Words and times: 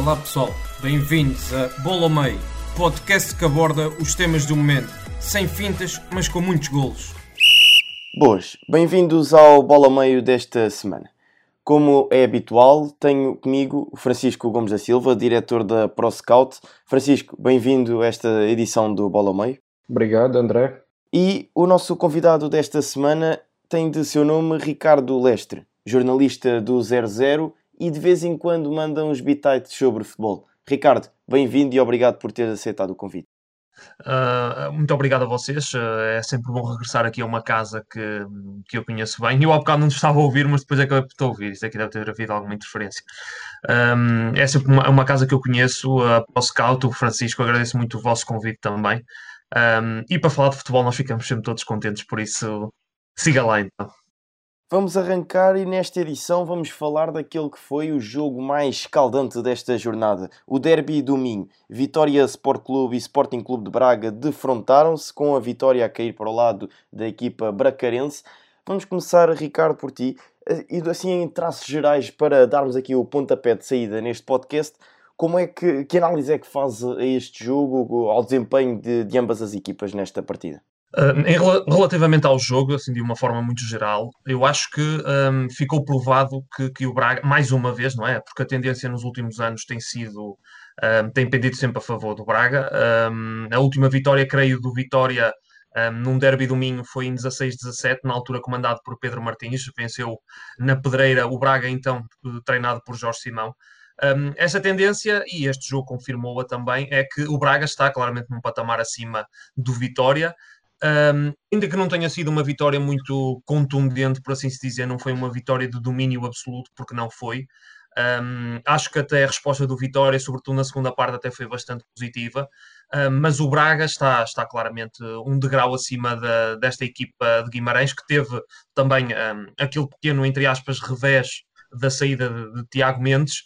Olá 0.00 0.16
pessoal, 0.16 0.48
bem-vindos 0.80 1.52
a 1.52 1.68
Bola 1.82 2.04
ao 2.04 2.08
Meio, 2.08 2.38
podcast 2.74 3.36
que 3.36 3.44
aborda 3.44 3.90
os 4.00 4.14
temas 4.14 4.46
do 4.46 4.56
momento, 4.56 4.88
sem 5.20 5.46
fintas, 5.46 6.00
mas 6.10 6.26
com 6.26 6.40
muitos 6.40 6.68
golos. 6.68 7.12
Boas, 8.18 8.56
bem-vindos 8.66 9.34
ao 9.34 9.62
Bola 9.62 9.88
ao 9.88 9.92
Meio 9.92 10.22
desta 10.22 10.70
semana. 10.70 11.10
Como 11.62 12.08
é 12.10 12.24
habitual, 12.24 12.88
tenho 12.98 13.36
comigo 13.36 13.90
o 13.92 13.96
Francisco 13.96 14.50
Gomes 14.50 14.70
da 14.70 14.78
Silva, 14.78 15.14
diretor 15.14 15.62
da 15.62 15.86
ProScout. 15.86 16.58
Francisco, 16.86 17.36
bem-vindo 17.38 18.00
a 18.00 18.06
esta 18.06 18.48
edição 18.48 18.94
do 18.94 19.06
Bola 19.10 19.28
ao 19.28 19.34
Meio. 19.34 19.58
Obrigado, 19.86 20.38
André. 20.38 20.80
E 21.12 21.50
o 21.54 21.66
nosso 21.66 21.94
convidado 21.94 22.48
desta 22.48 22.80
semana 22.80 23.38
tem 23.68 23.90
de 23.90 24.02
seu 24.06 24.24
nome 24.24 24.56
Ricardo 24.56 25.20
Lestre, 25.20 25.66
jornalista 25.84 26.58
do 26.58 26.80
00 26.80 27.54
e 27.80 27.90
de 27.90 27.98
vez 27.98 28.22
em 28.22 28.36
quando 28.36 28.70
manda 28.70 29.02
uns 29.04 29.22
bitites 29.22 29.72
sobre 29.72 30.04
futebol. 30.04 30.46
Ricardo, 30.68 31.08
bem-vindo 31.26 31.74
e 31.74 31.80
obrigado 31.80 32.18
por 32.18 32.30
ter 32.30 32.46
aceitado 32.46 32.90
o 32.90 32.94
convite. 32.94 33.26
Uh, 34.02 34.70
muito 34.72 34.92
obrigado 34.92 35.22
a 35.22 35.26
vocês. 35.26 35.72
Uh, 35.72 36.00
é 36.12 36.22
sempre 36.22 36.52
bom 36.52 36.62
regressar 36.62 37.06
aqui 37.06 37.22
a 37.22 37.24
uma 37.24 37.42
casa 37.42 37.82
que, 37.90 38.26
que 38.68 38.76
eu 38.76 38.84
conheço 38.84 39.22
bem. 39.22 39.42
Eu 39.42 39.52
há 39.52 39.58
bocado 39.58 39.80
não 39.80 39.88
estava 39.88 40.18
a 40.18 40.22
ouvir, 40.22 40.46
mas 40.46 40.60
depois 40.60 40.78
acabei 40.78 41.02
por 41.02 41.14
te 41.14 41.24
ouvir. 41.24 41.52
Isso 41.52 41.64
aqui 41.64 41.78
deve 41.78 41.90
ter 41.90 42.08
havido 42.08 42.32
alguma 42.34 42.54
interferência. 42.54 43.02
Um, 43.68 44.34
é 44.36 44.46
sempre 44.46 44.70
uma, 44.70 44.86
uma, 44.88 45.04
casa 45.06 45.26
que 45.26 45.32
eu 45.32 45.40
conheço. 45.40 45.98
Uh, 45.98 46.22
o 46.36 46.42
Scout, 46.42 46.86
o 46.86 46.92
Francisco, 46.92 47.42
agradeço 47.42 47.78
muito 47.78 47.96
o 47.96 48.02
vosso 48.02 48.26
convite 48.26 48.58
também. 48.60 49.02
Um, 49.56 50.04
e 50.08 50.18
para 50.18 50.30
falar 50.30 50.50
de 50.50 50.56
futebol, 50.56 50.84
nós 50.84 50.94
ficamos 50.94 51.26
sempre 51.26 51.42
todos 51.42 51.64
contentes, 51.64 52.04
por 52.04 52.20
isso 52.20 52.72
siga 53.16 53.44
lá 53.44 53.60
então. 53.60 53.90
Vamos 54.72 54.96
arrancar 54.96 55.56
e 55.56 55.66
nesta 55.66 56.00
edição 56.00 56.46
vamos 56.46 56.70
falar 56.70 57.10
daquele 57.10 57.50
que 57.50 57.58
foi 57.58 57.90
o 57.90 57.98
jogo 57.98 58.40
mais 58.40 58.76
escaldante 58.76 59.42
desta 59.42 59.76
jornada, 59.76 60.30
o 60.46 60.60
Derby 60.60 61.02
do 61.02 61.16
Minho. 61.16 61.48
Vitória 61.68 62.22
Sport 62.22 62.62
Clube 62.62 62.94
e 62.94 62.98
Sporting 62.98 63.40
Clube 63.40 63.64
de 63.64 63.70
Braga 63.72 64.12
defrontaram-se 64.12 65.12
com 65.12 65.34
a 65.34 65.40
vitória 65.40 65.84
a 65.84 65.88
cair 65.88 66.12
para 66.12 66.30
o 66.30 66.32
lado 66.32 66.70
da 66.92 67.08
equipa 67.08 67.50
bracarense. 67.50 68.22
Vamos 68.64 68.84
começar, 68.84 69.28
Ricardo, 69.30 69.74
por 69.74 69.90
ti. 69.90 70.16
E 70.70 70.88
assim 70.88 71.20
em 71.20 71.26
traços 71.26 71.66
gerais, 71.66 72.08
para 72.08 72.46
darmos 72.46 72.76
aqui 72.76 72.94
o 72.94 73.04
pontapé 73.04 73.56
de 73.56 73.66
saída 73.66 74.00
neste 74.00 74.22
podcast, 74.22 74.78
como 75.16 75.36
é 75.36 75.48
que, 75.48 75.84
que 75.84 75.98
análise 75.98 76.32
é 76.32 76.38
que 76.38 76.46
faz 76.46 76.84
a 76.84 77.04
este 77.04 77.44
jogo, 77.44 78.08
ao 78.08 78.22
desempenho 78.22 78.80
de, 78.80 79.02
de 79.02 79.18
ambas 79.18 79.42
as 79.42 79.52
equipas 79.52 79.92
nesta 79.92 80.22
partida? 80.22 80.62
Uh, 80.96 81.20
em, 81.24 81.38
relativamente 81.72 82.26
ao 82.26 82.38
jogo, 82.38 82.74
assim, 82.74 82.92
de 82.92 83.00
uma 83.00 83.14
forma 83.14 83.40
muito 83.40 83.62
geral, 83.62 84.10
eu 84.26 84.44
acho 84.44 84.68
que 84.70 84.80
um, 84.80 85.48
ficou 85.48 85.84
provado 85.84 86.42
que, 86.56 86.68
que, 86.70 86.86
o 86.86 86.92
Braga, 86.92 87.22
mais 87.24 87.52
uma 87.52 87.72
vez, 87.72 87.94
não 87.94 88.06
é? 88.06 88.20
Porque 88.20 88.42
a 88.42 88.46
tendência 88.46 88.88
nos 88.88 89.04
últimos 89.04 89.38
anos 89.38 89.64
tem 89.64 89.78
sido, 89.78 90.36
um, 90.82 91.10
tem 91.10 91.30
pendido 91.30 91.54
sempre 91.56 91.78
a 91.78 91.80
favor 91.80 92.14
do 92.14 92.24
Braga. 92.24 92.68
Um, 93.12 93.48
a 93.52 93.60
última 93.60 93.88
vitória, 93.88 94.26
creio, 94.26 94.60
do 94.60 94.72
Vitória 94.72 95.32
num 95.92 96.18
derby 96.18 96.48
do 96.48 96.56
Minho 96.56 96.82
foi 96.84 97.06
em 97.06 97.14
16-17, 97.14 98.00
na 98.02 98.12
altura 98.12 98.40
comandado 98.40 98.80
por 98.84 98.98
Pedro 98.98 99.22
Martins, 99.22 99.70
venceu 99.76 100.18
na 100.58 100.74
pedreira 100.74 101.28
o 101.28 101.38
Braga, 101.38 101.68
então 101.68 102.02
treinado 102.44 102.80
por 102.84 102.96
Jorge 102.96 103.20
Simão. 103.20 103.54
Um, 104.02 104.32
essa 104.36 104.60
tendência, 104.60 105.22
e 105.26 105.46
este 105.46 105.68
jogo 105.68 105.84
confirmou-a 105.84 106.44
também, 106.46 106.88
é 106.90 107.04
que 107.04 107.22
o 107.24 107.38
Braga 107.38 107.66
está 107.66 107.90
claramente 107.92 108.30
num 108.30 108.40
patamar 108.40 108.80
acima 108.80 109.26
do 109.54 109.72
Vitória. 109.74 110.34
Um, 110.82 111.32
ainda 111.52 111.68
que 111.68 111.76
não 111.76 111.88
tenha 111.88 112.08
sido 112.08 112.28
uma 112.28 112.42
vitória 112.42 112.80
muito 112.80 113.42
contundente, 113.44 114.22
por 114.22 114.32
assim 114.32 114.48
se 114.48 114.66
dizer, 114.66 114.86
não 114.86 114.98
foi 114.98 115.12
uma 115.12 115.30
vitória 115.30 115.68
de 115.68 115.80
domínio 115.80 116.24
absoluto, 116.24 116.70
porque 116.74 116.94
não 116.94 117.10
foi. 117.10 117.46
Um, 117.98 118.60
acho 118.64 118.90
que 118.90 119.00
até 119.00 119.24
a 119.24 119.26
resposta 119.26 119.66
do 119.66 119.76
Vitória, 119.76 120.18
sobretudo 120.18 120.56
na 120.56 120.64
segunda 120.64 120.94
parte, 120.94 121.16
até 121.16 121.30
foi 121.30 121.46
bastante 121.46 121.84
positiva. 121.94 122.48
Um, 122.94 123.10
mas 123.20 123.40
o 123.40 123.48
Braga 123.48 123.84
está, 123.84 124.22
está 124.22 124.46
claramente 124.46 125.02
um 125.26 125.38
degrau 125.38 125.74
acima 125.74 126.16
da, 126.16 126.54
desta 126.56 126.84
equipa 126.84 127.42
de 127.44 127.50
Guimarães, 127.50 127.92
que 127.92 128.06
teve 128.06 128.40
também 128.74 129.08
aquele 129.58 129.88
pequeno, 129.88 130.24
entre 130.24 130.46
aspas, 130.46 130.80
revés 130.80 131.42
da 131.72 131.90
saída 131.90 132.28
de, 132.28 132.52
de 132.54 132.66
Tiago 132.68 133.02
Mendes. 133.02 133.42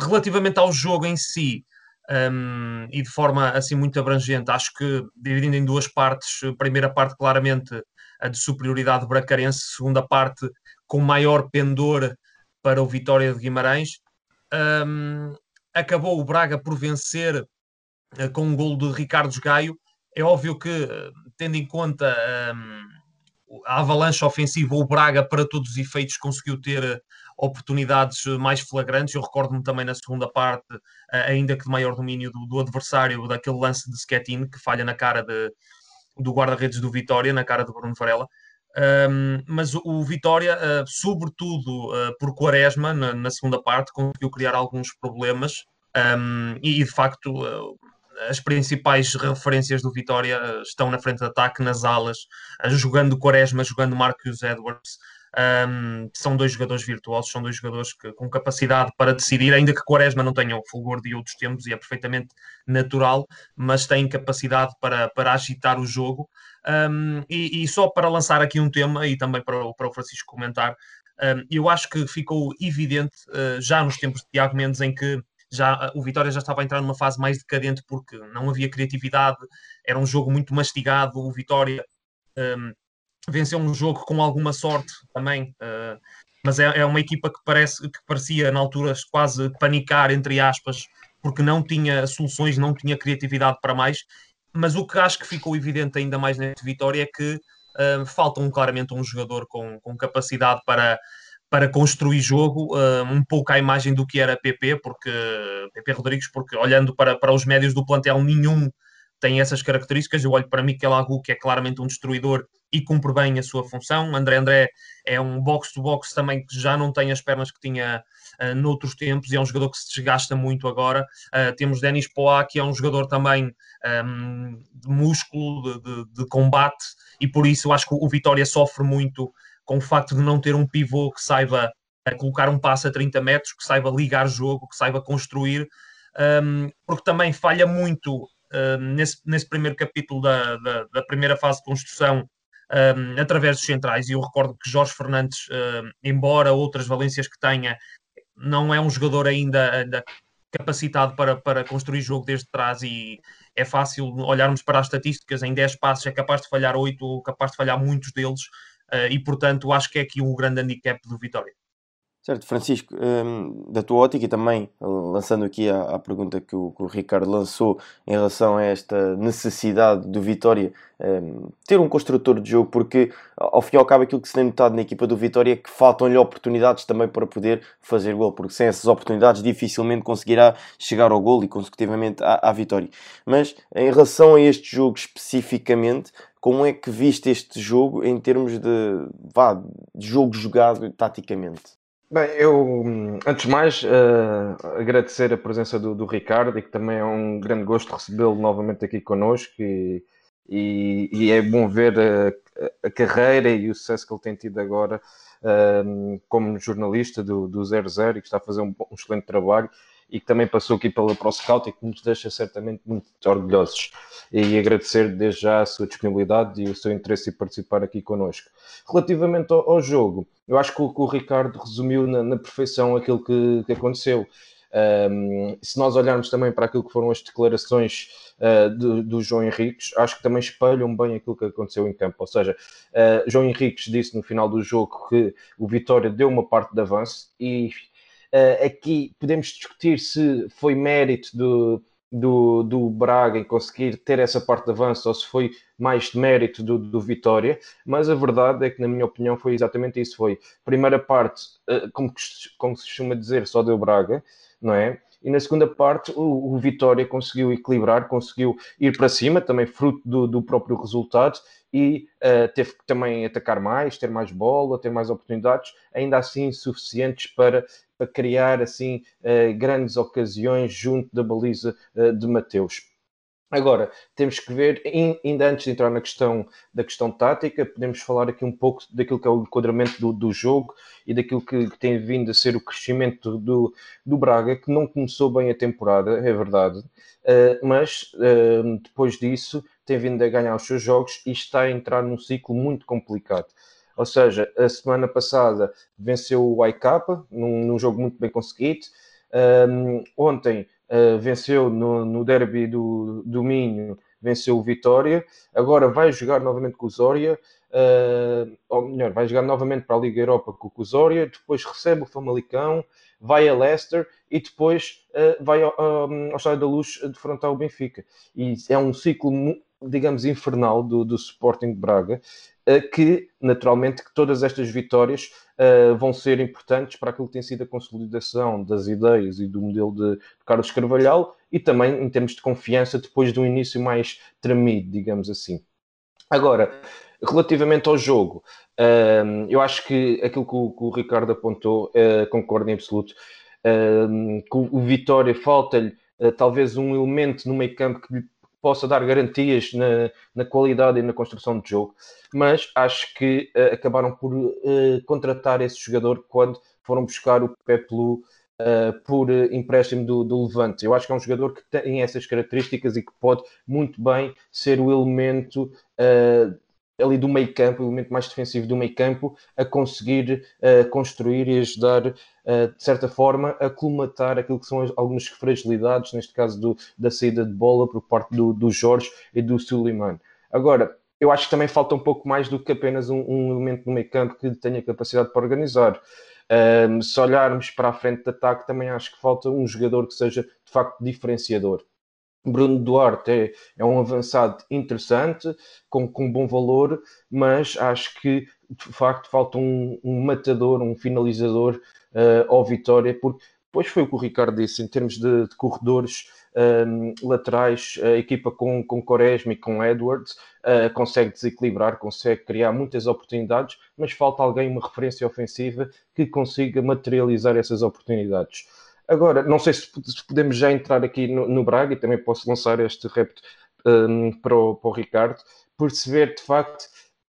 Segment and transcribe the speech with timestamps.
[0.00, 1.64] relativamente ao jogo em si,
[2.10, 4.50] um, e de forma assim muito abrangente.
[4.50, 7.82] Acho que dividindo em duas partes, primeira parte claramente
[8.20, 10.48] a de superioridade bracarense, segunda parte
[10.86, 12.16] com maior pendor
[12.62, 14.00] para o Vitória de Guimarães.
[14.52, 15.34] Um,
[15.72, 19.78] acabou o Braga por vencer uh, com um gol de Ricardo Gaio.
[20.16, 20.88] É óbvio que,
[21.36, 22.16] tendo em conta
[22.54, 27.02] um, a avalanche ofensiva, o Braga, para todos os efeitos, conseguiu ter
[27.38, 29.14] oportunidades mais flagrantes.
[29.14, 30.66] Eu recordo-me também na segunda parte,
[31.12, 34.84] eh, ainda que de maior domínio do, do adversário, daquele lance de Schettino que falha
[34.84, 35.52] na cara de,
[36.16, 38.26] do guarda-redes do Vitória, na cara de Bruno Varela.
[38.76, 44.30] Um, mas o, o Vitória, uh, sobretudo uh, por Quaresma, na, na, segunda parte, conseguiu
[44.30, 45.64] criar alguns problemas
[45.96, 47.76] um, e, de facto, uh,
[48.28, 52.18] as principais referências do Vitória estão na frente de ataque, nas alas,
[52.66, 54.98] jogando Quaresma, jogando Marcus Edwards,
[55.36, 59.84] um, são dois jogadores virtuosos, são dois jogadores que, com capacidade para decidir, ainda que
[59.84, 62.28] Quaresma não tenha o fulgor de outros tempos e é perfeitamente
[62.66, 66.28] natural, mas têm capacidade para, para agitar o jogo.
[66.66, 69.92] Um, e, e, só para lançar aqui um tema e também para, o, para o
[69.92, 70.74] Francisco comentar,
[71.20, 75.20] um, eu acho que ficou evidente uh, já nos tempos de Tiago Mendes em que
[75.50, 79.38] já o Vitória já estava a entrar numa fase mais decadente porque não havia criatividade,
[79.86, 81.84] era um jogo muito mastigado, o Vitória
[82.36, 82.72] um,
[83.28, 85.98] venceu um jogo com alguma sorte também, uh,
[86.44, 90.86] mas é, é, uma equipa que parece que parecia na altura quase panicar, entre aspas,
[91.20, 94.04] porque não tinha soluções, não tinha criatividade para mais.
[94.52, 98.40] Mas o que acho que ficou evidente ainda mais nesta vitória é que uh, falta
[98.40, 100.98] um, claramente um jogador com, com capacidade para,
[101.50, 105.10] para construir jogo, uh, um pouco à imagem do que era PP, porque
[105.74, 108.70] PP Rodrigues, porque olhando para, para os médios do plantel, nenhum
[109.20, 110.24] tem essas características.
[110.24, 113.64] Eu olho para Mikel Agu, que é claramente um destruidor e cumpre bem a sua
[113.68, 114.14] função.
[114.14, 114.68] André André
[115.06, 118.02] é um box-to-box também que já não tem as pernas que tinha
[118.40, 121.06] uh, noutros tempos e é um jogador que se desgasta muito agora.
[121.28, 123.54] Uh, temos Denis Poá, que é um jogador também
[124.04, 126.84] um, de músculo, de, de, de, combate,
[127.20, 129.32] e por isso eu acho que o Vitória sofre muito
[129.64, 131.70] com o facto de não ter um pivô que saiba
[132.04, 135.68] a colocar um passo a 30 metros, que saiba ligar jogo, que saiba construir,
[136.42, 141.58] um, porque também falha muito um, nesse, nesse primeiro capítulo da, da, da primeira fase
[141.58, 142.28] de construção
[142.72, 144.08] um, através dos centrais.
[144.08, 145.48] E eu recordo que Jorge Fernandes,
[146.02, 147.76] embora outras valências que tenha,
[148.36, 150.04] não é um jogador ainda, ainda
[150.50, 153.20] capacitado para, para construir jogo desde trás e
[153.54, 157.22] é fácil olharmos para as estatísticas, em 10 passos é capaz de falhar 8 ou
[157.22, 158.40] capaz de falhar muitos deles
[158.92, 161.52] uh, e portanto acho que é aqui um grande handicap do Vitória.
[162.28, 166.72] Certo, Francisco, hum, da tua ótica e também lançando aqui a, a pergunta que o,
[166.72, 170.70] que o, Ricardo lançou em relação a esta necessidade do Vitória
[171.00, 174.34] hum, ter um construtor de jogo, porque ao fim e ao cabo aquilo que se
[174.34, 178.32] tem notado na equipa do Vitória é que faltam-lhe oportunidades também para poder fazer gol,
[178.32, 182.90] porque sem essas oportunidades dificilmente conseguirá chegar ao gol e consecutivamente à, à vitória.
[183.24, 188.58] Mas em relação a este jogo especificamente, como é que viste este jogo em termos
[188.58, 189.54] de, vá,
[189.94, 191.77] de jogo jogado taticamente?
[192.10, 192.84] Bem, eu,
[193.26, 197.38] antes de mais, uh, agradecer a presença do, do, Ricardo e que também é um
[197.38, 200.02] grande gosto recebê-lo novamente aqui connosco e,
[200.48, 204.58] e, e é bom ver a, a, carreira e o sucesso que ele tem tido
[204.58, 205.02] agora
[205.42, 209.68] uh, como jornalista do, do 00 e que está a fazer um, um excelente trabalho
[210.10, 213.90] e que também passou aqui pela ProScout e que nos deixa certamente muito orgulhosos.
[214.32, 218.48] E agradecer desde já a sua disponibilidade e o seu interesse em participar aqui connosco.
[218.88, 222.96] Relativamente ao, ao jogo, eu acho que o, que o Ricardo resumiu na, na, perfeição
[222.96, 224.26] aquilo que, que aconteceu.
[225.10, 228.08] Um, se nós olharmos também para aquilo que foram as declarações
[228.38, 232.16] uh, do, do, João Henriques, acho que também espelham bem aquilo que aconteceu em campo.
[232.18, 232.54] Ou seja,
[232.92, 236.80] uh, João Henriques disse no final do jogo que o Vitória deu uma parte de
[236.82, 237.70] avanço e
[238.64, 244.64] aqui podemos discutir se foi mérito do, do, do, Braga em conseguir ter essa parte
[244.64, 248.70] de avanço ou se foi mais de mérito do, do, Vitória, mas a verdade é
[248.70, 250.16] que, na minha opinião, foi exatamente isso.
[250.16, 252.12] Foi primeira parte, uh, como,
[252.56, 254.22] como se costuma dizer, só deu Braga,
[254.60, 255.00] não é?
[255.22, 260.00] E na segunda parte, o, o Vitória conseguiu equilibrar, conseguiu ir para cima, também fruto
[260.04, 261.38] do, do próprio resultado,
[261.72, 266.50] e uh, teve que também atacar mais, ter mais bola, ter mais oportunidades, ainda assim
[266.52, 267.66] suficientes para
[267.98, 272.88] para criar assim eh, grandes ocasiões junto da baliza eh, de Mateus.
[273.50, 274.82] Agora, temos que ver,
[275.24, 279.18] ainda antes de entrar na questão da questão tática, podemos falar aqui um pouco daquilo
[279.18, 280.74] que é o enquadramento do, do jogo
[281.06, 283.72] e daquilo que, que, tem vindo a ser o crescimento do,
[284.04, 289.64] do Braga, que não começou bem a temporada, é verdade, uh, mas uh, depois disso
[289.86, 293.46] tem vindo a ganhar os seus jogos e está a entrar num ciclo muito complicado.
[293.98, 296.84] Ou seja, a semana passada venceu o IK
[297.32, 298.86] num, num jogo muito bem conseguido.
[299.68, 305.26] Um, ontem uh, venceu no, no derby do, do Minho, venceu o Vitória.
[305.52, 307.36] Agora vai jogar novamente com o Zória.
[307.70, 311.26] Uh, ou melhor, vai jogar novamente para a Liga Europa com o Zória.
[311.26, 312.84] Depois recebe o Famalicão,
[313.20, 318.04] vai a Leicester e depois uh, vai ao, ao Estádio da Luz defrontar o Benfica.
[318.36, 319.32] E é um ciclo
[319.82, 322.20] digamos, infernal do, do Sporting de Braga,
[322.68, 327.42] uh, que, naturalmente, que todas estas vitórias uh, vão ser importantes para aquilo que tem
[327.42, 332.32] sido a consolidação das ideias e do modelo de, Carlos Carvalhal e também em termos
[332.32, 335.62] de confiança depois de um início mais tremido, digamos assim.
[336.28, 336.70] Agora,
[337.26, 338.42] relativamente ao jogo,
[338.78, 341.92] uh, eu acho que aquilo que o, que o Ricardo apontou,
[342.30, 343.14] concordo em absoluto,
[343.62, 345.96] que o, Vitória falta-lhe
[346.36, 348.24] talvez um elemento no meio campo que
[348.60, 351.94] possa dar garantias na, na, qualidade e na construção de jogo,
[352.32, 354.52] mas acho que uh, acabaram por uh,
[355.06, 360.84] contratar esse jogador quando foram buscar o Pepelu uh, por empréstimo do, do, Levante.
[360.84, 364.34] Eu acho que é um jogador que tem essas características e que pode muito bem
[364.50, 365.70] ser o elemento
[367.00, 371.48] ali do meio campo, o elemento mais defensivo do meio campo, a conseguir uh, construir
[371.48, 372.14] e ajudar, uh,
[372.76, 377.10] de certa forma, a colmatar aquilo que são as, algumas fragilidades, neste caso do, da
[377.10, 380.18] saída de bola por parte do, do Jorge e do Suleiman.
[380.50, 383.84] Agora, eu acho que também falta um pouco mais do que apenas um, um elemento
[383.86, 386.00] no meio campo que tenha capacidade para organizar.
[386.50, 390.14] Um, se olharmos para a frente de ataque, também acho que falta um jogador que
[390.14, 391.84] seja de facto diferenciador.
[392.50, 395.54] Bruno Duarte é, é um avançado interessante,
[395.88, 401.80] com, com bom valor, mas acho que de facto falta um, um matador, um finalizador
[402.12, 405.56] uh, ao Vitória, porque depois foi o que o Ricardo disse, em termos de, de
[405.56, 406.30] corredores
[406.86, 410.32] um, laterais, a equipa com, com Quaresma e com Edwards
[410.64, 416.82] uh, consegue desequilibrar, consegue criar muitas oportunidades, mas falta alguém, uma referência ofensiva, que consiga
[416.82, 418.66] materializar essas oportunidades.
[419.08, 419.90] Agora, não sei se,
[420.26, 423.40] podemos já entrar aqui no, no, Braga e também posso lançar este repto
[423.86, 425.40] um, para, o, para o Ricardo,
[425.78, 426.84] perceber de facto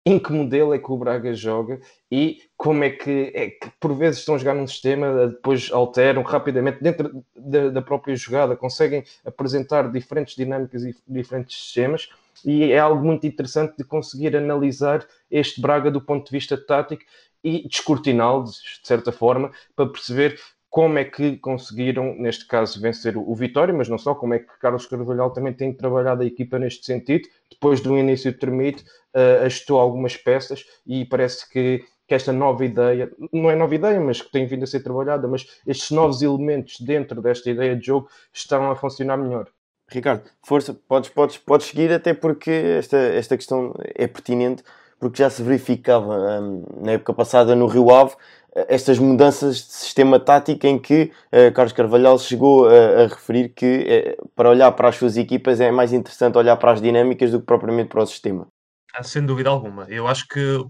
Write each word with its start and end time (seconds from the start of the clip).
em 0.06 0.20
que 0.20 0.32
modelo 0.32 0.74
é 0.74 0.80
que 0.80 0.92
o 0.92 0.98
Braga 0.98 1.34
joga 1.34 1.80
e 2.12 2.42
como 2.58 2.84
é 2.84 2.90
que, 2.90 3.32
é 3.34 3.50
que 3.50 3.72
por 3.80 3.96
vezes 3.96 4.20
estão 4.20 4.36
a 4.36 4.38
jogar 4.38 4.54
num 4.54 4.68
sistema, 4.68 5.28
depois 5.28 5.72
alteram 5.72 6.22
rapidamente 6.22 6.84
dentro 6.84 7.24
da, 7.36 7.70
da 7.70 7.82
própria 7.82 8.16
jogada, 8.16 8.56
conseguem 8.56 9.04
apresentar 9.26 9.90
diferentes 9.92 10.36
dinâmicas 10.36 10.84
e 10.84 10.96
diferentes 11.08 11.58
sistemas 11.58 12.10
e 12.46 12.72
é 12.72 12.80
algo 12.80 13.04
muito 13.04 13.26
interessante 13.26 13.76
de 13.78 13.84
conseguir 13.84 14.36
analisar 14.36 15.08
este 15.32 15.62
Braga 15.62 15.90
do 15.90 16.02
ponto 16.02 16.26
de 16.26 16.32
vista 16.32 16.58
tático 16.58 17.04
e 17.44 17.68
descortiná-lo, 17.68 18.46
de 18.46 18.80
certa 18.84 19.12
forma, 19.12 19.52
para 19.76 19.90
perceber 19.90 20.40
como 20.74 20.98
é 20.98 21.06
que 21.06 21.38
conseguiram, 21.38 22.16
neste 22.16 22.48
caso, 22.48 22.82
vencer 22.82 23.16
o 23.16 23.36
Vitória, 23.36 23.72
mas 23.72 23.88
não 23.88 23.98
só, 24.00 24.16
como 24.16 24.34
é 24.34 24.40
que 24.40 24.48
Carlos 24.60 24.88
Carvalhal 24.88 25.30
também 25.30 25.54
tem 25.54 25.72
trabalhado 25.72 26.24
a 26.24 26.26
equipa 26.26 26.58
neste 26.58 26.84
sentido. 26.84 27.30
Depois 27.48 27.80
do 27.80 27.96
início 27.96 28.32
do 28.32 28.40
termite, 28.40 28.84
uh, 29.14 29.46
ajustou 29.46 29.80
algumas 29.80 30.18
peças 30.18 30.66
e 30.84 31.06
parece 31.06 31.48
que, 31.48 31.86
que 32.08 32.16
esta 32.16 32.34
nova 32.34 32.66
ideia, 32.66 33.12
não 33.32 33.52
é 33.52 33.56
nova 33.56 33.76
ideia, 33.76 34.00
mas 34.00 34.20
que 34.20 34.32
tem 34.32 34.48
vindo 34.48 34.64
a 34.64 34.66
ser 34.66 34.80
trabalhada, 34.80 35.28
mas 35.28 35.46
estes 35.68 35.92
novos 35.92 36.24
elementos 36.24 36.80
dentro 36.80 37.22
desta 37.22 37.52
ideia 37.52 37.76
de 37.76 37.86
jogo 37.86 38.10
estão 38.34 38.72
a 38.72 38.76
funcionar 38.76 39.16
melhor. 39.18 39.48
Ricardo, 39.88 40.24
força, 40.42 40.74
podes, 40.74 41.12
podes, 41.12 41.38
podes 41.38 41.68
seguir, 41.68 41.92
até 41.92 42.16
porque 42.16 42.50
esta, 42.50 42.98
esta 42.98 43.38
questão 43.38 43.76
é 43.94 44.08
pertinente, 44.08 44.64
porque 45.00 45.22
já 45.22 45.30
se 45.30 45.44
verificava 45.44 46.42
hum, 46.42 46.64
na 46.82 46.94
época 46.94 47.14
passada 47.14 47.56
no 47.56 47.68
Rio 47.68 47.92
Ave 47.92 48.16
estas 48.56 49.00
mudanças 49.00 49.56
de 49.58 49.74
sistema 49.74 50.20
tático 50.20 50.68
em 50.68 50.78
que 50.78 51.12
uh, 51.32 51.52
Carlos 51.54 51.74
Carvalhal 51.74 52.20
chegou 52.20 52.68
a, 52.68 53.04
a 53.04 53.08
referir 53.08 53.50
que 53.50 54.16
uh, 54.20 54.30
para 54.36 54.50
olhar 54.50 54.72
para 54.74 54.90
as 54.90 54.96
suas 54.96 55.18
equipas 55.18 55.60
é 55.60 55.72
mais 55.72 55.92
interessante 55.92 56.38
olhar 56.38 56.56
para 56.58 56.72
as 56.72 56.82
dinâmicas 56.82 57.32
do 57.32 57.40
que 57.40 57.46
propriamente 57.46 57.90
para 57.90 58.04
o 58.04 58.06
sistema. 58.06 58.48
Ah, 58.94 59.04
sem 59.04 59.26
dúvida 59.26 59.50
alguma. 59.50 59.86
Eu 59.90 60.08
acho 60.08 60.28
que 60.28 60.64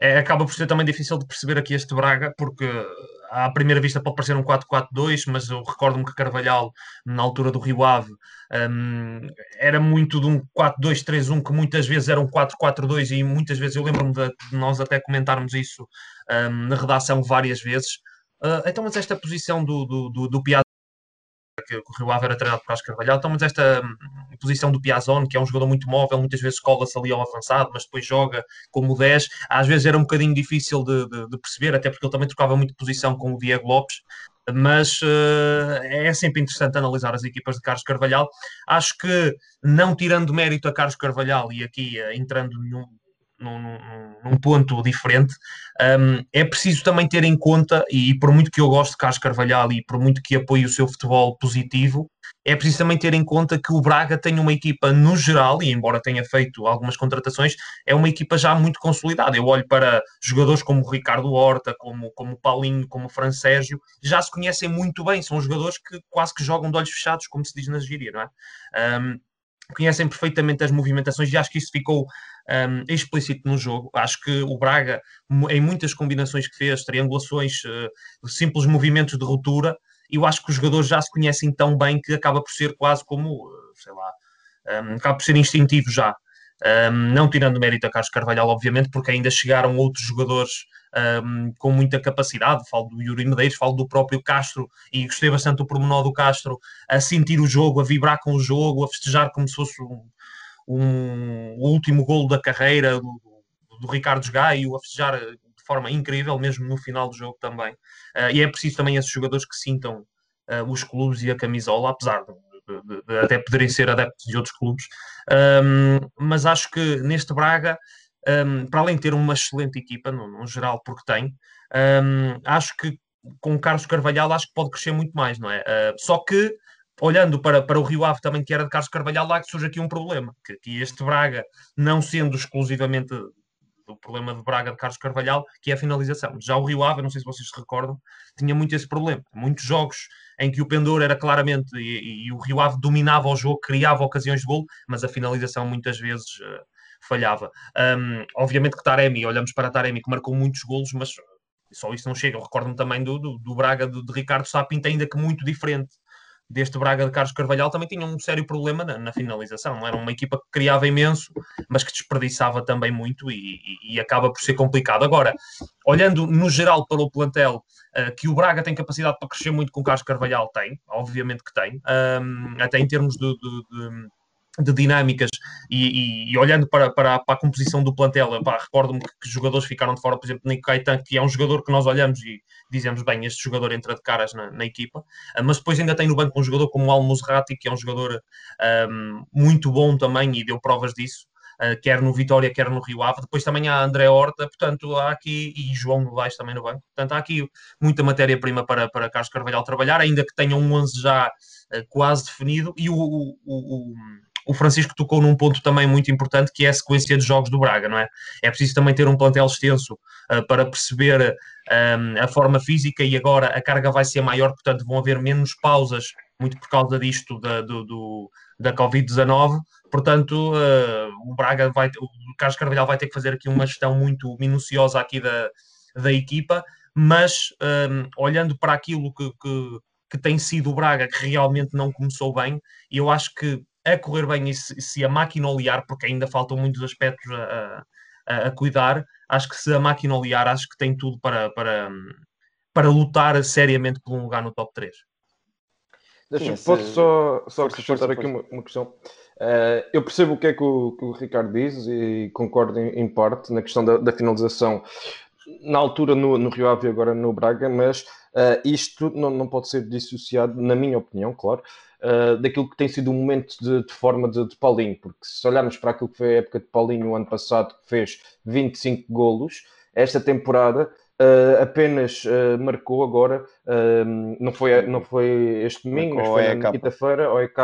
é, 0.00 0.18
acaba 0.18 0.44
por 0.44 0.54
ser 0.54 0.66
também 0.66 0.86
difícil 0.86 1.18
de 1.18 1.26
perceber 1.26 1.58
aqui 1.58 1.74
este 1.74 1.94
Braga, 1.94 2.32
porque 2.36 2.66
à 3.30 3.50
primeira 3.50 3.80
vista 3.80 4.00
pode 4.00 4.16
parecer 4.16 4.36
um 4.36 4.42
4-4-2, 4.42 5.24
mas 5.26 5.48
eu 5.48 5.62
recordo-me 5.62 6.04
que 6.04 6.14
Carvalhal, 6.14 6.72
na 7.04 7.22
altura 7.22 7.50
do 7.50 7.58
Rio 7.58 7.84
Ave, 7.84 8.12
um, 8.70 9.20
era 9.58 9.80
muito 9.80 10.20
de 10.20 10.26
um 10.26 10.40
4-2-3-1, 10.56 11.42
que 11.44 11.52
muitas 11.52 11.86
vezes 11.86 12.08
era 12.08 12.20
um 12.20 12.28
4-4-2, 12.28 13.10
e 13.10 13.22
muitas 13.24 13.58
vezes 13.58 13.76
eu 13.76 13.82
lembro-me 13.82 14.12
de, 14.12 14.28
de, 14.28 14.56
nós 14.56 14.80
até 14.80 15.00
comentarmos 15.00 15.52
isso 15.54 15.86
um, 16.30 16.68
na 16.68 16.76
redação 16.76 17.22
várias 17.22 17.60
vezes. 17.60 17.98
Uh, 18.42 18.62
então, 18.66 18.84
mas 18.84 18.96
esta 18.96 19.16
posição 19.16 19.64
do, 19.64 19.84
do, 19.84 20.10
do, 20.10 20.28
do 20.28 20.42
Piazza 21.68 21.82
que 21.82 21.92
o 21.92 21.96
Rio 21.98 22.12
Ave 22.12 22.24
era 22.26 22.36
treinado 22.36 22.60
por 22.60 22.68
Carlos 22.68 22.82
Carvalhal. 22.82 23.18
Então, 23.18 23.30
mas 23.30 23.42
esta 23.42 23.82
hum, 23.82 24.36
posição 24.40 24.72
do 24.72 24.80
Piazzone, 24.80 25.28
que 25.28 25.36
é 25.36 25.40
um 25.40 25.46
jogador 25.46 25.66
muito 25.66 25.88
móvel, 25.88 26.18
muitas 26.18 26.40
vezes 26.40 26.58
cola-se 26.58 26.98
ali 26.98 27.12
ao 27.12 27.20
avançado, 27.20 27.70
mas 27.72 27.84
depois 27.84 28.06
joga 28.06 28.44
como 28.70 28.96
10, 28.96 29.28
às 29.48 29.66
vezes 29.66 29.86
era 29.86 29.96
um 29.96 30.02
bocadinho 30.02 30.34
difícil 30.34 30.82
de, 30.82 31.08
de, 31.08 31.28
de 31.28 31.38
perceber, 31.38 31.74
até 31.74 31.90
porque 31.90 32.04
ele 32.04 32.12
também 32.12 32.28
trocava 32.28 32.56
muito 32.56 32.74
posição 32.74 33.16
com 33.16 33.34
o 33.34 33.38
Diego 33.38 33.68
Lopes. 33.68 33.96
Mas 34.50 35.02
uh, 35.02 35.82
é 35.82 36.12
sempre 36.14 36.40
interessante 36.40 36.78
analisar 36.78 37.14
as 37.14 37.22
equipas 37.22 37.56
de 37.56 37.60
Carlos 37.60 37.82
Carvalhal. 37.82 38.26
Acho 38.66 38.96
que, 38.96 39.34
não 39.62 39.94
tirando 39.94 40.32
mérito 40.32 40.68
a 40.68 40.72
Carlos 40.72 40.96
Carvalhal 40.96 41.52
e 41.52 41.62
aqui 41.62 42.00
uh, 42.00 42.12
entrando 42.12 42.58
num, 42.58 42.86
num, 43.38 43.78
num 44.24 44.36
ponto 44.38 44.82
diferente, 44.82 45.34
um, 45.80 46.24
é 46.32 46.44
preciso 46.44 46.82
também 46.82 47.08
ter 47.08 47.24
em 47.24 47.36
conta, 47.36 47.84
e 47.90 48.18
por 48.18 48.32
muito 48.32 48.50
que 48.50 48.60
eu 48.60 48.68
goste 48.68 48.92
de 48.92 48.98
Carlos 48.98 49.18
Carvalhal 49.18 49.72
e 49.72 49.84
por 49.84 49.98
muito 49.98 50.22
que 50.22 50.36
apoie 50.36 50.64
o 50.64 50.68
seu 50.68 50.86
futebol 50.88 51.36
positivo, 51.38 52.10
é 52.44 52.54
preciso 52.56 52.78
também 52.78 52.98
ter 52.98 53.14
em 53.14 53.24
conta 53.24 53.58
que 53.58 53.72
o 53.72 53.80
Braga 53.80 54.16
tem 54.16 54.38
uma 54.38 54.52
equipa 54.52 54.92
no 54.92 55.16
geral, 55.16 55.62
e 55.62 55.70
embora 55.70 56.00
tenha 56.00 56.24
feito 56.24 56.66
algumas 56.66 56.96
contratações, 56.96 57.54
é 57.86 57.94
uma 57.94 58.08
equipa 58.08 58.38
já 58.38 58.54
muito 58.54 58.78
consolidada. 58.80 59.36
Eu 59.36 59.46
olho 59.46 59.66
para 59.68 60.02
jogadores 60.22 60.62
como 60.62 60.82
o 60.82 60.90
Ricardo 60.90 61.32
Horta, 61.32 61.74
como, 61.78 62.10
como 62.12 62.38
Paulinho, 62.38 62.88
como 62.88 63.06
o 63.06 63.08
Fran 63.08 63.32
Sérgio, 63.32 63.80
já 64.02 64.20
se 64.22 64.30
conhecem 64.30 64.68
muito 64.68 65.04
bem, 65.04 65.20
são 65.22 65.40
jogadores 65.40 65.78
que 65.78 66.00
quase 66.08 66.34
que 66.34 66.42
jogam 66.42 66.70
de 66.70 66.76
olhos 66.76 66.90
fechados, 66.90 67.26
como 67.26 67.44
se 67.44 67.52
diz 67.54 67.68
na 67.68 67.78
gíria, 67.78 68.12
não 68.12 68.20
é? 68.22 68.98
Um, 69.00 69.20
conhecem 69.74 70.08
perfeitamente 70.08 70.64
as 70.64 70.70
movimentações 70.70 71.30
e 71.30 71.36
acho 71.36 71.50
que 71.50 71.58
isso 71.58 71.70
ficou 71.70 72.06
um, 72.48 72.84
explícito 72.88 73.48
no 73.48 73.58
jogo. 73.58 73.90
Acho 73.94 74.20
que 74.20 74.42
o 74.42 74.58
Braga, 74.58 75.00
em 75.50 75.60
muitas 75.60 75.92
combinações 75.94 76.48
que 76.48 76.56
fez, 76.56 76.84
triangulações, 76.84 77.62
uh, 77.64 78.28
simples 78.28 78.66
movimentos 78.66 79.18
de 79.18 79.24
ruptura, 79.24 79.76
eu 80.10 80.24
acho 80.24 80.42
que 80.42 80.50
os 80.50 80.56
jogadores 80.56 80.88
já 80.88 81.00
se 81.02 81.10
conhecem 81.10 81.52
tão 81.52 81.76
bem 81.76 82.00
que 82.00 82.14
acaba 82.14 82.42
por 82.42 82.50
ser 82.50 82.74
quase 82.76 83.04
como, 83.04 83.46
uh, 83.46 83.50
sei 83.74 83.92
lá, 83.92 84.12
um, 84.82 84.94
acaba 84.96 85.16
por 85.16 85.24
ser 85.24 85.36
instintivo 85.36 85.90
já. 85.90 86.14
Um, 86.90 87.12
não 87.12 87.30
tirando 87.30 87.60
mérito 87.60 87.86
a 87.86 87.90
Carlos 87.90 88.10
Carvalhal, 88.10 88.48
obviamente, 88.48 88.88
porque 88.90 89.12
ainda 89.12 89.30
chegaram 89.30 89.76
outros 89.76 90.04
jogadores 90.04 90.50
um, 91.22 91.52
com 91.58 91.70
muita 91.70 92.00
capacidade. 92.00 92.68
Falo 92.68 92.88
do 92.88 93.02
Yuri 93.02 93.24
Medeiros, 93.24 93.56
falo 93.56 93.74
do 93.74 93.86
próprio 93.86 94.22
Castro 94.22 94.68
e 94.92 95.06
gostei 95.06 95.30
bastante 95.30 95.58
do 95.58 95.66
pormenor 95.66 96.02
do 96.02 96.12
Castro 96.12 96.58
a 96.88 97.00
sentir 97.00 97.40
o 97.40 97.46
jogo, 97.46 97.80
a 97.80 97.84
vibrar 97.84 98.18
com 98.20 98.32
o 98.32 98.40
jogo, 98.40 98.84
a 98.84 98.88
festejar 98.88 99.30
como 99.32 99.46
se 99.46 99.54
fosse 99.54 99.80
um, 99.82 100.04
um 100.76 101.56
último 101.58 102.04
golo 102.04 102.28
da 102.28 102.40
carreira 102.40 103.00
do, 103.00 103.20
do 103.80 103.86
Ricardo 103.86 104.30
Gaio, 104.30 104.76
a 104.76 104.80
festejar 104.80 105.18
de 105.18 105.64
forma 105.66 105.90
incrível, 105.90 106.38
mesmo 106.38 106.66
no 106.66 106.76
final 106.76 107.08
do 107.08 107.16
jogo 107.16 107.36
também. 107.40 107.72
Uh, 108.16 108.30
e 108.32 108.42
é 108.42 108.48
preciso 108.48 108.76
também 108.76 108.96
esses 108.96 109.10
jogadores 109.10 109.46
que 109.46 109.56
sintam 109.56 110.04
uh, 110.50 110.70
os 110.70 110.84
clubes 110.84 111.22
e 111.22 111.30
a 111.30 111.36
camisola, 111.36 111.90
apesar 111.90 112.24
de, 112.24 112.82
de, 112.82 113.02
de, 113.02 113.18
até 113.18 113.38
poderem 113.38 113.68
ser 113.68 113.88
adeptos 113.88 114.26
de 114.26 114.36
outros 114.36 114.54
clubes. 114.56 114.84
Um, 115.30 116.08
mas 116.18 116.46
acho 116.46 116.70
que 116.70 116.96
neste 116.96 117.34
Braga 117.34 117.78
um, 118.26 118.66
para 118.66 118.80
além 118.80 118.96
de 118.96 119.02
ter 119.02 119.14
uma 119.14 119.34
excelente 119.34 119.78
equipa, 119.78 120.12
no, 120.12 120.26
no 120.28 120.46
geral, 120.46 120.82
porque 120.84 121.02
tem, 121.06 121.34
um, 121.74 122.40
acho 122.44 122.76
que 122.76 122.98
com 123.40 123.58
Carlos 123.58 123.86
Carvalhal 123.86 124.32
acho 124.32 124.46
que 124.46 124.54
pode 124.54 124.70
crescer 124.70 124.92
muito 124.92 125.12
mais, 125.12 125.38
não 125.38 125.50
é? 125.50 125.60
Uh, 125.60 125.94
só 125.98 126.18
que, 126.18 126.54
olhando 127.00 127.40
para, 127.40 127.62
para 127.62 127.78
o 127.78 127.82
Rio 127.82 128.04
Ave 128.04 128.20
também, 128.20 128.44
que 128.44 128.52
era 128.52 128.64
de 128.64 128.70
Carlos 128.70 128.88
Carvalhal, 128.88 129.26
lá 129.26 129.40
que 129.40 129.50
surge 129.50 129.66
aqui 129.66 129.80
um 129.80 129.88
problema, 129.88 130.34
que, 130.44 130.56
que 130.56 130.80
este 130.82 131.02
Braga, 131.04 131.44
não 131.76 132.02
sendo 132.02 132.36
exclusivamente 132.36 133.14
o 133.86 133.96
problema 133.96 134.34
de 134.34 134.42
Braga 134.42 134.70
de 134.70 134.76
Carlos 134.76 134.98
Carvalhal, 134.98 135.44
que 135.62 135.70
é 135.70 135.74
a 135.74 135.76
finalização. 135.76 136.36
Já 136.40 136.56
o 136.56 136.64
Rio 136.64 136.82
Ave, 136.82 137.00
não 137.00 137.08
sei 137.08 137.20
se 137.20 137.24
vocês 137.24 137.48
se 137.48 137.58
recordam, 137.58 137.98
tinha 138.36 138.54
muito 138.54 138.74
esse 138.74 138.86
problema. 138.86 139.22
Muitos 139.34 139.64
jogos 139.64 140.08
em 140.38 140.50
que 140.50 140.60
o 140.60 140.66
pendor 140.66 141.02
era 141.02 141.16
claramente, 141.16 141.74
e, 141.76 142.26
e 142.26 142.32
o 142.32 142.38
Rio 142.38 142.60
Ave 142.60 142.78
dominava 142.80 143.28
o 143.28 143.36
jogo, 143.36 143.60
criava 143.60 144.04
ocasiões 144.04 144.40
de 144.40 144.46
gol, 144.46 144.66
mas 144.86 145.04
a 145.04 145.08
finalização 145.08 145.66
muitas 145.66 145.98
vezes... 145.98 146.38
Uh, 146.40 146.78
falhava. 147.00 147.50
Um, 147.76 148.24
obviamente 148.36 148.76
que 148.76 148.82
Taremi, 148.82 149.24
olhamos 149.24 149.52
para 149.52 149.70
Taremi 149.70 150.02
que 150.02 150.10
marcou 150.10 150.34
muitos 150.34 150.62
golos, 150.62 150.92
mas 150.92 151.10
só 151.72 151.92
isso 151.92 152.08
não 152.08 152.14
chega. 152.14 152.36
Eu 152.36 152.42
recordo-me 152.42 152.74
também 152.74 153.02
do, 153.02 153.18
do, 153.18 153.38
do 153.38 153.54
Braga 153.54 153.86
de, 153.86 154.04
de, 154.04 154.12
Ricardo 154.12 154.46
Sapinto, 154.46 154.88
ainda 154.88 155.08
que 155.08 155.16
muito 155.16 155.44
diferente 155.44 155.94
deste 156.48 156.78
Braga 156.78 157.04
de 157.04 157.10
Carlos 157.10 157.32
Carvalhal, 157.32 157.70
também 157.70 157.88
tinha 157.88 158.04
um 158.04 158.18
sério 158.18 158.46
problema 158.46 158.84
na, 158.84 158.98
na 158.98 159.12
finalização. 159.12 159.86
Era 159.86 159.96
uma 159.96 160.10
equipa 160.10 160.38
que 160.38 160.50
criava 160.50 160.86
imenso, 160.86 161.32
mas 161.68 161.84
que 161.84 161.92
desperdiçava 161.92 162.64
também 162.64 162.90
muito 162.90 163.30
e, 163.30 163.60
e, 163.84 163.94
e 163.94 164.00
acaba 164.00 164.32
por 164.32 164.40
ser 164.40 164.54
complicado. 164.54 165.04
Agora, 165.04 165.34
olhando 165.86 166.26
no 166.26 166.48
geral 166.48 166.86
para 166.86 167.02
o 167.02 167.10
plantel, 167.10 167.62
uh, 167.96 168.14
que 168.16 168.28
o 168.28 168.34
Braga 168.34 168.62
tem 168.62 168.74
capacidade 168.74 169.18
para 169.18 169.28
crescer 169.28 169.50
muito 169.50 169.70
com 169.70 169.80
o 169.80 169.84
Carlos 169.84 170.02
Carvalhal, 170.02 170.48
tem, 170.52 170.80
obviamente 170.88 171.44
que 171.44 171.52
tem, 171.52 171.80
um, 172.22 172.62
até 172.62 172.78
em 172.78 172.86
termos 172.86 173.16
de, 173.16 173.26
de, 173.26 173.62
de 173.70 174.08
de 174.58 174.72
dinâmicas 174.72 175.30
e, 175.70 175.86
e, 175.86 176.32
e, 176.32 176.38
olhando 176.38 176.68
para, 176.68 176.90
para, 176.90 177.18
para, 177.20 177.34
a 177.34 177.38
composição 177.38 177.82
do 177.82 177.94
plantel, 177.94 178.30
recordo-me 178.60 179.00
que, 179.00 179.08
que, 179.22 179.28
jogadores 179.28 179.66
ficaram 179.66 179.94
de 179.94 180.00
fora, 180.00 180.18
por 180.18 180.26
exemplo, 180.26 180.42
Nico 180.44 180.62
Caetan, 180.62 180.98
que 181.04 181.16
é 181.16 181.22
um 181.22 181.28
jogador 181.28 181.62
que 181.62 181.70
nós 181.70 181.86
olhamos 181.86 182.20
e 182.24 182.40
dizemos, 182.70 183.02
bem, 183.02 183.24
este 183.24 183.42
jogador 183.42 183.72
entra 183.72 183.94
de 183.94 184.02
caras 184.02 184.34
na, 184.34 184.50
na 184.50 184.64
equipa, 184.64 185.00
uh, 185.00 185.44
mas 185.44 185.58
depois 185.58 185.78
ainda 185.78 185.94
tem 185.94 186.08
no 186.08 186.16
banco 186.16 186.38
um 186.38 186.42
jogador 186.42 186.68
como 186.70 186.86
o 186.86 186.90
Al 186.90 187.02
Musrati, 187.02 187.56
que 187.56 187.68
é 187.68 187.72
um 187.72 187.76
jogador 187.76 188.20
um, 188.90 189.24
muito 189.32 189.70
bom 189.70 189.96
também 189.96 190.36
e 190.36 190.44
deu 190.44 190.60
provas 190.60 190.92
disso, 190.92 191.26
uh, 191.60 191.80
quer 191.80 192.00
no 192.00 192.12
Vitória, 192.12 192.52
quer 192.52 192.70
no 192.70 192.80
Rio 192.80 193.02
Ave. 193.02 193.20
Depois 193.20 193.44
também 193.44 193.68
há 193.68 193.82
André 193.82 194.08
Horta, 194.08 194.48
portanto, 194.48 194.96
há 194.96 195.10
aqui, 195.10 195.52
e 195.56 195.74
João 195.74 196.02
Novaes 196.02 196.36
também 196.36 196.54
no 196.54 196.62
banco, 196.62 196.82
portanto, 196.94 197.12
há 197.12 197.18
aqui 197.18 197.48
muita 197.80 198.02
matéria-prima 198.02 198.64
para, 198.64 198.88
para 198.88 199.10
Carlos 199.10 199.28
Carvalhal 199.28 199.64
trabalhar, 199.64 200.00
ainda 200.00 200.24
que 200.24 200.34
tenha 200.34 200.56
um 200.56 200.72
11 200.72 201.00
já 201.00 201.28
uh, 201.28 201.84
quase 201.88 202.26
definido, 202.26 202.74
e 202.76 202.88
o, 202.88 202.94
o, 202.94 203.36
o 203.44 203.94
o 204.48 204.54
Francisco 204.54 204.94
tocou 204.96 205.20
num 205.20 205.36
ponto 205.36 205.62
também 205.62 205.86
muito 205.86 206.10
importante 206.10 206.50
que 206.54 206.64
é 206.64 206.70
a 206.70 206.72
sequência 206.72 207.18
de 207.18 207.24
jogos 207.24 207.50
do 207.50 207.58
Braga, 207.58 207.86
não 207.86 207.98
é? 207.98 208.08
É 208.42 208.48
preciso 208.48 208.74
também 208.74 208.94
ter 208.94 209.06
um 209.06 209.16
plantel 209.16 209.44
extenso 209.44 209.92
uh, 210.32 210.44
para 210.46 210.64
perceber 210.64 211.36
um, 211.70 212.18
a 212.18 212.26
forma 212.26 212.58
física 212.58 213.04
e 213.04 213.14
agora 213.14 213.48
a 213.48 213.60
carga 213.60 213.92
vai 213.92 214.06
ser 214.06 214.22
maior, 214.22 214.48
portanto 214.54 214.86
vão 214.86 214.98
haver 214.98 215.20
menos 215.20 215.54
pausas, 215.54 216.14
muito 216.40 216.58
por 216.58 216.70
causa 216.70 216.98
disto 216.98 217.38
da, 217.38 217.60
do, 217.60 217.84
do 217.84 218.30
da 218.58 218.72
Covid-19, 218.72 219.60
portanto 219.90 220.54
uh, 220.54 221.30
o 221.30 221.34
Braga 221.34 221.70
vai, 221.70 221.88
o 222.00 222.36
Carlos 222.38 222.56
Carvalhal 222.56 222.86
vai 222.86 222.96
ter 222.96 223.06
que 223.06 223.14
fazer 223.14 223.34
aqui 223.34 223.50
uma 223.50 223.66
gestão 223.66 223.94
muito 223.94 224.34
minuciosa 224.40 224.98
aqui 224.98 225.20
da, 225.20 225.50
da 225.94 226.10
equipa, 226.10 226.64
mas 226.94 227.50
um, 227.90 228.08
olhando 228.16 228.58
para 228.58 228.72
aquilo 228.72 229.12
que, 229.12 229.30
que, 229.42 229.78
que 230.10 230.18
tem 230.18 230.38
sido 230.38 230.70
o 230.70 230.74
Braga, 230.74 231.06
que 231.06 231.26
realmente 231.26 231.76
não 231.76 231.92
começou 231.92 232.32
bem, 232.32 232.60
eu 232.90 233.10
acho 233.10 233.34
que 233.34 233.62
a 233.94 233.98
correr 233.98 234.26
bem 234.26 234.48
e 234.48 234.54
se, 234.54 234.80
se, 234.80 235.04
a 235.04 235.08
máquina 235.08 235.48
olear, 235.48 235.84
porque 235.86 236.06
ainda 236.06 236.26
faltam 236.26 236.56
muitos 236.56 236.82
aspectos 236.82 237.30
a, 237.32 237.84
a, 238.26 238.36
a 238.46 238.50
cuidar, 238.50 239.04
acho 239.28 239.48
que 239.48 239.56
se 239.56 239.72
a 239.72 239.80
máquina 239.80 240.14
olear, 240.14 240.48
acho 240.48 240.68
que 240.68 240.76
tem 240.76 240.96
tudo 240.96 241.18
para, 241.20 241.50
para, 241.50 241.90
para 242.72 242.88
lutar 242.88 243.42
seriamente 243.44 244.00
por 244.00 244.14
um 244.14 244.22
lugar 244.22 244.42
no 244.42 244.52
top 244.52 244.72
3. 244.74 244.94
Deixa, 246.30 246.56
Sim, 246.56 246.64
posso 246.64 246.84
só, 246.92 247.44
só 247.48 247.66
acrescentar 247.66 248.10
aqui 248.10 248.26
uma, 248.26 248.44
uma, 248.50 248.62
questão? 248.62 248.92
Uh, 249.40 249.80
eu 249.94 250.02
percebo 250.02 250.34
o 250.34 250.36
que 250.36 250.48
é 250.48 250.52
que 250.52 250.62
o, 250.62 250.92
que 250.92 251.04
o 251.04 251.12
Ricardo 251.12 251.52
diz 251.52 251.86
e 251.86 252.30
concordo 252.34 252.78
em, 252.78 253.00
em 253.00 253.08
parte 253.08 253.52
na 253.52 253.62
questão 253.62 253.82
da, 253.82 253.96
da, 253.96 254.12
finalização 254.12 254.82
na 255.62 255.78
altura 255.78 256.14
no, 256.14 256.36
no 256.36 256.50
Rio 256.50 256.68
Ave 256.68 256.86
e 256.86 256.90
agora 256.90 257.14
no 257.14 257.32
Braga, 257.32 257.68
mas 257.68 258.02
uh, 258.02 258.60
isto 258.62 259.10
não, 259.14 259.30
não 259.30 259.48
pode 259.48 259.68
ser 259.68 259.88
dissociado, 259.88 260.60
na 260.60 260.74
minha 260.74 260.98
opinião, 260.98 261.32
claro, 261.32 261.62
uh, 262.02 262.36
daquilo 262.36 262.68
que 262.68 262.76
tem 262.76 262.88
sido 262.88 263.08
o 263.08 263.14
um 263.14 263.18
momento 263.18 263.56
de, 263.60 263.84
de 263.84 263.92
forma 263.92 264.28
de, 264.28 264.48
de, 264.48 264.56
Paulinho, 264.56 264.96
porque 265.00 265.18
se 265.22 265.46
olharmos 265.46 265.76
para 265.76 265.90
aquilo 265.90 266.08
que 266.08 266.18
foi 266.18 266.34
a 266.34 266.38
época 266.38 266.60
de 266.60 266.66
Paulinho 266.66 267.08
o 267.08 267.16
ano 267.16 267.26
passado, 267.26 267.74
que 267.82 267.88
fez 267.88 268.22
25 268.44 269.12
golos, 269.12 269.66
esta 269.94 270.20
temporada 270.20 270.90
uh, 271.20 271.62
apenas 271.62 272.24
uh, 272.24 272.58
marcou 272.58 273.02
agora, 273.02 273.44
não, 274.40 274.52
foi, 274.52 274.82
não 274.82 275.02
foi 275.02 275.62
este 275.64 275.88
domingo, 275.88 276.16
mas 276.16 276.28
foi 276.28 276.54
na 276.54 276.70
quinta-feira, 276.70 277.30
ou 277.30 277.42
EK, 277.42 277.58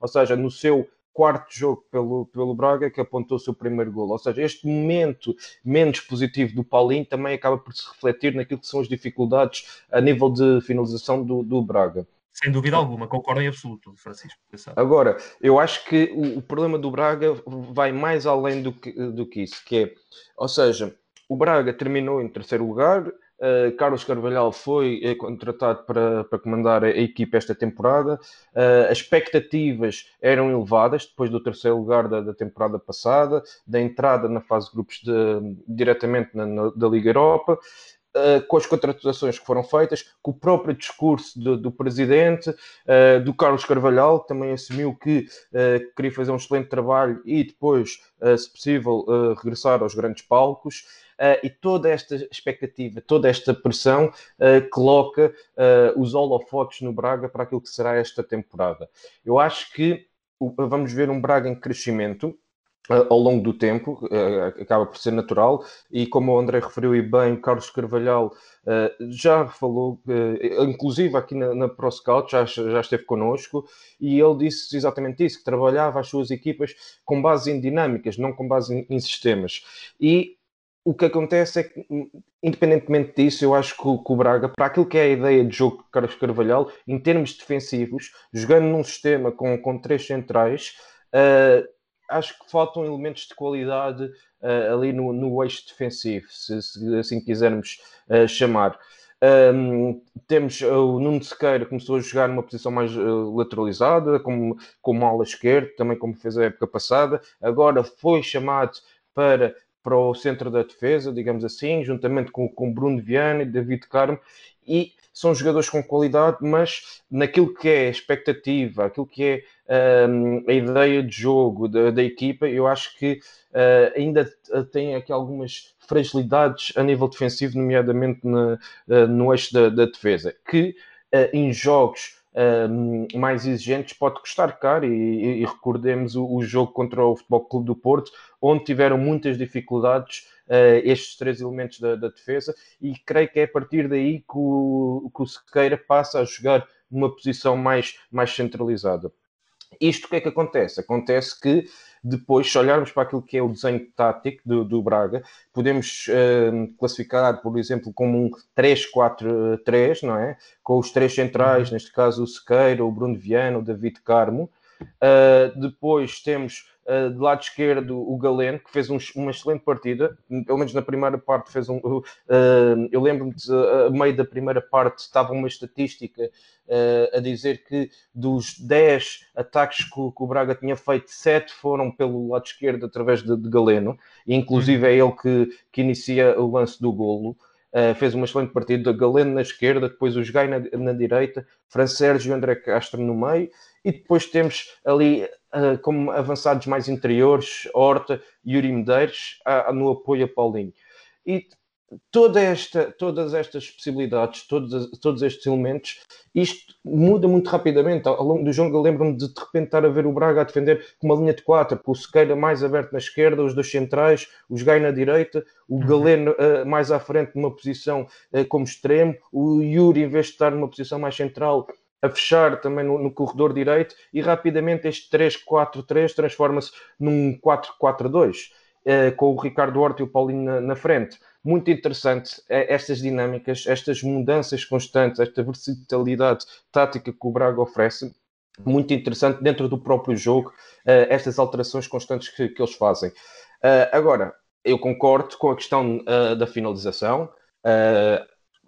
ou 0.00 0.08
seja, 0.08 0.36
no 0.36 0.50
seu 0.50 0.88
quarto 1.14 1.46
jogo 1.56 1.84
pelo, 1.90 2.26
pelo 2.26 2.54
Braga 2.54 2.90
que 2.90 3.00
apontou 3.00 3.36
o 3.36 3.40
seu 3.40 3.54
primeiro 3.54 3.92
gol. 3.92 4.10
Ou 4.10 4.18
seja, 4.18 4.42
este 4.42 4.66
momento 4.66 5.34
menos 5.64 6.00
positivo 6.00 6.56
do 6.56 6.64
Paulinho 6.64 7.06
também 7.06 7.34
acaba 7.34 7.56
por 7.56 7.72
se 7.72 7.88
refletir 7.88 8.34
naquilo 8.34 8.60
que 8.60 8.66
são 8.66 8.80
as 8.80 8.88
dificuldades 8.88 9.82
a 9.90 10.00
nível 10.00 10.28
de 10.28 10.60
finalização 10.62 11.22
do, 11.22 11.44
do 11.44 11.62
Braga. 11.62 12.04
Sem 12.34 12.50
dúvida 12.50 12.76
alguma, 12.76 13.06
concordo 13.06 13.40
em 13.40 13.46
absoluto, 13.46 13.94
Francisco. 13.96 14.40
Agora, 14.74 15.16
eu 15.40 15.58
acho 15.58 15.84
que 15.84 16.12
o, 16.12 16.38
o, 16.38 16.42
problema 16.42 16.76
do 16.76 16.90
Braga 16.90 17.32
vai 17.46 17.92
mais 17.92 18.26
além 18.26 18.60
do 18.60 18.72
que, 18.72 18.92
do 18.92 19.24
que 19.24 19.42
isso, 19.42 19.64
que 19.64 19.84
é, 19.84 19.94
ou 20.36 20.48
seja, 20.48 20.94
o 21.28 21.36
Braga 21.36 21.72
terminou 21.72 22.20
em 22.20 22.28
terceiro 22.28 22.66
lugar, 22.66 23.04
Uh, 23.44 23.76
Carlos 23.76 24.04
Carvalhal 24.04 24.52
foi 24.52 25.02
uh, 25.04 25.16
contratado 25.16 25.82
para, 25.84 26.22
para 26.24 26.38
comandar 26.38 26.84
a, 26.84 26.86
a 26.86 26.98
equipa 26.98 27.36
esta 27.36 27.54
temporada. 27.54 28.14
Uh, 28.54 28.90
as 28.90 28.98
expectativas 28.98 30.08
eram 30.22 30.50
elevadas 30.50 31.04
depois 31.04 31.28
do 31.30 31.42
terceiro 31.42 31.76
lugar 31.76 32.06
da, 32.08 32.20
da 32.20 32.32
temporada 32.32 32.78
passada, 32.78 33.42
da 33.66 33.80
entrada 33.80 34.28
na 34.28 34.40
fase 34.40 34.68
de 34.68 34.72
grupos 34.72 35.00
de, 35.02 35.12
diretamente 35.66 36.30
na, 36.32 36.46
na, 36.46 36.70
da 36.74 36.88
Liga 36.88 37.10
Europa 37.10 37.58
uh, 38.14 38.46
com 38.46 38.56
as 38.56 38.66
contratações 38.66 39.38
que 39.38 39.44
foram 39.44 39.62
feitas, 39.62 40.04
com 40.22 40.30
o 40.30 40.34
próprio 40.34 40.74
discurso 40.74 41.38
do, 41.38 41.56
do 41.56 41.70
presidente, 41.70 42.50
uh, 42.50 43.22
do 43.24 43.34
Carlos 43.34 43.64
Carvalhal, 43.64 44.20
que 44.20 44.28
também 44.28 44.52
assumiu 44.52 44.94
que 44.94 45.26
uh, 45.52 45.94
queria 45.94 46.12
fazer 46.12 46.30
um 46.30 46.36
excelente 46.36 46.68
trabalho 46.68 47.20
e 47.24 47.44
depois, 47.44 48.00
se 48.38 48.50
possível, 48.50 49.04
regressar 49.36 49.82
aos 49.82 49.94
grandes 49.94 50.22
palcos. 50.22 50.86
e 51.42 51.50
toda 51.50 51.90
esta 51.90 52.16
expectativa, 52.30 53.00
toda 53.00 53.28
esta 53.28 53.52
pressão 53.52 54.10
coloca 54.70 55.34
os 55.96 56.14
holofotes 56.14 56.80
no 56.80 56.92
Braga 56.92 57.28
para 57.28 57.42
aquilo 57.42 57.60
que 57.60 57.68
será 57.68 57.96
esta 57.96 58.22
temporada. 58.22 58.88
Eu 59.24 59.38
acho 59.38 59.72
que 59.72 60.06
vamos 60.56 60.92
ver 60.92 61.10
um 61.10 61.20
Braga 61.20 61.48
em 61.48 61.54
crescimento, 61.54 62.36
ao 62.88 63.18
longo 63.18 63.42
do 63.42 63.54
tempo, 63.54 63.98
uh, 64.02 64.60
acaba 64.60 64.84
por 64.84 64.98
ser 64.98 65.10
natural, 65.10 65.64
e 65.90 66.06
como 66.06 66.32
o 66.32 66.38
André 66.38 66.60
referiu 66.60 66.94
e 66.94 67.00
bem, 67.00 67.36
Carlos 67.40 67.70
Carvalhal 67.70 68.34
uh, 68.66 69.10
já 69.10 69.46
falou, 69.46 69.98
uh, 70.06 70.64
inclusive 70.64 71.16
aqui 71.16 71.34
na, 71.34 71.54
na 71.54 71.68
ProScout, 71.68 72.30
já, 72.30 72.44
já 72.44 72.80
esteve 72.80 73.04
connosco, 73.04 73.66
e 73.98 74.20
ele 74.20 74.36
disse 74.36 74.76
exatamente 74.76 75.24
isso, 75.24 75.38
que 75.38 75.44
trabalhava 75.44 76.00
as 76.00 76.08
suas 76.08 76.30
equipas 76.30 76.74
com 77.04 77.22
base 77.22 77.50
em 77.50 77.60
dinâmicas, 77.60 78.18
não 78.18 78.32
com 78.32 78.46
base 78.46 78.74
em, 78.74 78.86
em 78.90 79.00
sistemas. 79.00 79.64
E 79.98 80.36
o 80.84 80.92
que 80.92 81.06
acontece 81.06 81.60
é 81.60 81.62
que, 81.64 81.86
independentemente 82.42 83.14
disso, 83.16 83.42
eu 83.42 83.54
acho 83.54 83.74
que 83.74 83.82
o, 83.86 84.16
Braga, 84.16 84.50
para 84.50 84.66
aquilo 84.66 84.84
que 84.84 84.98
é 84.98 85.04
a 85.04 85.08
ideia 85.08 85.42
de 85.42 85.56
jogo 85.56 85.78
de 85.78 85.90
Carlos 85.90 86.14
Carvalhal, 86.14 86.70
em 86.86 86.98
termos 86.98 87.34
defensivos, 87.34 88.12
jogando 88.30 88.64
num 88.64 88.84
sistema 88.84 89.32
com, 89.32 89.56
com 89.56 89.78
três 89.78 90.06
centrais, 90.06 90.76
uh, 91.14 91.73
acho 92.14 92.38
que 92.38 92.50
faltam 92.50 92.84
elementos 92.84 93.26
de 93.26 93.34
qualidade 93.34 94.04
uh, 94.04 94.74
ali 94.74 94.92
no, 94.92 95.12
no 95.12 95.42
eixo 95.42 95.66
defensivo, 95.66 96.26
se, 96.28 96.62
se 96.62 96.96
assim 96.96 97.20
quisermos 97.20 97.78
uh, 98.08 98.28
chamar. 98.28 98.78
Um, 99.22 100.02
temos 100.26 100.60
o 100.60 101.00
Nuno 101.00 101.22
Sequeira 101.22 101.64
começou 101.64 101.96
a 101.96 102.00
jogar 102.00 102.28
numa 102.28 102.42
posição 102.42 102.70
mais 102.70 102.94
uh, 102.94 103.34
lateralizada, 103.34 104.20
como, 104.20 104.56
como 104.82 105.06
ala 105.06 105.22
esquerda, 105.22 105.70
também 105.76 105.98
como 105.98 106.14
fez 106.14 106.36
a 106.36 106.44
época 106.44 106.66
passada. 106.66 107.20
Agora 107.40 107.82
foi 107.82 108.22
chamado 108.22 108.72
para, 109.14 109.54
para 109.82 109.96
o 109.96 110.14
centro 110.14 110.50
da 110.50 110.62
defesa, 110.62 111.12
digamos 111.12 111.44
assim, 111.44 111.82
juntamente 111.84 112.30
com, 112.30 112.48
com 112.48 112.72
Bruno 112.72 113.00
Viana 113.02 113.42
e 113.42 113.46
David 113.46 113.88
Carmo, 113.88 114.18
e 114.66 114.92
são 115.14 115.32
jogadores 115.32 115.70
com 115.70 115.80
qualidade, 115.80 116.38
mas 116.40 117.00
naquilo 117.08 117.54
que 117.54 117.68
é 117.68 117.88
expectativa, 117.88 118.86
aquilo 118.86 119.06
que 119.06 119.22
é 119.22 119.44
a 120.48 120.52
ideia 120.52 121.02
de 121.02 121.14
jogo 121.16 121.68
da, 121.68 121.92
da 121.92 122.02
equipa, 122.02 122.48
eu 122.48 122.66
acho 122.66 122.98
que 122.98 123.20
uh, 123.52 123.96
ainda 123.96 124.28
tem 124.72 124.96
aqui 124.96 125.12
algumas 125.12 125.74
fragilidades 125.78 126.72
a 126.76 126.82
nível 126.82 127.08
defensivo, 127.08 127.56
nomeadamente 127.56 128.20
na, 128.24 128.54
uh, 128.88 129.06
no 129.06 129.32
eixo 129.32 129.54
da, 129.54 129.68
da 129.68 129.86
defesa, 129.86 130.34
que 130.50 130.74
uh, 131.14 131.30
em 131.32 131.52
jogos 131.52 132.22
mais 133.14 133.46
exigentes 133.46 133.96
pode 133.96 134.20
custar 134.20 134.58
caro 134.58 134.84
e, 134.84 135.42
e 135.42 135.44
recordemos 135.44 136.16
o, 136.16 136.26
o, 136.26 136.42
jogo 136.42 136.72
contra 136.72 137.04
o 137.04 137.14
Futebol 137.14 137.44
Clube 137.44 137.66
do 137.66 137.76
Porto, 137.76 138.10
onde 138.42 138.64
tiveram 138.64 138.98
muitas 138.98 139.38
dificuldades 139.38 140.26
estes 140.84 141.16
três 141.16 141.40
elementos 141.40 141.80
da, 141.80 141.96
da, 141.96 142.08
defesa 142.08 142.54
e 142.80 142.94
creio 142.98 143.28
que 143.28 143.40
é 143.40 143.44
a 143.44 143.48
partir 143.48 143.88
daí 143.88 144.20
que 144.20 144.36
o, 144.36 145.10
que 145.14 145.22
o 145.22 145.26
Sequeira 145.26 145.76
passa 145.76 146.20
a 146.20 146.24
jogar 146.24 146.66
numa 146.90 147.10
posição 147.14 147.56
mais, 147.56 147.98
mais 148.10 148.34
centralizada. 148.34 149.10
Isto 149.80 150.06
o 150.06 150.08
que 150.08 150.16
é 150.16 150.20
que 150.20 150.28
acontece? 150.28 150.80
Acontece 150.80 151.40
que 151.40 151.66
depois, 152.06 152.52
se 152.52 152.58
olharmos 152.58 152.92
para 152.92 153.04
aquilo 153.04 153.22
que 153.22 153.38
é 153.38 153.42
o 153.42 153.48
desenho 153.48 153.86
tático 153.96 154.42
do, 154.44 154.62
do 154.62 154.82
Braga, 154.82 155.22
podemos 155.54 156.06
uh, 156.08 156.70
classificar, 156.78 157.40
por 157.40 157.58
exemplo, 157.58 157.92
como 157.94 158.26
um 158.26 158.30
3-4-3, 158.54 160.02
não 160.02 160.18
é? 160.18 160.36
Com 160.62 160.78
os 160.78 160.90
três 160.90 161.14
centrais, 161.14 161.68
uhum. 161.68 161.74
neste 161.74 161.90
caso 161.90 162.22
o 162.22 162.26
Sequeira, 162.26 162.84
o 162.84 162.92
Bruno 162.92 163.18
Viana, 163.18 163.58
o 163.58 163.62
David 163.62 164.02
Carmo. 164.02 164.50
Uh, 164.82 165.58
depois 165.58 166.20
temos 166.20 166.73
uh, 166.86 167.10
do 167.10 167.20
lado 167.20 167.42
esquerdo 167.42 167.98
o 167.98 168.16
Galeno, 168.16 168.58
que 168.58 168.70
fez 168.70 168.90
um, 168.90 168.98
uma 169.16 169.30
excelente 169.30 169.62
partida, 169.62 170.16
pelo 170.46 170.58
menos 170.58 170.74
na 170.74 170.82
primeira 170.82 171.18
parte 171.18 171.50
fez 171.50 171.68
um. 171.68 171.78
Uh, 171.78 172.02
eu 172.90 173.00
lembro-me 173.00 173.34
de, 173.34 173.52
a 173.52 173.90
meio 173.90 174.16
da 174.16 174.24
primeira 174.24 174.60
parte, 174.60 175.00
estava 175.00 175.32
uma 175.32 175.48
estatística 175.48 176.22
uh, 176.24 177.16
a 177.16 177.20
dizer 177.20 177.64
que 177.64 177.90
dos 178.14 178.58
10 178.58 179.26
ataques 179.34 179.84
que, 179.84 179.90
que, 179.90 180.22
o 180.22 180.26
Braga 180.26 180.54
tinha 180.54 180.76
feito, 180.76 181.10
7 181.10 181.52
foram 181.52 181.90
pelo 181.90 182.28
lado 182.28 182.44
esquerdo 182.44 182.86
através 182.86 183.22
de, 183.22 183.36
de 183.36 183.48
Galeno, 183.48 183.98
e 184.26 184.34
inclusive 184.34 184.86
é 184.86 184.94
ele 184.94 185.12
que, 185.12 185.48
que 185.72 185.80
inicia 185.80 186.38
o 186.38 186.50
lance 186.50 186.80
do 186.80 186.92
golo. 186.92 187.36
Uh, 187.72 187.92
fez 187.96 188.14
uma 188.14 188.24
excelente 188.24 188.52
partida, 188.52 188.92
Galeno 188.92 189.34
na 189.34 189.42
esquerda, 189.42 189.88
depois 189.88 190.16
os 190.16 190.30
Gai 190.30 190.46
na, 190.46 190.60
na 190.78 190.92
direita, 190.92 191.44
Fran 191.68 191.88
Sérgio 191.88 192.30
e 192.30 192.32
André 192.32 192.54
Castro 192.54 193.00
no 193.00 193.16
meio, 193.16 193.50
e 193.84 193.90
depois 193.90 194.26
temos 194.26 194.78
ali 194.84 195.28
como 195.82 196.10
avançados 196.10 196.66
mais 196.66 196.88
interiores, 196.88 197.68
Horta 197.72 198.20
Yuri 198.46 198.72
Medeiros, 198.72 199.38
no 199.72 199.90
apoio 199.90 200.24
a 200.24 200.28
Paulinho. 200.28 200.72
E 201.26 201.46
toda 202.10 202.40
esta, 202.40 202.92
todas 202.98 203.34
estas 203.34 203.70
possibilidades, 203.70 204.46
todos, 204.46 204.90
todos 205.00 205.22
estes 205.22 205.46
elementos, 205.46 206.00
isto 206.34 206.74
muda 206.84 207.28
muito 207.28 207.48
rapidamente. 207.48 208.08
Ao 208.08 208.22
longo 208.22 208.44
do 208.44 208.52
jogo, 208.52 208.76
eu 208.76 208.82
lembro-me 208.82 209.16
de 209.16 209.32
de 209.32 209.40
repente 209.40 209.66
estar 209.66 209.84
a 209.84 209.88
ver 209.88 210.06
o 210.06 210.12
Braga 210.12 210.40
a 210.40 210.44
defender 210.44 210.84
com 210.98 211.06
uma 211.06 211.16
linha 211.16 211.34
de 211.34 211.42
quatro, 211.42 211.78
com 211.78 211.92
o 211.92 211.94
Sequeira 211.94 212.34
mais 212.34 212.64
aberto 212.64 212.92
na 212.92 212.98
esquerda, 212.98 213.42
os 213.42 213.54
dois 213.54 213.70
centrais, 213.70 214.28
os 214.48 214.62
Gai 214.62 214.80
na 214.80 214.90
direita, 214.90 215.44
o 215.68 215.76
uhum. 215.76 215.86
Galeno 215.86 216.32
uh, 216.32 216.66
mais 216.66 216.90
à 216.90 216.98
frente 216.98 217.32
numa 217.34 217.54
posição 217.54 218.06
uh, 218.32 218.44
como 218.46 218.64
extremo, 218.64 219.14
o 219.32 219.60
Yuri, 219.62 220.02
em 220.02 220.08
vez 220.08 220.26
de 220.26 220.32
estar 220.32 220.50
numa 220.50 220.68
posição 220.68 220.98
mais 220.98 221.14
central, 221.14 221.66
a 222.04 222.10
fechar 222.10 222.60
também 222.60 222.84
no, 222.84 222.98
no 222.98 223.10
corredor 223.10 223.54
direito 223.54 223.94
e 224.12 224.20
rapidamente 224.20 224.86
este 224.86 225.08
3-4-3 225.16 226.14
transforma-se 226.14 226.70
num 227.00 227.38
4-4-2 227.40 228.50
eh, 228.84 229.10
com 229.12 229.34
o 229.34 229.40
Ricardo 229.40 229.80
Horta 229.80 230.02
e 230.02 230.04
o 230.04 230.08
Paulinho 230.08 230.44
na, 230.44 230.60
na 230.60 230.76
frente. 230.76 231.18
Muito 231.42 231.70
interessante 231.70 232.42
eh, 232.50 232.66
estas 232.74 232.98
dinâmicas, 232.98 233.64
estas 233.66 234.02
mudanças 234.02 234.62
constantes, 234.66 235.18
esta 235.18 235.42
versatilidade 235.42 236.44
tática 236.70 237.10
que 237.10 237.26
o 237.26 237.32
Braga 237.32 237.62
oferece. 237.62 238.14
Muito 238.64 238.92
interessante 238.92 239.42
dentro 239.42 239.66
do 239.66 239.78
próprio 239.78 240.14
jogo, 240.14 240.52
eh, 240.86 241.06
estas 241.08 241.38
alterações 241.38 241.86
constantes 241.86 242.28
que, 242.28 242.50
que 242.50 242.60
eles 242.60 242.74
fazem. 242.74 243.10
Agora, 243.92 244.34
eu 244.62 244.78
concordo 244.78 245.38
com 245.38 245.50
a 245.50 245.56
questão 245.56 246.04
da 246.38 246.46
finalização. 246.46 247.30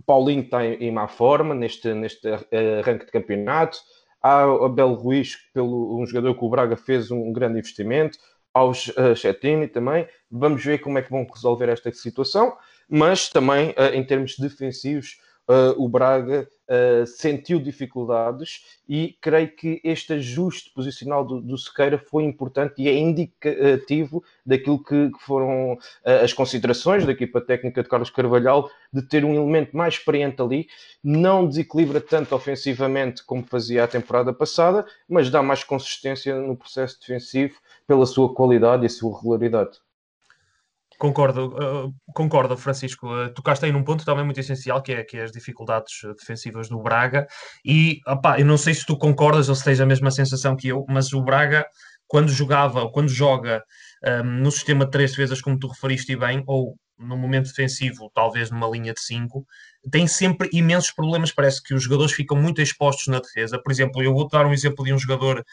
Paulinho 0.06 0.42
está 0.44 0.64
em, 0.64 0.90
má 0.92 1.08
forma 1.08 1.54
neste, 1.54 1.92
neste 1.92 2.28
uh, 2.28 2.38
arranque 2.80 3.06
de 3.06 3.12
campeonato. 3.12 3.78
Há 4.22 4.42
Abel 4.42 4.94
Ruiz, 4.94 5.36
pelo, 5.52 6.00
um 6.00 6.06
jogador 6.06 6.34
que 6.34 6.44
o 6.44 6.48
Braga 6.48 6.76
fez 6.76 7.10
um, 7.10 7.32
grande 7.32 7.58
investimento. 7.58 8.18
aos 8.54 8.88
uh, 8.88 9.14
Chetini 9.14 9.68
também. 9.68 10.08
Vamos 10.30 10.64
ver 10.64 10.78
como 10.78 10.96
é 10.98 11.02
que 11.02 11.10
vão 11.10 11.26
resolver 11.26 11.68
esta 11.68 11.92
situação, 11.92 12.56
mas 12.88 13.28
também 13.28 13.70
uh, 13.70 13.94
em 13.94 14.02
termos 14.02 14.38
defensivos, 14.38 15.18
uh, 15.48 15.82
o 15.82 15.88
Braga 15.88 16.48
uh, 16.68 17.06
sentiu 17.06 17.58
dificuldades 17.58 18.78
e 18.88 19.16
creio 19.20 19.54
que 19.54 19.80
este 19.84 20.14
ajuste 20.14 20.70
posicional 20.72 21.24
do, 21.24 21.40
do 21.40 21.56
Sequeira 21.56 21.98
foi 21.98 22.24
importante 22.24 22.74
e 22.78 22.88
é 22.88 22.98
indicativo 22.98 24.22
daquilo 24.44 24.82
que, 24.82 25.10
que 25.10 25.18
foram 25.20 25.74
uh, 25.74 25.78
as 26.22 26.32
considerações 26.32 27.04
da 27.04 27.12
equipa 27.12 27.40
técnica 27.40 27.82
de 27.82 27.88
Carlos 27.88 28.10
Carvalhal 28.10 28.70
de 28.92 29.02
ter 29.02 29.24
um 29.24 29.34
elemento 29.34 29.76
mais 29.76 29.94
experiente 29.94 30.40
ali, 30.40 30.68
não 31.02 31.46
desequilibra 31.46 32.00
tanto 32.00 32.34
ofensivamente 32.34 33.24
como 33.24 33.42
fazia 33.44 33.84
a 33.84 33.88
temporada 33.88 34.32
passada, 34.32 34.86
mas 35.08 35.30
dá 35.30 35.42
mais 35.42 35.62
consistência 35.62 36.34
no 36.34 36.56
processo 36.56 36.98
defensivo 37.00 37.56
pela 37.86 38.06
sua 38.06 38.32
qualidade 38.32 38.84
e 38.84 38.90
sua 38.90 39.16
regularidade. 39.16 39.85
Concordo, 40.98 41.48
uh, 41.48 41.94
concordo, 42.14 42.56
Francisco. 42.56 43.06
Uh, 43.06 43.32
tocaste 43.34 43.64
aí 43.64 43.72
num 43.72 43.84
ponto 43.84 44.04
também 44.04 44.24
muito 44.24 44.40
essencial, 44.40 44.82
que 44.82 44.92
é, 44.92 45.04
que 45.04 45.18
é 45.18 45.24
as 45.24 45.32
dificuldades 45.32 45.92
defensivas 46.18 46.68
do 46.68 46.82
Braga. 46.82 47.26
E, 47.64 48.00
opá, 48.06 48.38
eu 48.40 48.46
não 48.46 48.56
sei 48.56 48.72
se 48.72 48.86
tu 48.86 48.96
concordas 48.96 49.48
ou 49.48 49.54
se 49.54 49.64
tens 49.64 49.80
a 49.80 49.86
mesma 49.86 50.10
sensação 50.10 50.56
que 50.56 50.68
eu, 50.68 50.84
mas 50.88 51.12
o 51.12 51.22
Braga, 51.22 51.66
quando 52.06 52.30
jogava, 52.30 52.90
quando 52.90 53.08
joga 53.08 53.62
um, 54.04 54.42
no 54.42 54.50
sistema 54.50 54.84
de 54.86 54.90
três 54.90 55.10
defesas, 55.10 55.40
como 55.40 55.58
tu 55.58 55.68
referiste 55.68 56.16
bem, 56.16 56.42
ou 56.46 56.76
no 56.98 57.16
momento 57.16 57.48
defensivo, 57.48 58.10
talvez 58.14 58.50
numa 58.50 58.68
linha 58.68 58.94
de 58.94 59.00
cinco, 59.00 59.46
tem 59.90 60.06
sempre 60.06 60.48
imensos 60.50 60.92
problemas. 60.92 61.30
Parece 61.30 61.62
que 61.62 61.74
os 61.74 61.82
jogadores 61.82 62.12
ficam 62.12 62.38
muito 62.38 62.62
expostos 62.62 63.08
na 63.08 63.20
defesa. 63.20 63.60
Por 63.62 63.70
exemplo, 63.70 64.02
eu 64.02 64.14
vou-te 64.14 64.32
dar 64.32 64.46
um 64.46 64.52
exemplo 64.52 64.84
de 64.84 64.92
um 64.92 64.98
jogador 64.98 65.44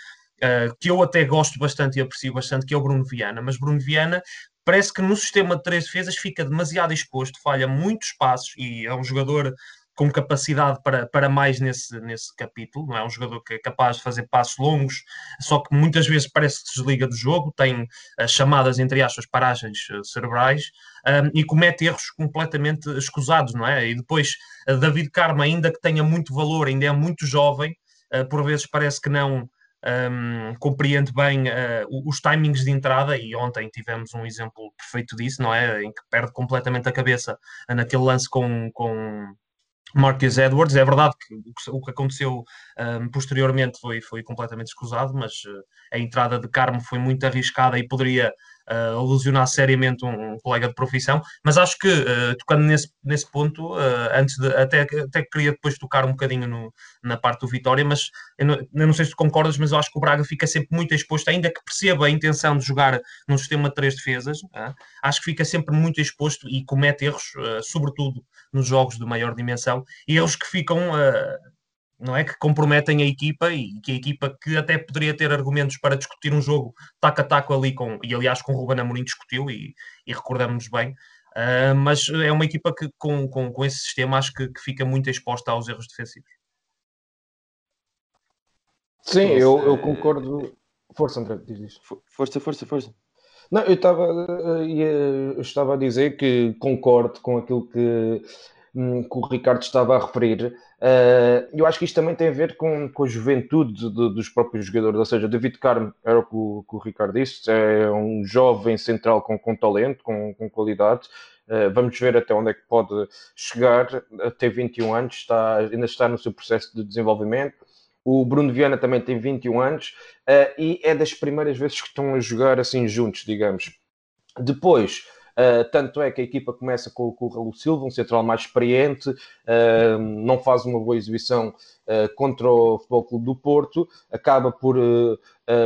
Uh, 0.41 0.75
que 0.77 0.89
eu 0.89 1.01
até 1.01 1.23
gosto 1.23 1.57
bastante 1.57 1.97
e 1.97 2.01
aprecio 2.01 2.33
bastante, 2.33 2.65
que 2.65 2.73
é 2.73 2.77
o 2.77 2.81
Bruno 2.81 3.05
Viana. 3.05 3.41
Mas 3.41 3.57
Bruno 3.57 3.79
Viana 3.79 4.21
parece 4.65 4.93
que 4.93 5.01
no 5.01 5.15
sistema 5.15 5.55
de 5.55 5.63
três 5.63 5.85
defesas 5.85 6.15
fica 6.15 6.43
demasiado 6.45 6.93
exposto, 6.93 7.41
falha 7.41 7.67
muitos 7.67 8.13
passos 8.13 8.53
e 8.57 8.85
é 8.85 8.93
um 8.93 9.03
jogador 9.03 9.53
com 9.95 10.11
capacidade 10.11 10.81
para, 10.83 11.05
para 11.07 11.29
mais 11.29 11.59
nesse, 11.59 11.99
nesse 12.01 12.35
capítulo, 12.35 12.87
não 12.87 12.97
é 12.97 13.05
um 13.05 13.09
jogador 13.09 13.41
que 13.43 13.55
é 13.55 13.59
capaz 13.59 13.97
de 13.97 14.03
fazer 14.03 14.27
passos 14.27 14.57
longos, 14.57 15.03
só 15.39 15.59
que 15.59 15.75
muitas 15.75 16.07
vezes 16.07 16.27
parece 16.27 16.63
que 16.63 16.69
se 16.69 16.75
desliga 16.77 17.07
do 17.07 17.15
jogo, 17.15 17.53
tem 17.55 17.87
as 18.17 18.31
chamadas, 18.31 18.79
entre 18.79 19.01
aspas, 19.01 19.25
paragens 19.27 19.77
eh, 19.91 20.03
cerebrais 20.03 20.71
um, 21.07 21.39
e 21.39 21.43
comete 21.43 21.85
erros 21.85 22.09
completamente 22.11 22.89
escusados, 22.97 23.53
não 23.53 23.67
é? 23.67 23.87
E 23.87 23.95
depois 23.95 24.35
eh, 24.67 24.75
David 24.75 25.11
Carmo, 25.11 25.41
ainda 25.41 25.71
que 25.71 25.79
tenha 25.79 26.03
muito 26.03 26.33
valor, 26.33 26.67
ainda 26.67 26.85
é 26.85 26.91
muito 26.91 27.25
jovem, 27.25 27.75
uh, 28.13 28.27
por 28.27 28.43
vezes 28.43 28.65
parece 28.65 28.99
que 28.99 29.09
não 29.09 29.47
um, 29.85 30.55
compreende 30.59 31.11
bem 31.13 31.43
uh, 31.49 32.07
os 32.07 32.19
timings 32.19 32.63
de 32.63 32.71
entrada 32.71 33.17
e 33.17 33.35
ontem 33.35 33.69
tivemos 33.69 34.13
um 34.13 34.25
exemplo 34.25 34.73
perfeito 34.77 35.15
disso, 35.15 35.41
não 35.41 35.53
é? 35.53 35.83
Em 35.83 35.91
que 35.91 36.01
perde 36.09 36.31
completamente 36.31 36.87
a 36.87 36.91
cabeça 36.91 37.37
naquele 37.69 38.03
lance 38.03 38.29
com, 38.29 38.71
com 38.73 39.33
Marcus 39.93 40.37
Edwards. 40.37 40.75
É 40.75 40.83
verdade 40.83 41.13
que 41.19 41.69
o 41.69 41.81
que 41.81 41.91
aconteceu 41.91 42.43
um, 42.79 43.09
posteriormente 43.09 43.79
foi, 43.79 44.01
foi 44.01 44.23
completamente 44.23 44.67
escusado, 44.67 45.13
mas 45.13 45.33
uh, 45.45 45.63
a 45.91 45.99
entrada 45.99 46.39
de 46.39 46.47
Carmo 46.47 46.81
foi 46.81 46.99
muito 46.99 47.25
arriscada 47.25 47.77
e 47.77 47.87
poderia 47.87 48.33
uh, 48.69 48.97
alusionar 48.97 49.47
seriamente 49.47 50.05
um, 50.05 50.33
um, 50.33 50.37
colega 50.39 50.67
de 50.67 50.73
profissão, 50.73 51.21
mas 51.43 51.57
acho 51.57 51.77
que, 51.77 51.87
uh, 51.87 52.35
tocando 52.39 52.63
nesse, 52.63 52.89
nesse 53.03 53.29
ponto, 53.29 53.73
uh, 53.73 54.09
antes 54.13 54.37
de, 54.37 54.47
até, 54.55 54.81
até 54.81 55.23
queria 55.23 55.51
depois 55.51 55.77
tocar 55.77 56.05
um 56.05 56.11
bocadinho 56.11 56.47
no, 56.47 56.73
na 57.03 57.17
parte 57.17 57.41
do 57.41 57.47
Vitória, 57.47 57.83
mas 57.83 58.09
eu 58.37 58.45
não, 58.45 58.55
eu 58.55 58.87
não, 58.87 58.93
sei 58.93 59.05
se 59.05 59.11
tu 59.11 59.17
concordas, 59.17 59.57
mas 59.57 59.71
eu 59.71 59.77
acho 59.77 59.91
que 59.91 59.97
o 59.97 60.01
Braga 60.01 60.23
fica 60.23 60.47
sempre 60.47 60.69
muito 60.71 60.93
exposto, 60.93 61.29
ainda 61.29 61.49
que 61.49 61.63
perceba 61.63 62.05
a 62.05 62.09
intenção 62.09 62.57
de 62.57 62.65
jogar 62.65 62.99
num 63.27 63.37
sistema 63.37 63.69
de 63.69 63.75
três 63.75 63.95
defesas, 63.95 64.39
acho 65.01 65.19
que 65.19 65.25
fica 65.25 65.45
sempre 65.45 65.75
muito 65.75 65.99
exposto 66.01 66.47
e 66.49 66.63
comete 66.65 67.05
erros, 67.05 67.33
sobretudo 67.63 68.23
nos 68.51 68.67
jogos 68.67 68.97
de 68.97 69.05
maior 69.05 69.35
dimensão, 69.35 69.83
erros 70.07 70.35
que 70.35 70.45
ficam 70.45 70.91
não 72.03 72.15
é? 72.15 72.23
Que 72.23 72.37
comprometem 72.37 73.01
a 73.01 73.05
equipa 73.05 73.51
e 73.53 73.79
que 73.79 73.91
a 73.93 73.95
equipa 73.95 74.37
que 74.41 74.57
até 74.57 74.77
poderia 74.77 75.15
ter 75.15 75.31
argumentos 75.31 75.77
para 75.77 75.95
discutir 75.95 76.33
um 76.33 76.41
jogo 76.41 76.73
taco 76.99 77.21
a 77.21 77.23
taco 77.23 77.53
ali 77.53 77.73
com, 77.73 77.97
e 78.03 78.13
aliás 78.13 78.41
com 78.41 78.53
o 78.53 78.57
Ruben 78.57 78.81
Amorim 78.81 79.03
discutiu 79.03 79.49
e, 79.49 79.73
e 80.05 80.13
recordamos 80.13 80.67
bem, 80.67 80.91
uh, 80.91 81.73
mas 81.75 82.09
é 82.09 82.31
uma 82.31 82.45
equipa 82.45 82.73
que 82.75 82.89
com, 82.97 83.27
com, 83.27 83.51
com 83.51 83.65
esse 83.65 83.79
sistema 83.79 84.17
acho 84.17 84.33
que, 84.33 84.49
que, 84.49 84.59
fica 84.59 84.83
muito 84.83 85.09
exposta 85.09 85.51
aos 85.51 85.69
erros 85.69 85.87
defensivos. 85.87 86.29
Sim, 89.01 89.27
eu, 89.27 89.59
eu 89.59 89.77
concordo. 89.77 90.55
Força, 90.95 91.19
André, 91.19 91.37
diz 91.45 91.59
isso. 91.59 91.81
Força, 92.05 92.39
força, 92.39 92.65
força. 92.65 92.93
Não, 93.51 93.61
eu 93.63 93.73
estava, 93.73 94.05
eu 94.05 95.41
estava 95.41 95.73
a 95.73 95.77
dizer 95.77 96.17
que 96.17 96.53
concordo 96.59 97.19
com 97.19 97.37
aquilo 97.37 97.67
que 97.67 98.21
Hum, 98.75 99.03
que 99.03 99.17
o 99.17 99.27
Ricardo 99.27 99.61
estava 99.61 99.95
a 99.95 100.03
referir, 100.03 100.47
uh, 100.47 101.47
eu 101.53 101.63
acho 101.67 101.77
que 101.77 101.85
isto 101.85 101.93
também 101.93 102.15
tem 102.15 102.29
a 102.29 102.31
ver 102.31 102.57
com, 102.57 102.89
com 102.89 103.03
a 103.03 103.07
juventude 103.07 103.87
de, 103.87 104.13
dos 104.15 104.29
próprios 104.29 104.65
jogadores, 104.65 104.97
ou 104.97 105.05
seja, 105.05 105.27
David 105.27 105.59
Carmo 105.59 105.93
era 106.03 106.17
o 106.17 106.25
que 106.25 106.35
o, 106.35 106.65
que 106.67 106.75
o 106.75 106.79
Ricardo 106.79 107.13
disse, 107.13 107.51
é 107.51 107.91
um 107.91 108.25
jovem 108.25 108.75
central 108.75 109.21
com, 109.21 109.37
com 109.37 109.55
talento, 109.55 110.03
com, 110.03 110.33
com 110.33 110.49
qualidade, 110.49 111.07
uh, 111.47 111.71
vamos 111.71 111.99
ver 111.99 112.17
até 112.17 112.33
onde 112.33 112.49
é 112.49 112.53
que 112.55 112.63
pode 112.67 113.07
chegar, 113.35 114.03
até 114.23 114.49
21 114.49 114.91
anos, 114.91 115.17
está, 115.17 115.57
ainda 115.57 115.85
está 115.85 116.07
no 116.07 116.17
seu 116.17 116.33
processo 116.33 116.75
de 116.75 116.83
desenvolvimento, 116.83 117.63
o 118.03 118.25
Bruno 118.25 118.51
Viana 118.51 118.75
também 118.75 118.99
tem 118.99 119.19
21 119.19 119.61
anos 119.61 119.95
uh, 120.27 120.51
e 120.59 120.81
é 120.83 120.95
das 120.95 121.13
primeiras 121.13 121.59
vezes 121.59 121.79
que 121.79 121.89
estão 121.89 122.15
a 122.15 122.19
jogar 122.19 122.59
assim 122.59 122.87
juntos, 122.87 123.23
digamos. 123.23 123.71
Depois, 124.39 125.05
Uh, 125.33 125.63
tanto 125.71 126.01
é 126.01 126.11
que 126.11 126.21
a 126.21 126.23
equipa 126.23 126.53
começa 126.53 126.91
com, 126.91 127.11
com 127.11 127.25
o 127.25 127.29
Raul 127.29 127.53
Silva, 127.53 127.85
um 127.85 127.91
central 127.91 128.21
mais 128.21 128.41
experiente, 128.41 129.09
uh, 129.09 129.97
não 129.97 130.37
faz 130.37 130.63
uma 130.65 130.79
boa 130.79 130.95
exibição 130.95 131.49
uh, 131.49 132.13
contra 132.15 132.47
o 132.49 132.77
Futebol 132.77 133.03
Clube 133.03 133.25
do 133.25 133.35
Porto, 133.35 133.89
acaba 134.11 134.51
por, 134.51 134.77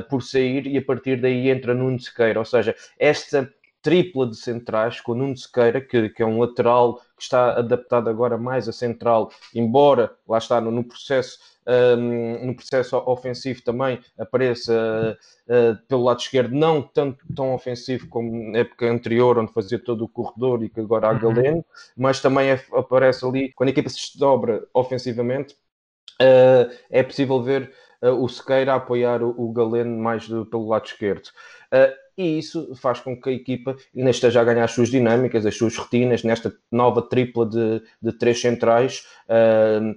por 0.10 0.24
sair 0.24 0.66
e 0.66 0.78
a 0.78 0.82
partir 0.82 1.22
daí 1.22 1.50
entra 1.50 1.74
Nuno 1.74 2.00
Sequeira. 2.00 2.40
Ou 2.40 2.46
seja, 2.46 2.76
esta 2.98 3.54
tripla 3.88 4.28
de 4.28 4.36
centrais 4.36 5.00
com 5.00 5.14
o 5.14 5.16
Nuno 5.16 5.38
Sequeira, 5.38 5.80
que, 5.80 6.10
que 6.10 6.22
é 6.22 6.26
um 6.26 6.42
lateral 6.42 6.98
que 7.16 7.24
está 7.24 7.58
adaptado 7.58 8.10
agora 8.10 8.38
mais 8.38 8.68
a 8.68 8.74
central, 8.74 9.32
embora 9.56 10.14
lá 10.28 10.38
está 10.38 10.60
no, 10.60 10.70
no 10.70 10.84
processo 10.84 11.40
um, 11.98 12.48
no 12.48 12.56
processo 12.56 12.98
ofensivo 12.98 13.62
também 13.62 14.00
apareça 14.18 15.18
uh, 15.48 15.88
pelo 15.88 16.04
lado 16.04 16.20
esquerdo, 16.20 16.54
não 16.54 16.82
tanto 16.82 17.26
tão 17.34 17.54
ofensivo 17.54 18.10
como 18.10 18.52
na 18.52 18.60
época 18.60 18.90
anterior, 18.90 19.38
onde 19.38 19.54
fazia 19.54 19.80
todo 19.80 20.04
o 20.04 20.10
corredor 20.10 20.64
e 20.64 20.70
que 20.70 20.82
agora 20.82 21.08
há 21.08 21.12
uhum. 21.14 21.20
Galeno, 21.20 21.66
mas 21.96 22.22
também 22.22 22.50
é, 22.50 22.62
aparece 22.74 23.26
ali, 23.26 23.54
quando 23.54 23.70
a 23.70 23.72
equipa 23.72 23.90
se 23.90 23.98
desdobra 23.98 24.66
ofensivamente, 24.74 25.56
uh, 26.22 26.74
é 26.90 27.04
possível 27.04 27.42
ver 27.42 27.74
uh, 28.02 28.12
o 28.12 28.28
Sequeira 28.28 28.74
a 28.74 28.76
apoiar 28.76 29.24
o, 29.24 29.30
o 29.38 29.52
Galeno 29.54 29.98
mais 29.98 30.28
do, 30.28 30.46
pelo 30.46 30.68
lado 30.68 30.86
esquerdo. 30.86 31.30
E 32.18 32.40
isso 32.40 32.74
faz 32.76 33.00
com 33.00 33.16
que 33.16 33.30
a 33.30 33.32
equipa 33.32 33.76
ainda 33.96 34.10
esteja 34.10 34.42
a 34.42 34.44
ganhar 34.44 34.64
as 34.64 34.72
suas 34.72 34.90
dinâmicas, 34.90 35.46
as 35.46 35.56
suas 35.56 35.78
rotinas, 35.78 36.24
nesta 36.24 36.52
nova 36.72 37.00
tripla 37.00 37.46
de, 37.46 37.84
de 38.02 38.12
três 38.18 38.42
centrais. 38.42 39.06
Uh, 39.30 39.94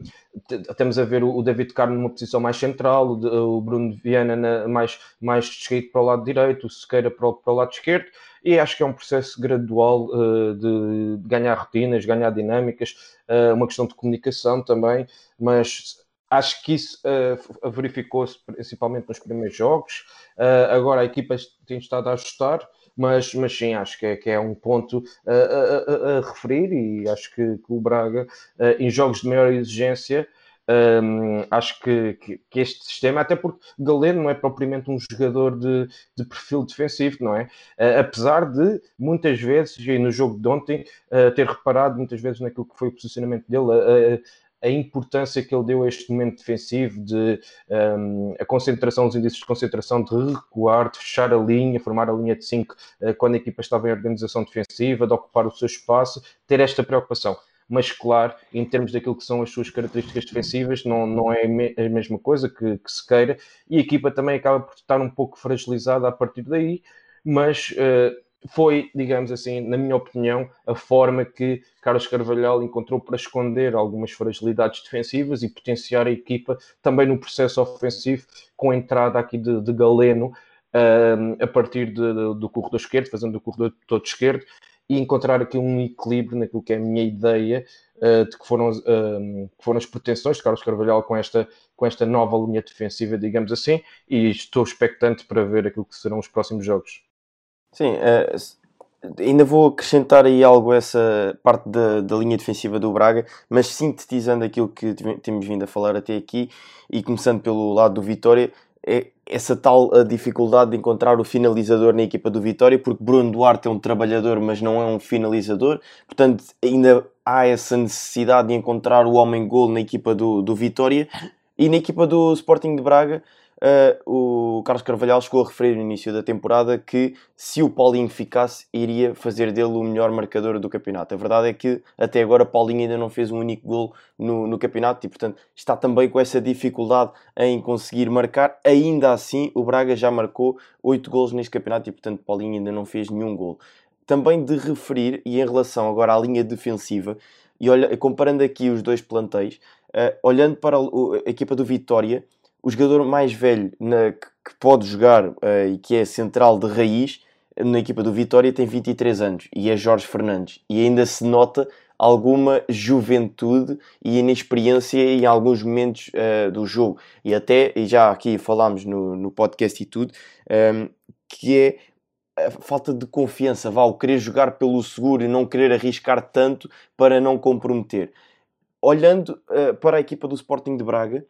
temos 0.74 0.98
a 0.98 1.04
ver 1.04 1.24
o 1.24 1.42
David 1.42 1.72
Carmo 1.72 1.94
numa 1.94 2.10
posição 2.10 2.38
mais 2.38 2.58
central, 2.58 3.12
o 3.12 3.60
Bruno 3.62 3.96
Viana 4.04 4.36
na, 4.36 4.68
mais, 4.68 4.98
mais 5.18 5.46
descaído 5.46 5.90
para 5.90 6.00
o 6.02 6.04
lado 6.04 6.24
direito, 6.24 6.66
o 6.66 6.70
Sequeira 6.70 7.10
para 7.10 7.26
o, 7.26 7.32
para 7.32 7.52
o 7.54 7.56
lado 7.56 7.72
esquerdo, 7.72 8.06
e 8.44 8.58
acho 8.58 8.76
que 8.76 8.82
é 8.82 8.86
um 8.86 8.92
processo 8.92 9.40
gradual 9.40 10.06
uh, 10.10 10.54
de, 10.54 11.26
ganhar 11.26 11.54
rotinas, 11.54 12.04
ganhar 12.04 12.30
dinâmicas, 12.30 13.16
uh, 13.30 13.54
uma 13.54 13.66
questão 13.66 13.86
de 13.86 13.94
comunicação 13.94 14.62
também, 14.62 15.06
mas 15.38 15.96
acho 16.30 16.62
que 16.62 16.74
isso 16.74 16.98
uh, 17.04 17.70
verificou-se 17.70 18.38
principalmente 18.46 19.08
nos 19.08 19.18
primeiros 19.18 19.56
jogos. 19.56 20.06
Uh, 20.38 20.70
agora 20.70 21.00
a 21.00 21.04
equipa 21.04 21.36
tem 21.66 21.78
estado 21.78 22.08
a 22.08 22.12
ajustar, 22.12 22.66
mas, 22.96 23.34
mas 23.34 23.56
sim, 23.56 23.74
acho 23.74 23.98
que 23.98 24.06
é, 24.06 24.16
que 24.16 24.30
é 24.30 24.38
um 24.38 24.54
ponto 24.54 25.02
a, 25.26 25.32
a, 25.32 26.18
a 26.18 26.20
referir 26.20 26.72
e 26.72 27.08
acho 27.08 27.34
que, 27.34 27.58
que 27.58 27.72
o 27.72 27.80
Braga, 27.80 28.26
uh, 28.58 28.64
em 28.78 28.90
jogos 28.90 29.22
de 29.22 29.28
maior 29.28 29.52
exigência, 29.52 30.28
um, 31.02 31.44
acho 31.50 31.80
que, 31.80 32.14
que, 32.14 32.40
que, 32.48 32.60
este 32.60 32.84
sistema, 32.84 33.22
até 33.22 33.34
porque 33.34 33.58
Galeno 33.78 34.22
não 34.22 34.30
é 34.30 34.34
propriamente 34.34 34.88
um 34.88 34.98
jogador 34.98 35.58
de, 35.58 35.88
de 36.16 36.24
perfil 36.24 36.64
defensivo, 36.64 37.24
não 37.24 37.34
é? 37.34 37.44
Uh, 37.78 38.00
apesar 38.00 38.44
de 38.44 38.80
muitas 38.96 39.40
vezes, 39.40 39.78
e 39.78 39.98
no 39.98 40.12
jogo 40.12 40.38
de 40.38 40.46
ontem, 40.46 40.84
uh, 41.10 41.34
ter 41.34 41.46
reparado 41.46 41.96
muitas 41.96 42.20
vezes 42.20 42.40
naquilo 42.40 42.66
que 42.66 42.78
foi 42.78 42.88
o 42.88 42.92
posicionamento 42.92 43.46
dele, 43.48 44.22
a 44.62 44.68
importância 44.68 45.42
que 45.42 45.54
ele 45.54 45.64
deu 45.64 45.82
a 45.82 45.88
este 45.88 46.10
momento 46.10 46.38
defensivo, 46.38 47.00
de 47.02 47.40
um, 47.68 48.34
a 48.38 48.44
concentração, 48.44 49.06
os 49.06 49.14
índices 49.14 49.38
de 49.38 49.46
concentração, 49.46 50.02
de 50.02 50.14
recuar, 50.34 50.90
de 50.90 50.98
fechar 50.98 51.32
a 51.32 51.36
linha, 51.36 51.80
formar 51.80 52.10
a 52.10 52.12
linha 52.12 52.36
de 52.36 52.44
5 52.44 52.74
uh, 52.74 53.14
quando 53.14 53.34
a 53.34 53.36
equipa 53.38 53.60
estava 53.60 53.88
em 53.88 53.92
organização 53.92 54.44
defensiva, 54.44 55.06
de 55.06 55.12
ocupar 55.12 55.46
o 55.46 55.50
seu 55.50 55.66
espaço, 55.66 56.22
ter 56.46 56.60
esta 56.60 56.82
preocupação. 56.82 57.36
Mas, 57.68 57.92
claro, 57.92 58.34
em 58.52 58.64
termos 58.64 58.90
daquilo 58.90 59.16
que 59.16 59.24
são 59.24 59.42
as 59.42 59.50
suas 59.50 59.70
características 59.70 60.24
defensivas, 60.24 60.84
não, 60.84 61.06
não 61.06 61.32
é 61.32 61.44
a 61.44 61.88
mesma 61.88 62.18
coisa 62.18 62.48
que, 62.48 62.78
que 62.78 62.90
se 62.90 63.06
queira, 63.06 63.38
e 63.68 63.78
a 63.78 63.80
equipa 63.80 64.10
também 64.10 64.36
acaba 64.36 64.60
por 64.60 64.74
estar 64.74 65.00
um 65.00 65.08
pouco 65.08 65.38
fragilizada 65.38 66.08
a 66.08 66.12
partir 66.12 66.42
daí. 66.42 66.82
mas 67.24 67.70
uh, 67.72 68.29
foi, 68.48 68.90
digamos 68.94 69.30
assim, 69.30 69.60
na 69.60 69.76
minha 69.76 69.96
opinião, 69.96 70.48
a 70.66 70.74
forma 70.74 71.24
que 71.24 71.62
Carlos 71.82 72.06
Carvalhal 72.06 72.62
encontrou 72.62 72.98
para 72.98 73.16
esconder 73.16 73.74
algumas 73.74 74.12
fragilidades 74.12 74.82
defensivas 74.82 75.42
e 75.42 75.48
potenciar 75.48 76.06
a 76.06 76.10
equipa 76.10 76.56
também 76.80 77.06
no 77.06 77.18
processo 77.18 77.60
ofensivo, 77.60 78.26
com 78.56 78.70
a 78.70 78.76
entrada 78.76 79.18
aqui 79.18 79.36
de, 79.36 79.60
de 79.60 79.72
Galeno 79.72 80.28
uh, 80.28 81.42
a 81.42 81.46
partir 81.46 81.86
de, 81.86 82.14
de, 82.14 82.40
do 82.40 82.48
corredor 82.48 82.80
esquerdo, 82.80 83.10
fazendo 83.10 83.36
o 83.36 83.40
corredor 83.40 83.74
todo 83.86 84.04
esquerdo, 84.04 84.44
e 84.88 84.98
encontrar 84.98 85.40
aqui 85.42 85.56
um 85.56 85.80
equilíbrio 85.80 86.38
naquilo 86.38 86.62
que 86.62 86.72
é 86.72 86.76
a 86.76 86.80
minha 86.80 87.04
ideia 87.04 87.64
uh, 87.96 88.24
de 88.24 88.38
que 88.38 88.46
foram, 88.46 88.72
que 88.72 89.64
foram 89.64 89.78
as 89.78 89.86
pretensões 89.86 90.38
de 90.38 90.42
Carlos 90.42 90.62
Carvalhal 90.62 91.02
com 91.02 91.14
esta, 91.14 91.46
com 91.76 91.86
esta 91.86 92.06
nova 92.06 92.38
linha 92.38 92.62
defensiva, 92.62 93.18
digamos 93.18 93.52
assim, 93.52 93.82
e 94.08 94.30
estou 94.30 94.62
expectante 94.62 95.26
para 95.26 95.44
ver 95.44 95.66
aquilo 95.66 95.84
que 95.84 95.94
serão 95.94 96.18
os 96.18 96.26
próximos 96.26 96.64
jogos. 96.64 97.09
Sim, 97.72 97.92
uh, 97.92 98.60
ainda 99.18 99.44
vou 99.44 99.68
acrescentar 99.68 100.26
aí 100.26 100.42
algo 100.42 100.72
a 100.72 100.76
essa 100.76 101.38
parte 101.42 101.68
da, 101.68 102.00
da 102.00 102.16
linha 102.16 102.36
defensiva 102.36 102.78
do 102.78 102.92
Braga, 102.92 103.26
mas 103.48 103.68
sintetizando 103.68 104.44
aquilo 104.44 104.68
que 104.68 104.94
temos 105.22 105.46
vindo 105.46 105.62
a 105.62 105.66
falar 105.66 105.96
até 105.96 106.16
aqui 106.16 106.50
e 106.90 107.02
começando 107.02 107.40
pelo 107.40 107.72
lado 107.72 107.94
do 107.94 108.02
Vitória, 108.02 108.52
é 108.86 109.08
essa 109.26 109.54
tal 109.54 109.90
dificuldade 110.04 110.72
de 110.72 110.76
encontrar 110.76 111.20
o 111.20 111.24
finalizador 111.24 111.94
na 111.94 112.02
equipa 112.02 112.28
do 112.28 112.40
Vitória, 112.40 112.78
porque 112.78 113.02
Bruno 113.02 113.30
Duarte 113.30 113.68
é 113.68 113.70
um 113.70 113.78
trabalhador, 113.78 114.40
mas 114.40 114.60
não 114.60 114.80
é 114.82 114.84
um 114.86 114.98
finalizador, 114.98 115.80
portanto, 116.06 116.42
ainda 116.62 117.06
há 117.24 117.46
essa 117.46 117.76
necessidade 117.76 118.48
de 118.48 118.54
encontrar 118.54 119.06
o 119.06 119.12
homem-gol 119.12 119.68
na 119.68 119.80
equipa 119.80 120.14
do, 120.14 120.42
do 120.42 120.54
Vitória 120.54 121.08
e 121.56 121.68
na 121.68 121.76
equipa 121.76 122.06
do 122.06 122.32
Sporting 122.32 122.74
de 122.74 122.82
Braga 122.82 123.22
uh, 123.62 124.58
o 124.58 124.62
Carlos 124.62 124.82
Carvalhal 124.82 125.20
chegou 125.20 125.42
a 125.44 125.48
referir 125.48 125.74
no 125.74 125.82
início 125.82 126.12
da 126.12 126.22
temporada 126.22 126.78
que 126.78 127.14
se 127.36 127.62
o 127.62 127.70
Paulinho 127.70 128.08
ficasse, 128.08 128.66
iria 128.72 129.14
fazer 129.14 129.52
dele 129.52 129.72
o 129.72 129.82
melhor 129.82 130.10
marcador 130.10 130.58
do 130.58 130.68
campeonato. 130.68 131.14
A 131.14 131.16
verdade 131.16 131.48
é 131.48 131.52
que 131.52 131.82
até 131.96 132.22
agora 132.22 132.44
Paulinho 132.44 132.80
ainda 132.80 132.98
não 132.98 133.08
fez 133.08 133.30
um 133.30 133.38
único 133.38 133.66
gol 133.66 133.94
no, 134.18 134.46
no 134.46 134.58
campeonato 134.58 135.06
e, 135.06 135.08
portanto, 135.08 135.40
está 135.54 135.76
também 135.76 136.08
com 136.08 136.18
essa 136.18 136.40
dificuldade 136.40 137.12
em 137.36 137.60
conseguir 137.60 138.10
marcar. 138.10 138.58
Ainda 138.64 139.12
assim, 139.12 139.50
o 139.54 139.62
Braga 139.64 139.94
já 139.96 140.10
marcou 140.10 140.58
8 140.82 141.10
gols 141.10 141.32
neste 141.32 141.50
campeonato 141.50 141.88
e, 141.88 141.92
portanto, 141.92 142.22
Paulinho 142.24 142.54
ainda 142.54 142.72
não 142.72 142.84
fez 142.84 143.10
nenhum 143.10 143.36
gol. 143.36 143.58
Também 144.06 144.44
de 144.44 144.56
referir, 144.56 145.22
e 145.24 145.40
em 145.40 145.44
relação 145.44 145.88
agora 145.88 146.14
à 146.14 146.18
linha 146.18 146.42
defensiva, 146.42 147.16
e 147.60 147.68
olha, 147.68 147.94
comparando 147.96 148.42
aqui 148.42 148.70
os 148.70 148.82
dois 148.82 149.00
plantéis, 149.00 149.60
uh, 149.90 150.16
olhando 150.22 150.56
para 150.56 150.76
a, 150.76 150.80
a 150.80 151.30
equipa 151.30 151.54
do 151.54 151.64
Vitória, 151.64 152.24
o 152.62 152.70
jogador 152.70 153.04
mais 153.04 153.32
velho 153.32 153.72
na, 153.78 154.12
que, 154.12 154.54
pode 154.58 154.86
jogar 154.86 155.28
uh, 155.28 155.34
e 155.72 155.78
que 155.78 155.94
é 155.94 156.04
central 156.04 156.58
de 156.58 156.66
raiz 156.66 157.20
na 157.58 157.78
equipa 157.78 158.02
do 158.02 158.12
Vitória 158.12 158.52
tem 158.52 158.66
23 158.66 159.20
anos 159.20 159.48
e 159.54 159.70
é 159.70 159.76
Jorge 159.76 160.06
Fernandes. 160.06 160.60
E 160.68 160.80
ainda 160.80 161.04
se 161.06 161.24
nota 161.24 161.68
alguma 161.98 162.62
juventude 162.68 163.78
e 164.02 164.18
inexperiência 164.18 164.98
em 164.98 165.26
alguns 165.26 165.62
momentos 165.62 166.10
uh, 166.14 166.50
do 166.50 166.64
jogo. 166.64 166.98
E 167.24 167.34
até, 167.34 167.72
e 167.76 167.86
já 167.86 168.10
aqui 168.10 168.38
falámos 168.38 168.84
no, 168.84 169.14
no 169.14 169.30
podcast 169.30 169.82
e 169.82 169.86
tudo, 169.86 170.12
um, 170.50 170.54
ehm, 170.54 170.88
que 171.28 171.58
é 171.58 171.78
a 172.46 172.50
falta 172.50 172.94
de 172.94 173.06
confiança, 173.06 173.70
vá, 173.70 173.84
o 173.84 173.94
querer 173.94 174.18
jogar 174.18 174.52
pelo 174.52 174.82
seguro 174.82 175.22
e 175.22 175.28
não 175.28 175.44
querer 175.44 175.72
arriscar 175.72 176.22
tanto 176.22 176.70
para 176.96 177.20
não 177.20 177.36
comprometer. 177.36 178.12
Olhando 178.80 179.38
uh, 179.50 179.74
para 179.74 179.98
a 179.98 180.00
equipa 180.00 180.26
do 180.26 180.34
Sporting 180.34 180.78
de 180.78 180.84
Braga, 180.84 181.26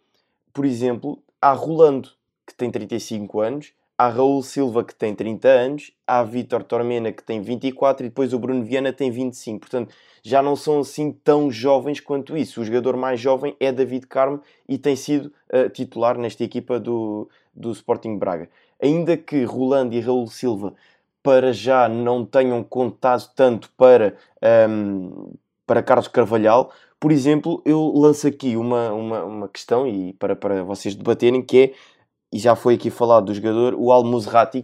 por 0.52 0.64
exemplo, 0.64 1.22
há 1.40 1.52
Rolando, 1.52 2.10
que 2.46 2.54
tem 2.54 2.70
35 2.70 3.40
anos, 3.40 3.72
há 4.00 4.08
Raul 4.08 4.42
Silva, 4.42 4.82
que 4.82 4.94
tem 4.94 5.14
30 5.14 5.46
anos, 5.46 5.92
há 6.06 6.22
Vítor 6.22 6.64
Tormena, 6.64 7.12
que 7.12 7.22
tem 7.22 7.40
24 7.40 8.06
e 8.06 8.08
depois 8.08 8.32
o 8.32 8.38
Bruno 8.38 8.64
Viana 8.64 8.94
tem 8.94 9.10
25. 9.10 9.60
Portanto, 9.60 9.94
já 10.22 10.42
não 10.42 10.56
são 10.56 10.80
assim 10.80 11.12
tão 11.12 11.50
jovens 11.50 12.00
quanto 12.00 12.34
isso. 12.34 12.60
O 12.60 12.64
jogador 12.64 12.96
mais 12.96 13.20
jovem 13.20 13.54
é 13.60 13.70
David 13.70 14.06
Carmo 14.06 14.40
e 14.66 14.78
tem 14.78 14.96
sido 14.96 15.32
uh, 15.52 15.68
titular 15.68 16.16
nesta 16.16 16.42
equipa 16.42 16.80
do, 16.80 17.28
do 17.54 17.72
Sporting 17.72 18.16
Braga. 18.16 18.48
Ainda 18.82 19.18
que 19.18 19.44
Rolando 19.44 19.94
e 19.94 20.00
Raul 20.00 20.26
Silva 20.28 20.74
para 21.22 21.52
já 21.52 21.86
não 21.86 22.24
tenham 22.24 22.64
contado 22.64 23.30
tanto 23.36 23.70
para, 23.76 24.16
um, 24.42 24.46
ehm, 24.46 25.32
para 25.66 25.82
Carlos 25.82 26.08
Carvalhal, 26.08 26.72
por 27.00 27.10
exemplo, 27.10 27.62
eu 27.64 27.92
lanço 27.96 28.28
aqui 28.28 28.56
uma, 28.56 28.92
uma, 28.92 29.24
uma 29.24 29.48
questão 29.48 29.88
e 29.88 30.12
para, 30.12 30.36
para 30.36 30.62
vocês 30.62 30.94
debaterem, 30.94 31.40
que 31.40 31.58
é, 31.58 31.72
e 32.30 32.38
já 32.38 32.54
foi 32.54 32.74
aqui 32.74 32.90
falado 32.90 33.26
do 33.26 33.34
jogador, 33.34 33.74
o 33.74 33.90
Al 33.90 34.04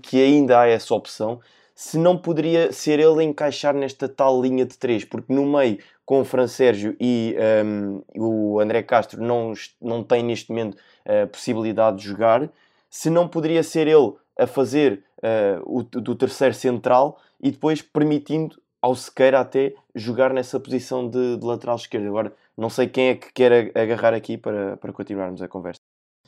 que 0.03 0.23
ainda 0.23 0.61
há 0.61 0.67
essa 0.69 0.95
opção, 0.95 1.41
se 1.75 1.99
não 1.99 2.17
poderia 2.17 2.71
ser 2.73 3.01
ele 3.01 3.21
a 3.21 3.25
encaixar 3.25 3.75
nesta 3.75 4.07
tal 4.07 4.41
linha 4.41 4.67
de 4.67 4.77
três, 4.77 5.03
porque 5.03 5.33
no 5.33 5.47
meio, 5.47 5.79
com 6.05 6.21
o 6.21 6.25
Fran 6.25 6.47
Sérgio 6.47 6.95
e 7.01 7.35
um, 7.65 8.03
o 8.15 8.61
André 8.61 8.83
Castro, 8.83 9.23
não, 9.23 9.55
não 9.81 10.05
tem 10.05 10.23
neste 10.23 10.51
momento 10.51 10.77
a 11.05 11.27
possibilidade 11.27 11.99
de 11.99 12.05
jogar, 12.05 12.51
se 12.91 13.09
não 13.09 13.27
poderia 13.27 13.63
ser 13.63 13.87
ele 13.87 14.13
a 14.39 14.47
fazer 14.47 15.03
uh, 15.19 15.63
o 15.65 15.83
do 15.83 16.15
terceiro 16.15 16.55
central 16.55 17.19
e 17.41 17.51
depois 17.51 17.81
permitindo 17.81 18.61
ao 18.87 18.95
Sequeira 18.95 19.41
até 19.41 19.75
jogar 19.95 20.33
nessa 20.33 20.61
posição 20.61 21.11
de, 21.11 21.37
de, 21.37 21.45
lateral 21.45 21.75
esquerdo. 21.75 22.07
Agora, 22.07 22.33
não 22.57 22.71
sei 22.71 22.87
quem 22.87 23.09
é 23.09 23.15
que 23.17 23.33
quer 23.33 23.77
agarrar 23.77 24.15
aqui 24.15 24.39
para, 24.39 24.77
para 24.77 24.93
continuarmos 24.93 25.43
a 25.43 25.49
conversa. 25.49 25.81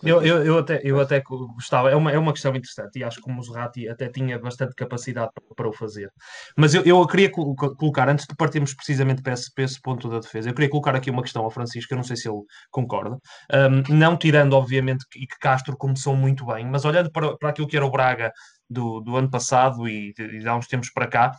Eu, 0.02 0.22
eu, 0.22 0.44
eu, 0.44 0.58
até, 0.58 0.80
eu 0.84 1.00
até 1.00 1.20
gostava, 1.20 1.90
é 1.90 1.96
uma, 1.96 2.12
é 2.12 2.18
uma 2.18 2.32
questão 2.32 2.54
interessante 2.54 3.00
e 3.00 3.04
acho 3.04 3.20
que 3.20 3.28
o 3.28 3.32
Muserati 3.32 3.88
até 3.88 4.08
tinha 4.08 4.38
bastante 4.38 4.72
capacidade 4.76 5.30
para, 5.34 5.54
para 5.56 5.68
o 5.68 5.72
fazer. 5.72 6.08
Mas 6.56 6.72
eu, 6.72 6.82
eu 6.84 7.04
queria 7.06 7.30
colocar, 7.30 8.08
antes 8.08 8.24
de 8.24 8.36
partirmos 8.36 8.74
precisamente 8.74 9.22
para 9.22 9.32
esse, 9.32 9.52
para 9.52 9.64
esse 9.64 9.80
ponto 9.80 10.08
da 10.08 10.20
defesa, 10.20 10.50
eu 10.50 10.54
queria 10.54 10.70
colocar 10.70 10.94
aqui 10.94 11.10
uma 11.10 11.22
questão 11.22 11.42
ao 11.42 11.50
Francisco, 11.50 11.92
eu 11.92 11.96
não 11.96 12.04
sei 12.04 12.16
se 12.16 12.28
ele 12.28 12.42
concorda, 12.70 13.18
um, 13.52 13.94
não 13.96 14.16
tirando, 14.16 14.52
obviamente, 14.52 15.04
que, 15.10 15.20
que 15.20 15.38
Castro 15.40 15.76
começou 15.76 16.14
muito 16.14 16.46
bem, 16.46 16.64
mas 16.64 16.84
olhando 16.84 17.10
para, 17.10 17.36
para 17.36 17.48
aquilo 17.48 17.66
que 17.66 17.76
era 17.76 17.86
o 17.86 17.90
Braga 17.90 18.32
do, 18.70 19.00
do 19.00 19.16
ano 19.16 19.30
passado 19.30 19.88
e 19.88 20.12
de 20.12 20.46
há 20.46 20.54
uns 20.54 20.68
tempos 20.68 20.90
para 20.90 21.08
cá, 21.08 21.32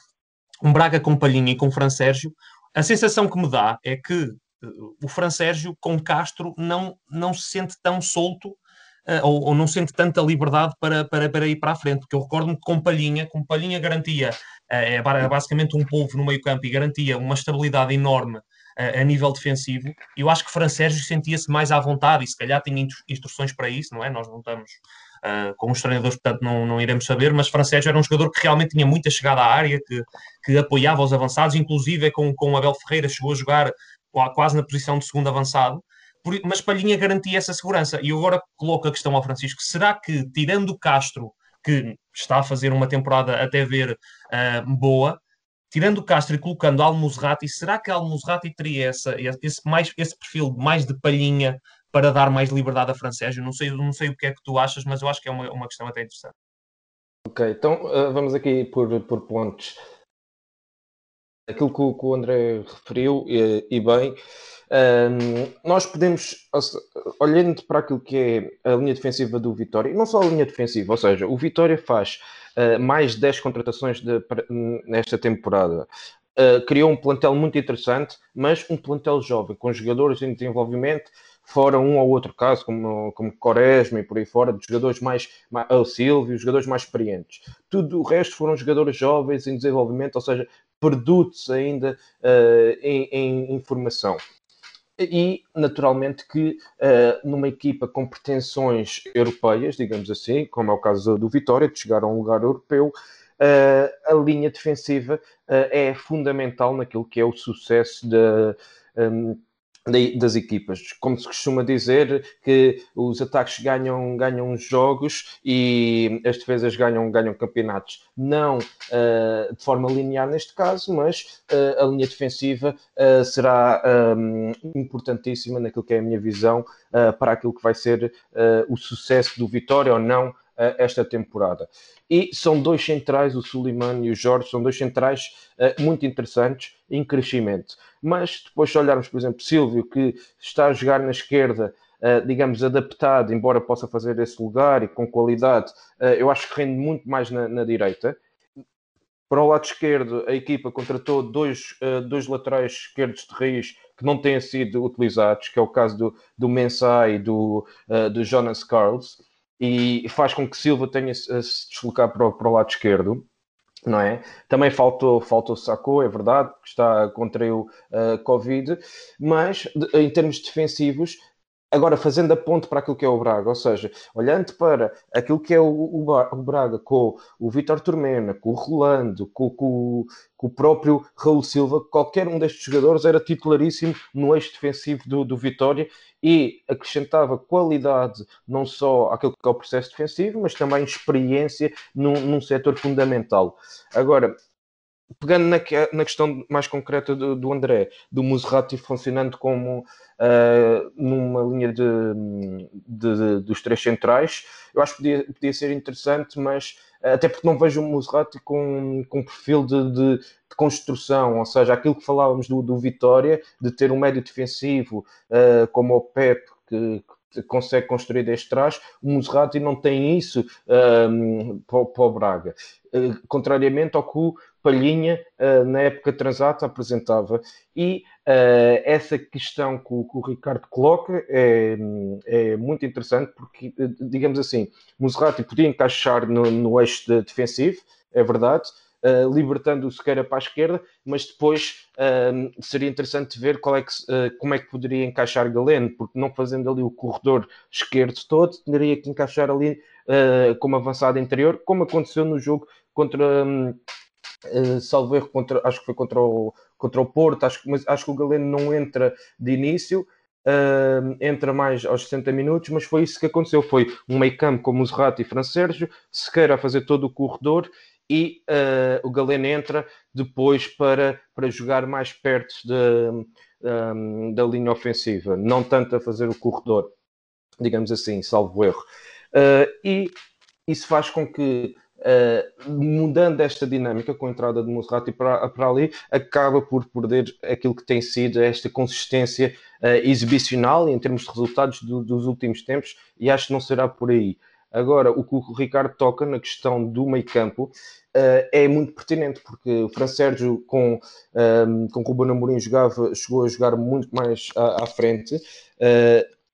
um 0.63 0.73
Braga 0.73 0.99
com 0.99 1.15
Palhinha 1.15 1.51
e 1.51 1.55
com 1.55 1.71
Fran 1.71 1.89
Sérgio, 1.89 2.33
a 2.73 2.83
sensação 2.83 3.27
que 3.27 3.37
me 3.37 3.49
dá 3.49 3.77
é 3.83 3.95
que 3.95 4.23
uh, 4.23 4.95
o 5.03 5.07
Fran 5.07 5.29
Sérgio 5.29 5.75
com 5.79 5.99
Castro 5.99 6.53
não, 6.57 6.97
não 7.09 7.33
se 7.33 7.49
sente 7.49 7.75
tão 7.81 8.01
solto 8.01 8.49
uh, 8.49 9.23
ou, 9.23 9.45
ou, 9.45 9.55
não 9.55 9.67
sente 9.67 9.91
tanta 9.91 10.21
liberdade 10.21 10.73
para, 10.79 11.05
para, 11.05 11.29
para 11.29 11.47
ir 11.47 11.57
para 11.57 11.71
a 11.71 11.75
frente, 11.75 12.01
porque 12.01 12.15
eu 12.15 12.21
recordo-me 12.21 12.55
que 12.55 12.61
com 12.61 12.79
Palhinha, 12.79 13.27
com 13.27 13.43
Palhinha 13.43 13.79
garantia, 13.79 14.31
uh, 14.31 14.75
é 14.75 15.27
basicamente 15.27 15.75
um 15.75 15.85
polvo 15.85 16.17
no 16.17 16.25
meio 16.25 16.41
campo 16.41 16.65
e 16.65 16.69
garantia 16.69 17.17
uma 17.17 17.35
estabilidade 17.35 17.93
enorme 17.93 18.39
a 18.77 19.03
nível 19.03 19.33
defensivo, 19.33 19.93
eu 20.15 20.29
acho 20.29 20.45
que 20.45 20.51
Fran 20.51 20.69
Sérgio 20.69 21.03
sentia-se 21.03 21.51
mais 21.51 21.69
à 21.69 21.77
vontade 21.81 22.23
e 22.23 22.27
se 22.27 22.37
calhar 22.37 22.61
tinha 22.61 22.87
instruções 23.09 23.51
para 23.51 23.67
isso, 23.67 23.93
não 23.93 24.01
é? 24.01 24.09
Nós 24.09 24.25
não 24.29 24.37
estamos 24.37 24.71
Uh, 25.25 25.53
com 25.57 25.71
os 25.71 25.81
treinadores, 25.81 26.17
portanto, 26.17 26.41
não, 26.41 26.65
não 26.65 26.79
iremos 26.79 27.05
saber, 27.05 27.33
mas 27.33 27.49
Francesco 27.49 27.89
era 27.89 27.97
um 27.97 28.03
jogador 28.03 28.31
que 28.31 28.41
realmente 28.41 28.71
tinha 28.71 28.85
muita 28.85 29.09
chegada 29.09 29.41
à 29.41 29.47
área, 29.47 29.79
que, 29.85 30.01
que 30.45 30.57
apoiava 30.57 31.01
os 31.01 31.11
avançados, 31.11 31.55
inclusive 31.55 32.09
com, 32.11 32.33
com 32.33 32.53
o 32.53 32.57
Abel 32.57 32.73
Ferreira 32.73 33.09
chegou 33.09 33.33
a 33.33 33.35
jogar 33.35 33.71
quase 34.33 34.55
na 34.55 34.63
posição 34.63 34.97
de 34.97 35.05
segundo 35.05 35.27
avançado, 35.27 35.83
mas 36.43 36.61
Palhinha 36.61 36.97
garantia 36.97 37.37
essa 37.37 37.53
segurança. 37.53 37.99
E 38.01 38.11
agora 38.11 38.41
coloco 38.55 38.87
a 38.87 38.91
questão 38.91 39.15
ao 39.15 39.23
Francisco: 39.23 39.61
será 39.61 39.93
que, 39.93 40.29
tirando 40.31 40.77
Castro, 40.77 41.31
que 41.63 41.95
está 42.13 42.39
a 42.39 42.43
fazer 42.43 42.71
uma 42.71 42.87
temporada 42.87 43.41
até 43.41 43.65
ver 43.65 43.91
uh, 43.91 44.77
boa, 44.77 45.19
tirando 45.71 45.99
o 45.99 46.03
Castro 46.03 46.35
e 46.35 46.39
colocando 46.39 46.81
Al-Musrati, 46.81 47.47
será 47.47 47.79
que 47.79 47.91
Al-Musrati 47.91 48.53
teria 48.55 48.89
essa, 48.89 49.15
esse, 49.19 49.61
mais, 49.65 49.93
esse 49.97 50.17
perfil 50.17 50.55
mais 50.57 50.85
de 50.85 50.99
palhinha 50.99 51.59
para 51.91 52.11
dar 52.11 52.29
mais 52.29 52.49
liberdade 52.49 52.91
a 52.91 52.95
Francésio. 52.95 53.43
Não 53.43 53.51
sei, 53.51 53.71
não 53.71 53.91
sei 53.91 54.09
o 54.09 54.15
que 54.15 54.27
é 54.27 54.33
que 54.33 54.43
tu 54.43 54.57
achas, 54.57 54.83
mas 54.85 55.01
eu 55.01 55.07
acho 55.07 55.21
que 55.21 55.29
é 55.29 55.31
uma, 55.31 55.51
uma 55.51 55.67
questão 55.67 55.87
até 55.87 56.01
interessante. 56.01 56.35
Ok, 57.27 57.51
então 57.51 57.85
uh, 57.85 58.11
vamos 58.13 58.33
aqui 58.33 58.65
por, 58.65 58.99
por 59.01 59.27
pontos. 59.27 59.75
Aquilo 61.47 61.73
que 61.73 61.81
o, 61.81 61.93
que 61.93 62.05
o 62.05 62.13
André 62.13 62.59
referiu, 62.59 63.25
e, 63.27 63.65
e 63.71 63.79
bem, 63.79 64.13
ehm, 64.69 65.51
nós 65.65 65.83
podemos, 65.83 66.47
olhando 67.19 67.63
para 67.63 67.79
aquilo 67.79 67.99
que 67.99 68.15
é 68.63 68.71
a 68.71 68.75
linha 68.75 68.93
defensiva 68.93 69.39
do 69.39 69.51
Vitória, 69.51 69.91
não 69.91 70.05
só 70.05 70.21
a 70.21 70.25
linha 70.25 70.45
defensiva, 70.45 70.93
ou 70.93 70.97
seja, 70.97 71.25
o 71.25 71.35
Vitória 71.35 71.75
faz 71.75 72.19
uh, 72.55 72.79
mais 72.79 73.15
10 73.15 73.39
contratações 73.39 73.99
de, 73.99 74.23
nesta 74.85 75.17
temporada. 75.17 75.87
Uh, 76.37 76.63
criou 76.67 76.91
um 76.91 76.95
plantel 76.95 77.33
muito 77.33 77.57
interessante, 77.57 78.15
mas 78.33 78.63
um 78.69 78.77
plantel 78.77 79.19
jovem, 79.19 79.55
com 79.55 79.73
jogadores 79.73 80.21
em 80.21 80.33
desenvolvimento, 80.33 81.09
fora 81.49 81.79
um 81.79 81.97
ou 81.97 82.09
outro 82.09 82.33
caso, 82.33 82.63
como, 82.63 83.11
como 83.13 83.31
Quaresma 83.31 83.99
e 83.99 84.03
por 84.03 84.17
aí 84.17 84.25
fora, 84.25 84.53
de 84.53 84.65
jogadores 84.67 84.99
mais, 84.99 85.27
mais 85.49 85.67
o 85.71 85.83
Silvio, 85.83 86.37
jogadores 86.37 86.67
mais 86.67 86.83
experientes. 86.83 87.41
Tudo 87.69 87.99
o 87.99 88.03
resto 88.03 88.35
foram 88.35 88.55
jogadores 88.55 88.95
jovens 88.95 89.47
em 89.47 89.55
desenvolvimento, 89.55 90.15
ou 90.15 90.21
seja, 90.21 90.47
produtos 90.79 91.49
ainda 91.49 91.97
uh, 92.21 92.79
em, 92.81 93.09
em, 93.11 93.55
informação. 93.55 94.15
E, 94.99 95.43
naturalmente, 95.55 96.27
que 96.27 96.57
uh, 96.81 97.27
numa 97.27 97.47
equipa 97.47 97.87
com 97.87 98.05
pretensões 98.05 99.01
europeias, 99.15 99.75
digamos 99.75 100.11
assim, 100.11 100.45
como 100.45 100.71
é 100.71 100.73
o 100.73 100.77
caso 100.77 101.17
do 101.17 101.29
Vitória, 101.29 101.67
de 101.67 101.79
chegar 101.79 102.03
a 102.03 102.07
um 102.07 102.17
lugar 102.17 102.43
europeu, 102.43 102.87
uh, 102.87 103.89
a 104.05 104.13
linha 104.13 104.51
defensiva 104.51 105.15
uh, 105.15 105.67
é 105.71 105.95
fundamental 105.95 106.75
naquilo 106.75 107.05
que 107.05 107.19
é 107.19 107.25
o 107.25 107.35
sucesso 107.35 108.07
da. 108.07 108.55
Um, 108.95 109.39
das 110.17 110.35
equipas. 110.35 110.93
Como 110.99 111.17
se 111.17 111.25
costuma 111.25 111.63
dizer, 111.63 112.23
que 112.43 112.83
os 112.95 113.21
ataques 113.21 113.59
ganham, 113.59 114.15
ganham 114.17 114.55
jogos 114.57 115.39
e 115.43 116.21
as 116.25 116.37
defesas 116.37 116.75
ganham, 116.75 117.09
ganham 117.11 117.33
campeonatos. 117.33 118.03
Não 118.15 118.57
uh, 118.57 119.55
de 119.55 119.63
forma 119.63 119.89
linear 119.91 120.27
neste 120.27 120.53
caso, 120.53 120.93
mas 120.93 121.41
uh, 121.51 121.83
a 121.83 121.85
linha 121.85 122.07
defensiva 122.07 122.75
uh, 122.97 123.25
será 123.25 123.81
um, 124.17 124.51
importantíssima 124.75 125.59
naquilo 125.59 125.83
que 125.83 125.93
é 125.93 125.99
a 125.99 126.01
minha 126.01 126.19
visão 126.19 126.65
para 127.19 127.33
aquilo 127.33 127.53
que 127.53 127.61
vai 127.61 127.75
ser 127.75 128.11
o 128.67 128.75
sucesso 128.75 129.37
do 129.37 129.47
Vitória 129.47 129.93
ou 129.93 129.99
não 129.99 130.33
esta 130.77 131.05
temporada. 131.05 131.69
E 132.09 132.29
são 132.33 132.61
dois 132.61 132.83
centrais, 132.83 133.35
o 133.35 133.41
Suleiman 133.41 134.03
e 134.03 134.11
o 134.11 134.15
Jorge, 134.15 134.49
são 134.49 134.61
dois 134.61 134.77
centrais 134.77 135.49
muito 135.79 136.05
interessantes 136.05 136.75
em 136.89 137.03
crescimento. 137.03 137.75
Mas 138.01 138.43
depois, 138.45 138.71
se 138.71 138.77
olharmos, 138.77 139.07
por 139.07 139.17
exemplo, 139.17 139.41
Silvio, 139.41 139.85
que 139.85 140.15
está 140.39 140.67
a 140.67 140.73
jogar 140.73 140.99
na 140.99 141.11
esquerda, 141.11 141.73
uh, 142.01 142.25
digamos, 142.25 142.63
adaptado, 142.63 143.33
embora 143.33 143.61
possa 143.61 143.87
fazer 143.87 144.17
esse 144.19 144.41
lugar 144.41 144.83
e 144.83 144.87
com 144.87 145.05
qualidade, 145.05 145.71
uh, 145.99 146.05
eu 146.17 146.29
acho 146.29 146.47
que 146.47 146.61
rende 146.61 146.79
muito 146.79 147.09
mais 147.09 147.29
na, 147.29 147.47
na, 147.47 147.63
direita. 147.63 148.15
Para 149.27 149.43
o 149.43 149.47
lado 149.47 149.65
esquerdo, 149.65 150.25
a 150.27 150.33
equipa 150.33 150.71
contratou 150.71 151.21
dois, 151.21 151.77
uh, 151.81 152.01
dois 152.01 152.27
laterais 152.27 152.71
esquerdos 152.71 153.27
de 153.27 153.35
raiz 153.35 153.75
que 153.97 154.05
não 154.05 154.17
têm 154.17 154.39
sido 154.39 154.83
utilizados, 154.83 155.49
que 155.49 155.59
é 155.59 155.61
o 155.61 155.67
caso 155.67 155.97
do, 155.97 156.15
do 156.37 156.47
Mensah 156.47 157.09
e 157.09 157.19
do, 157.19 157.67
do 158.13 158.23
Jonas 158.23 158.63
Carls, 158.63 159.17
e 159.59 160.07
faz 160.09 160.33
com 160.33 160.47
que 160.47 160.57
Silva 160.57 160.87
tenha 160.87 161.13
se 161.13 161.29
deslocar 161.69 162.11
para 162.11 162.27
o, 162.27 162.31
para 162.33 162.47
o 162.47 162.53
lado 162.53 162.69
esquerdo 162.69 163.25
não 163.85 163.99
é? 163.99 164.21
Também 164.47 164.69
faltou, 164.71 165.21
faltou 165.21 165.55
Sacou, 165.55 166.03
é 166.03 166.07
verdade, 166.07 166.49
que 166.61 166.69
está 166.69 167.07
contra 167.09 167.53
o 167.53 167.61
uh, 167.61 168.17
Covid, 168.23 168.77
mas 169.19 169.67
de, 169.75 169.87
em 169.97 170.09
termos 170.09 170.41
defensivos, 170.41 171.17
Agora, 171.71 171.95
fazendo 171.95 172.31
a 172.31 172.37
ponte 172.37 172.67
para 172.67 172.79
aquilo 172.79 172.95
que 172.95 173.05
é 173.05 173.07
o 173.07 173.19
Braga, 173.19 173.47
ou 173.47 173.53
seja, 173.53 173.91
olhando 174.15 174.53
para 174.53 174.91
aquilo 175.13 175.39
que 175.39 175.53
é 175.53 175.59
o, 175.59 175.67
o, 175.67 176.35
Braga 176.37 176.79
com 176.79 177.15
o 177.39 177.51
Vitor 177.51 177.79
Turmena, 177.79 178.33
com 178.33 178.49
o 178.49 178.55
Rolando, 178.55 179.27
com, 179.27 179.51
com, 179.51 180.03
com, 180.35 180.47
o 180.47 180.49
próprio 180.49 181.05
Raul 181.15 181.43
Silva, 181.43 181.79
qualquer 181.79 182.27
um 182.27 182.39
destes 182.39 182.63
jogadores 182.63 183.05
era 183.05 183.19
titularíssimo 183.19 183.93
no 184.11 184.35
eixo 184.35 184.51
defensivo 184.51 185.03
do, 185.07 185.23
do 185.23 185.37
Vitória 185.37 185.87
e 186.23 186.63
acrescentava 186.67 187.37
qualidade 187.37 188.25
não 188.47 188.65
só 188.65 189.11
àquilo 189.11 189.33
que 189.33 189.47
é 189.47 189.51
o 189.51 189.55
processo 189.55 189.91
defensivo, 189.91 190.41
mas 190.41 190.55
também 190.55 190.83
experiência 190.83 191.71
num, 191.93 192.19
num 192.19 192.41
setor 192.41 192.77
fundamental. 192.77 193.55
Agora, 193.93 194.35
pegando 195.17 195.45
na, 195.45 195.57
na, 195.93 196.05
questão 196.05 196.45
mais 196.49 196.67
concreta 196.67 197.15
do, 197.15 197.35
do 197.35 197.51
André, 197.51 197.89
do 198.11 198.21
Muserati 198.21 198.77
funcionando 198.77 199.37
como 199.37 199.79
uh, 199.79 200.91
numa 200.95 201.41
linha 201.43 201.73
de, 201.73 201.83
de, 202.87 203.15
de, 203.15 203.39
dos 203.41 203.61
três 203.61 203.81
centrais, 203.81 204.45
eu 204.73 204.81
acho 204.81 204.97
que 204.97 204.97
podia, 204.97 205.25
podia 205.25 205.53
ser 205.53 205.71
interessante, 205.71 206.39
mas 206.39 206.77
uh, 207.03 207.13
até 207.13 207.27
porque 207.27 207.47
não 207.47 207.57
vejo 207.57 207.81
o 207.81 207.87
Muserati 207.87 208.39
com, 208.39 209.03
com 209.09 209.23
perfil 209.23 209.65
de, 209.65 209.91
de, 209.91 210.19
construção, 210.55 211.39
ou 211.39 211.45
seja, 211.45 211.73
aquilo 211.73 211.95
que 211.95 212.05
falávamos 212.05 212.47
do, 212.47 212.61
do 212.61 212.77
Vitória, 212.77 213.41
de 213.61 213.71
ter 213.71 213.91
um 213.91 213.99
médio 213.99 214.21
defensivo 214.21 215.05
uh, 215.29 215.67
como 215.71 215.95
o 215.95 216.01
Pep, 216.01 216.43
que, 216.67 217.03
que 217.31 217.43
consegue 217.43 217.87
construir 217.87 218.23
desde 218.23 218.49
trás, 218.49 218.81
o 219.01 219.09
Muserati 219.09 219.59
não 219.59 219.75
tem 219.75 220.17
isso 220.17 220.43
para, 221.67 221.79
o 221.79 222.11
Braga. 222.11 222.55
Uh, 222.93 223.15
contrariamente 223.27 223.95
ao 223.95 224.03
que 224.03 224.33
Palhinha, 224.61 225.19
uh, 225.39 225.65
na 225.65 225.81
época 225.81 226.13
transata, 226.13 226.65
apresentava. 226.65 227.41
E 227.75 228.03
uh, 228.27 228.81
essa 228.83 229.17
questão 229.17 229.77
que 229.77 229.93
o, 229.93 230.03
que 230.03 230.17
o, 230.17 230.21
Ricardo 230.21 230.67
coloca 230.69 231.25
é, 231.29 231.77
é 232.25 232.57
muito 232.57 232.85
interessante, 232.85 233.31
porque, 233.35 233.73
digamos 233.99 234.39
assim, 234.39 234.67
Muserati 234.99 235.43
podia 235.43 235.67
encaixar 235.67 236.27
no, 236.27 236.49
no 236.51 236.79
eixo 236.79 237.07
de 237.07 237.21
defensivo, 237.21 237.79
é 238.13 238.23
verdade, 238.23 238.69
Uh, 239.01 239.33
libertando 239.33 239.87
o 239.87 239.91
Sequeira 239.91 240.25
para 240.25 240.37
a 240.37 240.39
esquerda, 240.39 240.81
mas 241.05 241.25
depois 241.25 241.87
uh, 241.95 242.51
seria 242.61 242.89
interessante 242.89 243.39
ver 243.39 243.55
é 243.55 243.81
que, 243.81 243.91
uh, 244.11 244.37
como 244.37 244.53
é 244.53 244.59
que 244.59 244.69
poderia 244.69 245.05
encaixar 245.05 245.49
Galeno, 245.49 245.89
porque 245.91 246.19
não 246.19 246.29
fazendo 246.33 246.69
ali 246.69 246.81
o 246.81 246.91
corredor 246.91 247.47
esquerdo 247.71 248.19
todo, 248.27 248.57
teria 248.65 249.01
que 249.01 249.09
encaixar 249.09 249.49
ali 249.49 249.81
como 250.59 250.75
avançado 250.75 251.19
interior, 251.19 251.61
como 251.63 251.83
aconteceu 251.83 252.25
no 252.25 252.39
jogo 252.39 252.67
contra. 252.93 253.45
Um, 253.45 253.73
Uh, 254.45 254.79
salvo 254.79 255.15
erro, 255.15 255.27
contra, 255.27 255.61
acho 255.65 255.79
que 255.79 255.85
foi 255.85 255.93
contra 255.93 256.19
o, 256.19 256.53
contra 256.77 257.01
o 257.01 257.05
Porto, 257.05 257.43
acho, 257.45 257.61
mas 257.69 257.85
acho 257.87 258.05
que 258.05 258.11
o 258.11 258.15
Galeno 258.15 258.45
não 258.45 258.73
entra 258.73 259.13
de 259.37 259.51
início, 259.51 260.07
uh, 260.47 261.17
entra 261.19 261.53
mais 261.53 261.85
aos 261.85 262.03
60 262.03 262.31
minutos, 262.31 262.69
mas 262.69 262.85
foi 262.85 263.03
isso 263.03 263.19
que 263.19 263.25
aconteceu. 263.25 263.61
Foi 263.61 263.87
um 264.07 264.17
meio 264.17 264.37
campo 264.37 264.63
com 264.63 264.71
Muserrato 264.71 265.21
e 265.21 265.25
Fran 265.25 265.43
Sérgio, 265.43 265.89
Sequeira 266.09 266.55
a 266.55 266.57
fazer 266.57 266.81
todo 266.81 267.05
o 267.05 267.13
corredor 267.13 267.69
e 268.09 268.41
uh, 268.49 269.07
o 269.07 269.11
Galeno 269.11 269.45
entra 269.45 269.85
depois 270.13 270.67
para, 270.67 271.19
para 271.35 271.49
jogar 271.49 271.85
mais 271.85 272.13
perto 272.13 272.53
de, 272.63 273.27
um, 273.93 274.33
da 274.33 274.43
linha 274.45 274.71
ofensiva, 274.71 275.35
não 275.35 275.63
tanto 275.63 275.95
a 275.95 275.99
fazer 275.99 276.27
o 276.29 276.39
corredor, 276.39 276.89
digamos 277.59 277.91
assim, 277.91 278.23
salvo 278.23 278.63
erro. 278.63 278.83
e 279.83 280.09
isso 280.67 280.87
faz 280.87 281.09
com 281.09 281.25
que 281.31 281.75
Uh, 282.09 282.71
mudando 282.71 283.41
esta 283.41 283.67
dinâmica 283.67 284.15
com 284.15 284.25
a 284.25 284.31
entrada 284.31 284.63
de 284.63 284.71
Musrati 284.71 285.11
para, 285.11 285.47
para 285.49 285.69
ali, 285.69 285.91
acaba 286.09 286.59
por 286.59 286.85
perder 286.85 287.25
aquilo 287.43 287.75
que 287.75 287.85
tem 287.85 288.01
sido 288.01 288.41
esta 288.41 288.67
consistência 288.67 289.53
uh, 289.83 289.87
exibicional 290.03 290.89
em 290.89 290.97
termos 290.97 291.23
de 291.23 291.27
resultados 291.27 291.83
do, 291.83 292.03
dos 292.03 292.25
últimos 292.25 292.63
tempos, 292.63 292.97
e 293.19 293.29
acho 293.29 293.47
que 293.47 293.53
não 293.53 293.59
será 293.59 293.87
por 293.87 294.09
aí. 294.09 294.37
Agora, 294.71 295.11
o 295.11 295.23
que 295.23 295.35
o 295.35 295.53
Ricardo 295.53 295.93
toca 295.95 296.25
na 296.25 296.39
questão 296.39 296.83
do 296.83 297.05
meio 297.05 297.25
campo 297.25 297.65
uh, 297.65 298.47
é 298.51 298.67
muito 298.67 298.93
pertinente, 298.93 299.41
porque 299.41 299.83
o 299.83 299.89
Fran 299.89 300.07
Sérgio 300.07 300.63
com, 300.65 300.99
um, 301.67 301.87
com 301.89 301.99
o 301.99 302.03
Ruben 302.03 302.31
Amorim 302.31 302.59
jogava, 302.59 303.13
chegou 303.13 303.43
a 303.43 303.47
jogar 303.49 303.75
muito 303.75 304.07
mais 304.15 304.49
à, 304.55 304.83
à 304.83 304.87
frente 304.87 305.39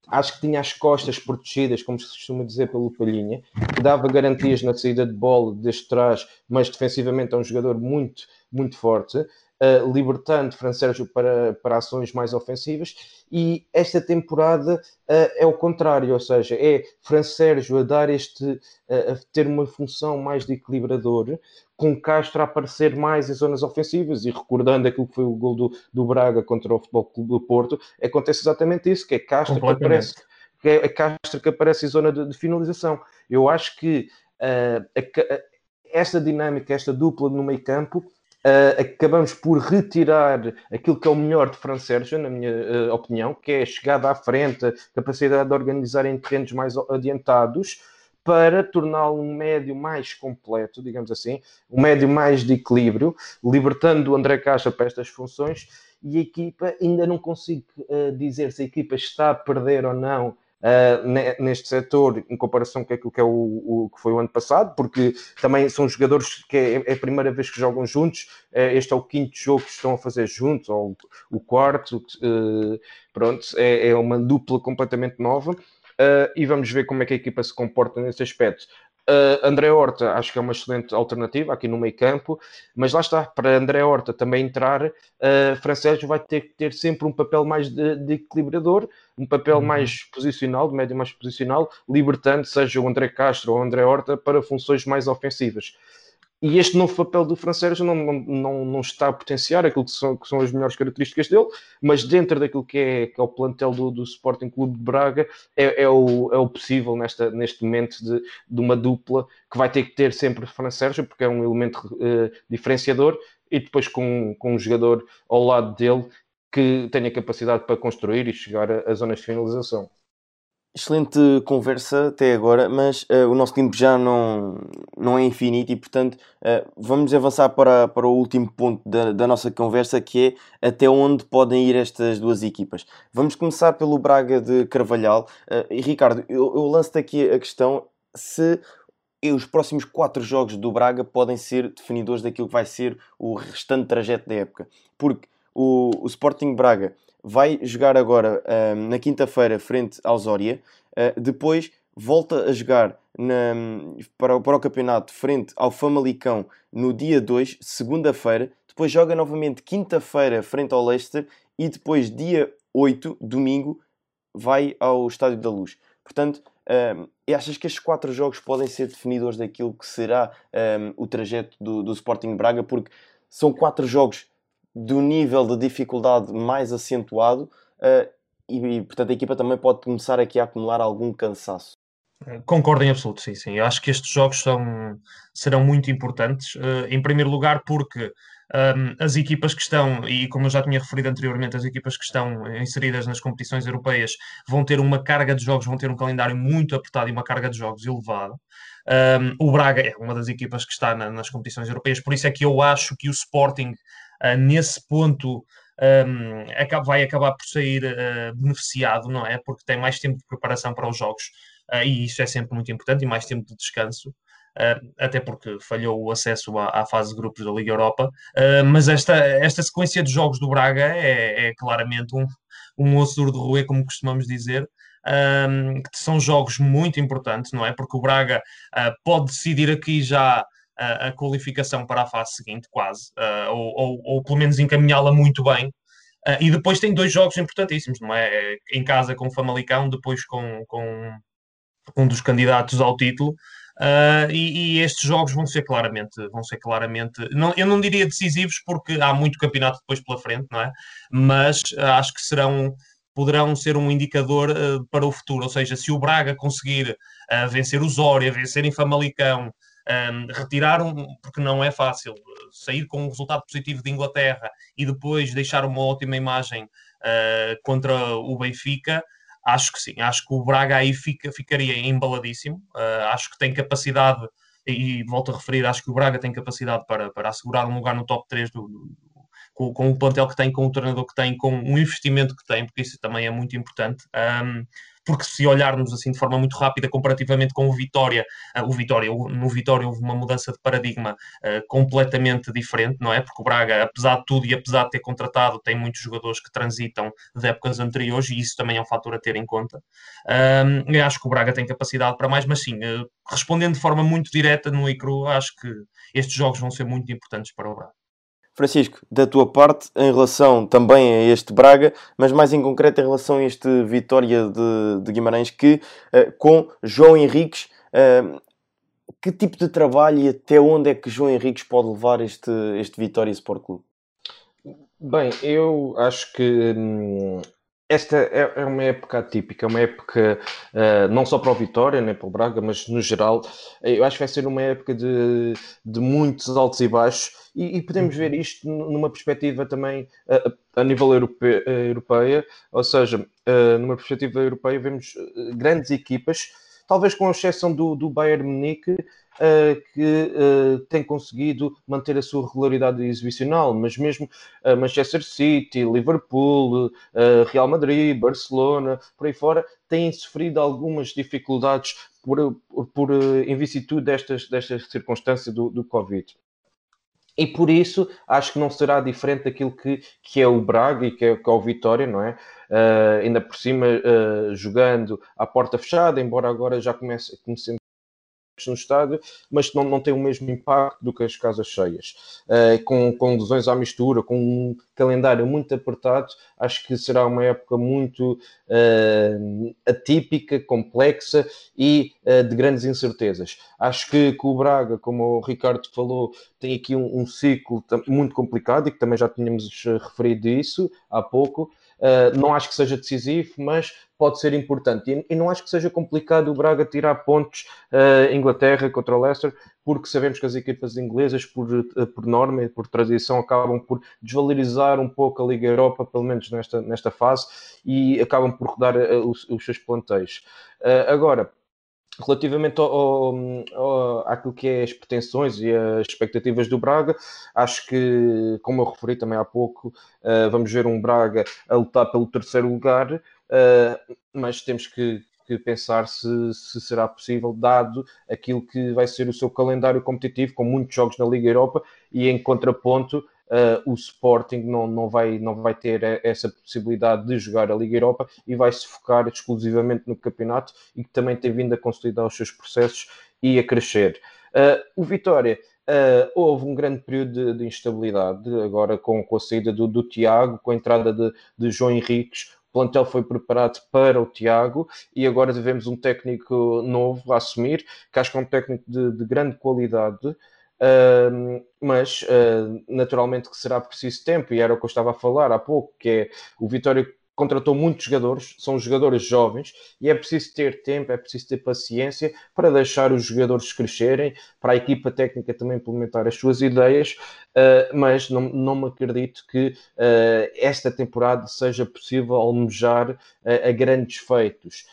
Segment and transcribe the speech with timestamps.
[0.07, 3.41] acho que tinha as costas protegidas, como se costuma dizer pelo Palhinha,
[3.75, 8.23] que dava garantias na saída de bola desde trás, mas defensivamente é um jogador muito,
[8.51, 9.25] muito forte,
[9.61, 12.95] uh, libertando Fran Sérgio para, para ações mais ofensivas.
[13.31, 18.45] E esta temporada uh, é o contrário, ou seja, é Fran Sérgio a dar este,
[18.45, 21.39] uh, a ter uma função mais de equilibrador,
[21.75, 25.55] com Castro a aparecer mais em zonas ofensivas e recordando aquilo que foi o gol
[25.55, 29.59] do, do Braga contra o Futebol Clube do Porto, acontece exatamente isso, que é Castro
[29.59, 30.15] que aparece,
[30.61, 32.99] que é, é Castro que aparece em zona de, de finalização.
[33.29, 34.07] Eu acho que
[34.41, 35.39] uh, a, a,
[35.91, 38.03] esta dinâmica, esta dupla no meio campo,
[38.45, 42.93] uh, acabamos por retirar aquilo que é o melhor de Fran Sérgio, na minha uh,
[42.93, 47.81] opinião, que é a chegada à frente, a capacidade de organizar em terrenos mais adiantados,
[48.23, 54.15] para torná-lo um médio mais completo, digamos assim, um médio mais de equilíbrio, libertando o
[54.15, 55.67] André Caixa para estas funções.
[56.01, 59.93] E a equipa, ainda não consigo uh, dizer se a equipa está a perder ou
[59.93, 60.35] não
[60.65, 64.29] uh, neste setor em comparação com aquilo que, é o, o, que foi o ano
[64.29, 68.73] passado, porque também são jogadores que é, é a primeira vez que jogam juntos, uh,
[68.73, 70.97] este é o quinto jogo que estão a fazer juntos, ou
[71.29, 72.03] o quarto,
[73.13, 77.17] pronto, é, é uma dupla completamente nova uh, e vamos ver como é que a
[77.17, 78.65] equipa se comporta nesse aspecto.
[79.07, 82.39] Uh, André Horta acho que é uma excelente alternativa aqui no meio campo,
[82.75, 86.73] mas lá está, para André Horta também entrar, uh, Fran Sérgio vai ter que ter
[86.73, 89.65] sempre um papel mais de, de equilibrador, um papel uhum.
[89.65, 94.17] mais posicional, de médio mais posicional, libertando seja o André Castro ou o André Horta
[94.17, 95.77] para funções mais ofensivas.
[96.41, 99.91] E este novo papel do Fran Sérgio não, não, não está a potenciar aquilo que
[99.91, 101.45] são, que são as melhores características dele,
[101.81, 105.27] mas dentro daquilo que é, que é o plantel do, do Sporting Clube de Braga,
[105.55, 109.71] é, é, o, é o possível nesta, neste momento de, de uma dupla que vai
[109.71, 113.17] ter que ter sempre Fran Sérgio, porque é um elemento uh, diferenciador,
[113.49, 116.05] e depois com, com um jogador ao lado dele
[116.51, 119.89] que tenha capacidade para construir e chegar às zonas de finalização.
[120.77, 124.59] Excelente conversa até agora, mas uh, o nosso tempo já não,
[124.97, 129.25] não é infinito e, portanto, uh, vamos avançar para, para o último ponto da, da
[129.25, 132.85] nossa conversa, que é até onde podem ir estas duas equipas.
[133.13, 135.29] Vamos começar pelo Braga de Carvalhal.
[135.49, 138.59] Uh, e, Ricardo, eu, eu lanço-te aqui a questão se
[139.23, 143.87] os próximos quatro jogos do Braga podem ser definidores daquilo que vai ser o restante
[143.87, 144.67] trajeto da época.
[144.97, 146.93] Porque o, o Sporting Braga
[147.27, 150.61] vai jogar agora uh, na quinta-feira frente ao Zória,
[150.91, 153.55] uh, depois volta a jogar na,
[154.15, 160.43] para, para o campeonato frente ao Famalicão no dia 2, segunda-feira, depois joga novamente quinta-feira
[160.43, 163.79] frente ao Leicester e depois dia 8, domingo,
[164.31, 165.77] vai ao Estádio da Luz.
[166.03, 166.43] Portanto,
[166.95, 170.31] um, e achas que estes quatro jogos podem ser definidores daquilo que será
[170.79, 172.61] um, o trajeto do, do Sporting Braga?
[172.63, 172.91] Porque
[173.27, 174.27] são quatro jogos
[174.75, 177.49] do nível de dificuldade mais acentuado
[177.79, 178.09] uh,
[178.49, 181.77] e, e, portanto, a equipa também pode começar aqui a acumular algum cansaço.
[182.45, 183.57] Concordo em absoluto, sim, sim.
[183.57, 184.99] Eu acho que estes jogos são,
[185.33, 186.55] serão muito importantes.
[186.55, 188.11] Uh, em primeiro lugar, porque
[188.53, 192.03] um, as equipas que estão, e como eu já tinha referido anteriormente, as equipas que
[192.03, 194.13] estão inseridas nas competições europeias
[194.47, 197.49] vão ter uma carga de jogos, vão ter um calendário muito apertado e uma carga
[197.49, 198.33] de jogos elevada.
[198.87, 202.27] Um, o Braga é uma das equipas que está na, nas competições europeias, por isso
[202.27, 203.73] é que eu acho que o Sporting
[204.37, 205.45] nesse ponto
[205.81, 209.39] um, vai acabar por sair uh, beneficiado, não é?
[209.45, 211.23] Porque tem mais tempo de preparação para os jogos
[211.73, 214.09] uh, e isso é sempre muito importante e mais tempo de descanso.
[214.57, 218.09] Uh, até porque falhou o acesso à, à, fase de grupos da Liga Europa,
[218.65, 222.25] mas esta, esta sequência de jogos do Braga é, é claramente um,
[222.77, 224.65] um osso duro de roer, como costumamos dizer,
[225.03, 227.73] que são jogos muito importantes, não é?
[227.73, 228.41] Porque o Braga
[229.03, 230.45] pode decidir aqui já
[230.77, 235.43] a, qualificação para a fase seguinte, quase, uh, ou, ou, ou, pelo menos encaminhá-la muito
[235.43, 235.67] bem.
[236.27, 238.57] Uh, e depois tem dois jogos importantíssimos, não é?
[238.73, 241.13] Em casa com o Famalicão, depois com, com
[241.95, 243.35] um dos candidatos ao título.
[243.79, 248.05] Uh, e, e, estes jogos vão ser claramente, vão ser claramente, não, eu não diria
[248.05, 250.71] decisivos porque há muito campeonato depois pela frente, não é?
[251.11, 252.73] Mas uh, acho que serão,
[253.13, 255.43] poderão ser um indicador uh, para o futuro.
[255.43, 256.97] Ou seja, se o Braga conseguir
[257.49, 259.51] vencer o Zória, vencer em Famalicão,
[259.87, 262.13] um, retirar um, porque não é fácil,
[262.51, 268.15] sair com um resultado positivo de Inglaterra e depois deixar uma ótima imagem uh, contra
[268.15, 269.03] o Benfica,
[269.45, 273.53] acho que sim, acho que o Braga aí fica, ficaria embaladíssimo, uh, acho que tem
[273.53, 274.27] capacidade,
[274.65, 277.75] e, e, volto a referir, acho que o Braga tem capacidade para, para assegurar um
[277.75, 279.05] lugar no top 3 do, do
[279.55, 282.45] com, com, o plantel que tem, com o treinador que tem, com o investimento que
[282.45, 284.05] tem, porque isso também é muito importante.
[284.43, 284.65] Um,
[285.05, 288.25] porque se olharmos assim de forma muito rápida comparativamente com o Vitória,
[288.57, 293.21] uh, o Vitória, no Vitória houve uma mudança de paradigma uh, completamente diferente, não é?
[293.21, 296.51] Porque o Braga, apesar de tudo e apesar de ter contratado, tem muitos jogadores que
[296.51, 299.79] transitam de épocas anteriores e isso também é um fator a ter em conta.
[300.87, 304.03] Eu acho que o Braga tem capacidade para mais, mas sim, uh, respondendo de forma
[304.03, 305.69] muito direta no ICRU, acho que
[306.13, 308.04] estes jogos vão ser muito importantes para o Braga.
[308.55, 313.03] Francisco, da tua parte, em relação também a este Braga, mas mais em concreto em
[313.03, 315.81] relação a este Vitória de, de Guimarães, que
[316.13, 318.41] uh, com João Henriques, uh,
[319.21, 322.97] que tipo de trabalho e até onde é que João Henriques pode levar este, este
[322.97, 323.83] Vitória Sport Clube?
[324.97, 327.41] Bem, eu acho que hum,
[327.87, 330.39] esta é, é, uma época atípica, uma época
[330.73, 333.41] uh, não só para o Vitória, nem para o Braga, mas no geral,
[333.81, 335.53] eu acho que vai ser uma época de,
[335.85, 340.83] de muitos altos e baixos e, e podemos ver isto numa perspectiva também uh, a
[340.83, 343.25] nível europe, uh, europeia, ou seja,
[343.79, 345.13] numa perspectiva europeia vemos
[345.55, 346.49] grandes equipas,
[346.87, 348.97] talvez com exceção do, do Bayern Munique, uh,
[349.93, 354.29] que uh, tem conseguido manter a sua regularidade exibicional, mas mesmo
[354.63, 356.91] uh, Manchester City, Liverpool,
[357.51, 362.55] Real Madrid, Barcelona, por aí fora, têm sofrido algumas dificuldades por,
[362.93, 366.35] por em vicissitude destas, destas circunstâncias do, do Covid.
[367.37, 371.11] E por isso acho que não será diferente daquilo que, que é o Braga e
[371.11, 372.37] que é, que é o Vitória, não é?
[372.69, 377.79] Uh, ainda por cima uh, jogando à porta fechada, embora agora já comece, comecemos
[378.67, 379.19] no estádio,
[379.51, 382.15] mas não, não tem o mesmo impacto do que as casas cheias.
[382.47, 386.27] Uh, com, com lesões à mistura, com calendário muito apertado,
[386.57, 388.33] acho que será uma época muito
[388.67, 393.59] uh, atípica, complexa e uh, de grandes incertezas.
[393.77, 398.33] Acho que, que, o Braga, como o Ricardo falou, tem aqui um, um ciclo muito
[398.33, 401.69] complicado e que também já tínhamos referido isso há pouco.
[401.97, 405.11] Uh, não acho que seja decisivo, mas pode ser importante.
[405.11, 409.21] E, e, não acho que seja complicado o Braga tirar pontos uh, Inglaterra contra o
[409.21, 409.53] Leicester,
[409.85, 414.01] porque sabemos que as equipas inglesas, por, uh, por norma e por tradição, acabam por
[414.21, 417.45] desvalorizar um pouco a Liga Europa, pelo menos nesta, nesta fase,
[417.85, 420.43] e acabam por rodar os, os, seus plantéis.
[421.07, 421.51] agora,
[422.17, 423.35] Relativamente ao,
[423.73, 427.13] ao, àquilo que é as pretensões e as expectativas do Braga,
[427.53, 429.93] acho que, como eu referi também há pouco,
[430.49, 436.07] vamos ver um Braga a lutar pelo terceiro lugar, uh, mas temos que, que pensar
[436.07, 440.95] se, se, será possível, dado aquilo que vai ser o seu calendário competitivo, com muitos
[440.95, 445.75] jogos na Liga Europa e em contraponto uh, o Sporting não, não, vai, não vai
[445.75, 450.73] ter essa possibilidade de jogar a Liga Europa e vai se focar exclusivamente no campeonato
[450.95, 453.09] e que também tem vindo a consolidar os seus processos
[453.41, 454.19] e a crescer.
[454.51, 455.59] Uh, o Vitória.
[455.87, 460.01] Uh, houve um grande período de, de instabilidade agora com, com, a saída do, do
[460.01, 465.25] Tiago, com a entrada de, de João Henriques, plantel foi preparado para o Tiago e
[465.25, 469.25] agora devemos um técnico novo a assumir, que acho que é um técnico de, de
[469.25, 470.35] grande qualidade,
[470.77, 475.13] Uh, mas uh, naturalmente que será preciso tempo, e era o que eu estava a
[475.13, 480.15] falar há pouco, que é o Vitória contratou muitos jogadores, são jogadores jovens, e é
[480.15, 485.11] preciso ter tempo, é preciso ter paciência para deixar os jogadores crescerem, para a equipa
[485.11, 487.17] técnica também implementar as suas ideias,
[487.55, 489.67] uh, mas não, não me acredito que
[489.97, 493.17] uh, esta temporada seja possível almejar uh,
[493.67, 494.85] a grandes feitos.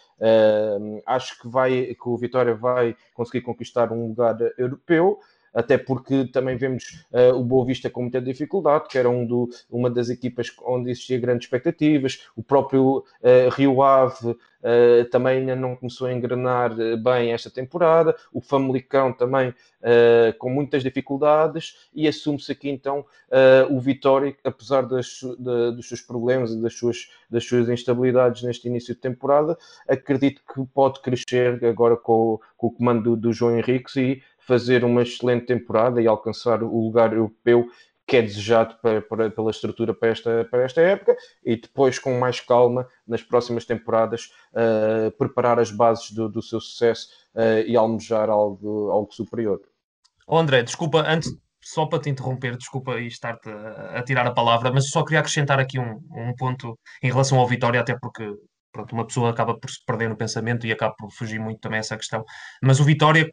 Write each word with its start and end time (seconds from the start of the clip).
acho 1.07 1.40
que, 1.40 1.49
vai, 1.49 1.95
que 1.95 2.09
o 2.09 2.16
Vitória 2.16 2.55
vai 2.55 2.97
conseguir 3.12 3.40
conquistar 3.40 3.90
um 3.93 4.09
lugar 4.09 4.36
europeu, 4.57 5.18
até 5.53 5.76
porque 5.76 6.26
também 6.26 6.57
vemos 6.57 7.05
uh, 7.12 7.34
o 7.34 7.44
Boa 7.44 7.66
Vista 7.66 7.90
com 7.90 8.03
muita 8.03 8.20
dificuldade, 8.20 8.88
que 8.88 8.98
era 8.98 9.09
um 9.09 9.26
do, 9.26 9.48
uma 9.70 9.90
das 9.90 10.09
equipas 10.09 10.50
onde 10.64 10.90
existia 10.90 11.18
grandes 11.18 11.46
expectativas, 11.46 12.26
o 12.36 12.42
próprio 12.42 12.98
uh, 12.98 13.50
Rio 13.55 13.82
Ave 13.82 14.30
uh, 14.30 15.05
também 15.11 15.38
ainda 15.38 15.55
não 15.55 15.76
começou 15.76 16.07
a 16.07 16.12
engrenar 16.12 16.74
bem 17.03 17.32
esta 17.32 17.50
temporada, 17.50 18.16
o 18.32 18.40
Famalicão 18.40 19.12
também 19.12 19.55
com 20.38 20.48
muitas 20.48 20.84
dificuldades, 20.84 21.88
e 21.92 22.07
assume-se 22.07 22.53
aqui 22.53 22.70
então 22.70 23.05
o 23.68 23.80
Vitória, 23.80 24.32
apesar 24.44 24.82
das, 24.82 25.20
de, 25.38 25.72
dos 25.72 25.88
seus 25.88 26.00
problemas 26.00 26.53
e 26.53 26.62
das 26.62 26.74
suas, 26.74 27.11
das 27.28 27.44
suas 27.44 27.68
instabilidades 27.68 28.44
neste 28.44 28.68
início 28.68 28.94
de 28.94 29.00
temporada, 29.00 29.59
acredito 29.88 30.40
que 30.55 30.64
pode 30.66 31.00
crescer 31.00 31.64
agora 31.64 31.96
com, 31.96 32.38
com 32.57 32.68
o 32.68 32.70
comando 32.70 33.03
do, 33.03 33.16
do 33.16 33.32
João 33.32 33.59
Henriques 33.59 33.96
e 33.96 34.22
fazer 34.47 34.84
uma 34.84 35.03
excelente 35.03 35.47
temporada 35.47 36.01
e 36.01 36.07
alcançar 36.07 36.62
o 36.62 36.84
lugar 36.84 37.12
europeu 37.12 37.66
que 38.07 38.16
é 38.16 38.22
desejado 38.22 38.76
para, 38.82 39.01
para, 39.01 39.30
pela 39.30 39.51
estrutura 39.51 39.95
para 39.95 40.09
esta, 40.09 40.47
para 40.51 40.64
esta 40.64 40.80
época 40.80 41.16
e 41.45 41.57
depois, 41.57 41.99
com 41.99 42.18
mais 42.18 42.40
calma, 42.40 42.86
nas 43.07 43.22
próximas 43.22 43.64
temporadas, 43.64 44.30
uh, 44.53 45.11
preparar 45.12 45.59
as 45.59 45.70
bases 45.70 46.11
do, 46.11 46.28
do 46.28 46.43
seu 46.43 46.61
sucesso 46.61 47.09
uh, 47.34 47.66
e 47.66 47.76
almejar 47.76 48.28
algo, 48.28 48.90
algo 48.90 49.12
superior. 49.12 49.61
Oh 50.26 50.36
André, 50.36 50.62
desculpa, 50.62 51.05
antes, 51.07 51.30
só 51.62 51.86
para 51.86 52.01
te 52.01 52.11
interromper, 52.11 52.57
desculpa 52.57 52.99
e 53.01 53.07
estar-te 53.07 53.49
a, 53.49 53.99
a, 53.99 54.03
tirar 54.03 54.26
a 54.26 54.32
palavra, 54.32 54.72
mas 54.72 54.90
só 54.90 55.05
queria 55.05 55.20
acrescentar 55.20 55.61
aqui 55.61 55.78
um, 55.78 56.01
um 56.11 56.34
ponto 56.36 56.78
em 57.03 57.09
relação 57.09 57.38
ao 57.38 57.47
Vitória, 57.47 57.80
até 57.80 57.97
porque 57.99 58.24
pronto, 58.72 58.92
uma 58.92 59.06
pessoa 59.06 59.30
acaba 59.30 59.58
por 59.58 59.70
se 59.70 59.84
perder 59.84 60.08
no 60.08 60.16
pensamento 60.16 60.66
e 60.66 60.72
acaba 60.72 60.94
por 60.98 61.10
fugir 61.12 61.38
muito 61.38 61.60
também 61.60 61.78
essa 61.78 61.96
questão. 61.96 62.24
Mas 62.62 62.80
o 62.80 62.84
Vitória, 62.84 63.28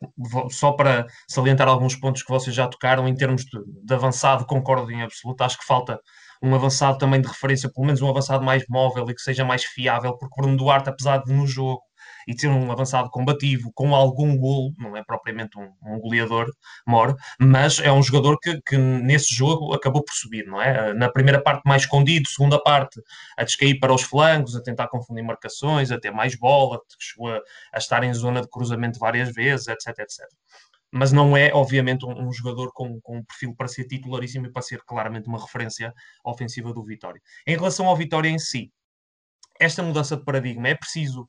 só 0.51 0.73
para 0.73 1.05
salientar 1.27 1.67
alguns 1.67 1.95
pontos 1.95 2.23
que 2.23 2.29
vocês 2.31 2.55
já 2.55 2.67
tocaram, 2.67 3.07
em 3.07 3.15
termos 3.15 3.43
de, 3.45 3.59
de 3.83 3.93
avançado, 3.93 4.45
concordo 4.45 4.91
em 4.91 5.01
absoluto, 5.01 5.41
acho 5.41 5.57
que 5.57 5.65
falta 5.65 5.99
um 6.41 6.55
avançado 6.55 6.97
também 6.97 7.21
de 7.21 7.27
referência, 7.27 7.71
pelo 7.73 7.85
menos 7.85 8.01
um 8.01 8.09
avançado 8.09 8.43
mais 8.43 8.63
móvel 8.69 9.09
e 9.09 9.15
que 9.15 9.21
seja 9.21 9.43
mais 9.43 9.63
fiável, 9.63 10.17
porque 10.17 10.41
Bruno 10.41 10.57
Duarte, 10.57 10.89
apesar 10.89 11.23
de 11.23 11.33
no 11.33 11.45
jogo 11.45 11.81
e 12.29 12.35
ter 12.35 12.47
um 12.47 12.71
avançado 12.71 13.09
combativo 13.09 13.71
com 13.73 13.95
algum 13.95 14.37
golo, 14.37 14.71
não 14.77 14.95
é 14.95 15.03
propriamente 15.03 15.57
um, 15.57 15.73
um 15.83 15.99
goleador 15.99 16.45
mor, 16.87 17.15
mas 17.39 17.79
é 17.79 17.91
um 17.91 18.03
jogador 18.03 18.37
que, 18.39 18.61
que, 18.61 18.77
nesse 18.77 19.33
jogo 19.33 19.73
acabou 19.73 20.03
por 20.03 20.13
subir, 20.13 20.45
não 20.45 20.61
é? 20.61 20.93
Na 20.93 21.09
primeira 21.09 21.41
parte 21.41 21.63
mais 21.65 21.81
escondido, 21.81 22.29
segunda 22.29 22.61
parte 22.61 23.01
a 23.35 23.43
descair 23.43 23.79
para 23.79 23.91
os 23.91 24.03
flancos, 24.03 24.55
a 24.55 24.61
tentar 24.61 24.89
confundir 24.89 25.23
marcações, 25.23 25.89
a 25.89 25.99
ter 25.99 26.11
mais 26.11 26.35
bola, 26.35 26.79
chegou 26.99 27.33
a, 27.33 27.41
a 27.73 27.79
estar 27.79 28.03
em 28.03 28.13
zona 28.13 28.41
de 28.41 28.47
cruzamento 28.47 28.99
várias 28.99 29.33
vezes, 29.33 29.67
etc, 29.67 29.87
etc 29.97 30.27
mas 30.91 31.11
não 31.11 31.37
é, 31.37 31.53
obviamente, 31.53 32.03
um, 32.03 32.27
um 32.27 32.33
jogador 32.33 32.71
com, 32.73 32.99
com, 33.01 33.17
um 33.17 33.23
perfil 33.23 33.53
para 33.55 33.67
ser 33.67 33.85
titularíssimo 33.85 34.47
e 34.47 34.51
para 34.51 34.63
ser 34.63 34.81
claramente 34.83 35.27
uma 35.27 35.39
referência 35.39 35.93
ofensiva 36.25 36.73
do 36.73 36.83
Vitória. 36.83 37.21
Em 37.45 37.55
relação 37.55 37.85
ao 37.85 37.95
Vitória 37.95 38.27
em 38.27 38.39
si, 38.39 38.71
esta 39.59 39.83
mudança 39.83 40.17
de 40.17 40.23
paradigma 40.23 40.67
é 40.67 40.73
preciso 40.73 41.27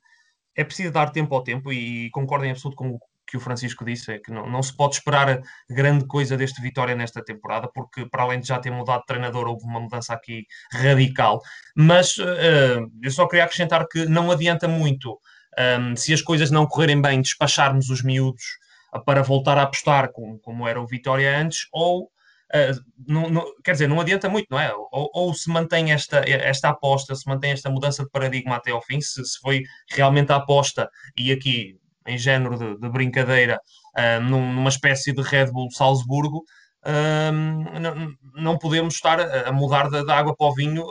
é 0.55 0.63
preciso 0.63 0.91
dar 0.91 1.11
tempo 1.11 1.33
ao 1.33 1.43
tempo 1.43 1.71
e 1.71 2.09
concordo 2.11 2.45
em 2.45 2.51
absoluto 2.51 2.75
com 2.75 2.89
o 2.89 2.99
que 3.31 3.37
o 3.37 3.39
Francisco 3.39 3.85
disse, 3.85 4.11
é 4.11 4.19
que 4.19 4.29
não, 4.29 4.45
não 4.45 4.61
se 4.61 4.75
pode 4.75 4.95
esperar 4.95 5.41
grande 5.69 6.05
coisa 6.05 6.35
deste 6.35 6.61
Vitória 6.61 6.93
nesta 6.93 7.23
temporada, 7.23 7.69
porque 7.73 8.05
para 8.05 8.23
além 8.23 8.41
de 8.41 8.47
já 8.47 8.59
ter 8.59 8.71
mudado 8.71 8.99
de 8.99 9.05
treinador, 9.05 9.47
houve 9.47 9.63
uma 9.63 9.79
mudança 9.79 10.13
aqui 10.13 10.45
radical. 10.73 11.39
Mas 11.73 12.17
uh, 12.17 12.91
eu 13.01 13.09
só 13.09 13.25
queria 13.27 13.45
acrescentar 13.45 13.87
que 13.87 14.05
não 14.05 14.29
adianta 14.29 14.67
muito 14.67 15.17
um, 15.79 15.95
se 15.95 16.13
as 16.13 16.21
coisas 16.21 16.51
não 16.51 16.67
correrem 16.67 17.01
bem, 17.01 17.21
despacharmos 17.21 17.89
os 17.89 18.03
miúdos 18.03 18.43
para 19.05 19.23
voltar 19.23 19.57
a 19.57 19.63
apostar 19.63 20.11
como, 20.11 20.37
como 20.39 20.67
era 20.67 20.81
o 20.81 20.87
Vitória 20.87 21.37
antes, 21.37 21.67
ou 21.71 22.11
não, 23.07 23.29
não, 23.29 23.45
quer 23.63 23.73
dizer, 23.73 23.87
não 23.87 23.99
adianta 23.99 24.29
muito, 24.29 24.47
não 24.49 24.59
é? 24.59 24.73
Ou, 24.73 25.09
ou, 25.13 25.33
se 25.33 25.49
mantém 25.49 25.91
esta, 25.91 26.23
esta 26.27 26.69
aposta, 26.69 27.15
se 27.15 27.27
mantém 27.27 27.51
esta 27.51 27.69
mudança 27.69 28.03
de 28.03 28.09
paradigma 28.09 28.55
até 28.55 28.71
ao 28.71 28.81
fim, 28.81 28.99
se, 28.99 29.23
se 29.25 29.39
foi 29.39 29.63
realmente 29.89 30.31
a 30.31 30.37
aposta, 30.37 30.89
e 31.17 31.31
aqui 31.31 31.77
em 32.05 32.17
género 32.17 32.57
de, 32.57 32.79
de 32.79 32.89
brincadeira, 32.89 33.59
uh, 33.97 34.21
numa 34.21 34.69
espécie 34.69 35.13
de 35.13 35.21
Red 35.21 35.51
Bull 35.51 35.71
Salzburgo, 35.71 36.43
uh, 36.85 37.79
não, 37.79 38.15
não, 38.35 38.57
podemos 38.57 38.95
estar 38.95 39.19
a 39.19 39.51
mudar 39.51 39.89
da, 39.89 40.17
água 40.17 40.35
para 40.35 40.47
o 40.47 40.53
vinho 40.53 40.85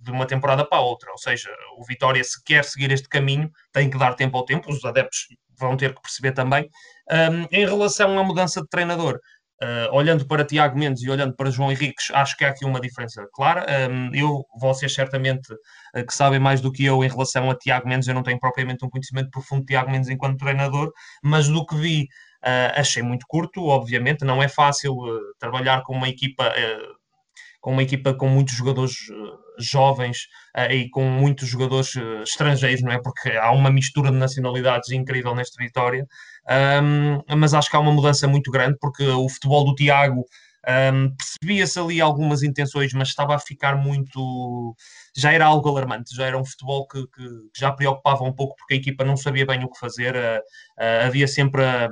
de 0.00 0.10
uma 0.10 0.26
temporada 0.26 0.64
para 0.64 0.78
a 0.78 0.82
outra. 0.82 1.10
Ou 1.10 1.18
seja, 1.18 1.50
o 1.76 1.84
Vitória, 1.84 2.22
se 2.22 2.42
quer 2.44 2.64
seguir 2.64 2.90
este 2.92 3.08
caminho, 3.08 3.50
tem 3.72 3.90
que 3.90 3.98
dar 3.98 4.14
tempo 4.14 4.36
ao 4.36 4.44
tempo, 4.44 4.70
os 4.70 4.84
adeptos 4.84 5.26
vão 5.58 5.76
ter 5.76 5.94
que 5.94 6.00
perceber 6.00 6.32
também. 6.32 6.68
Um, 7.10 7.46
em 7.50 7.66
relação 7.66 8.18
à 8.18 8.22
mudança 8.22 8.60
de 8.60 8.68
treinador, 8.68 9.18
Uh, 9.60 9.92
olhando 9.92 10.24
para 10.24 10.44
Tiago 10.44 10.78
Mendes 10.78 11.02
e 11.02 11.10
olhando 11.10 11.34
para 11.34 11.50
João 11.50 11.72
Henriques, 11.72 12.12
acho 12.12 12.36
que 12.36 12.44
há 12.44 12.50
aqui 12.50 12.64
uma 12.64 12.80
diferença 12.80 13.26
clara. 13.32 13.66
Um, 13.90 14.14
eu, 14.14 14.46
vocês 14.56 14.94
certamente 14.94 15.52
uh, 15.52 16.06
que 16.06 16.14
sabem 16.14 16.38
mais 16.38 16.60
do 16.60 16.70
que 16.70 16.84
eu 16.84 17.02
em 17.02 17.08
relação 17.08 17.50
a 17.50 17.56
Tiago 17.56 17.88
Mendes, 17.88 18.06
eu 18.06 18.14
não 18.14 18.22
tenho 18.22 18.38
propriamente 18.38 18.84
um 18.84 18.88
conhecimento 18.88 19.30
profundo 19.30 19.62
de 19.62 19.66
Tiago 19.66 19.90
Mendes 19.90 20.08
enquanto 20.08 20.38
treinador, 20.38 20.92
mas 21.20 21.48
do 21.48 21.66
que 21.66 21.74
vi, 21.74 22.04
uh, 22.44 22.78
achei 22.78 23.02
muito 23.02 23.26
curto, 23.26 23.66
obviamente, 23.66 24.24
não 24.24 24.40
é 24.40 24.46
fácil 24.46 24.94
trabalhar 25.40 25.82
com 25.82 25.92
uma 25.92 26.08
equipa 26.08 26.52
com 27.60 27.72
uma 27.72 27.82
equipa 27.82 28.14
com 28.14 28.28
muitos 28.28 28.54
jogadores 28.54 28.94
jovens 29.58 30.28
e 30.70 30.88
com 30.90 31.04
muitos 31.04 31.48
jogadores 31.48 31.94
estrangeiros, 32.22 32.82
não 32.82 32.92
é? 32.92 33.00
Porque 33.02 33.30
há 33.30 33.50
uma 33.50 33.70
mistura 33.70 34.10
de 34.10 34.16
nacionalidades 34.16 34.90
incrível 34.90 35.34
nesta 35.34 35.62
vitória. 35.62 36.06
Um, 36.48 37.36
mas 37.36 37.54
acho 37.54 37.68
que 37.68 37.76
há 37.76 37.80
uma 37.80 37.92
mudança 37.92 38.26
muito 38.28 38.50
grande, 38.50 38.76
porque 38.80 39.04
o 39.04 39.28
futebol 39.28 39.64
do 39.64 39.74
Tiago 39.74 40.24
um, 40.66 41.14
percebia-se 41.16 41.78
ali 41.78 42.00
algumas 42.00 42.42
intenções, 42.42 42.92
mas 42.92 43.08
estava 43.08 43.34
a 43.34 43.38
ficar 43.38 43.76
muito. 43.76 44.74
Já 45.16 45.32
era 45.32 45.46
algo 45.46 45.68
alarmante, 45.68 46.14
já 46.14 46.26
era 46.26 46.38
um 46.38 46.44
futebol 46.44 46.86
que, 46.86 47.06
que 47.08 47.28
já 47.56 47.72
preocupava 47.72 48.24
um 48.24 48.32
pouco 48.32 48.56
porque 48.56 48.74
a 48.74 48.76
equipa 48.76 49.04
não 49.04 49.16
sabia 49.16 49.46
bem 49.46 49.64
o 49.64 49.70
que 49.70 49.78
fazer. 49.78 50.14
Uh, 50.14 50.38
uh, 50.78 51.06
havia 51.06 51.28
sempre 51.28 51.64
a, 51.64 51.90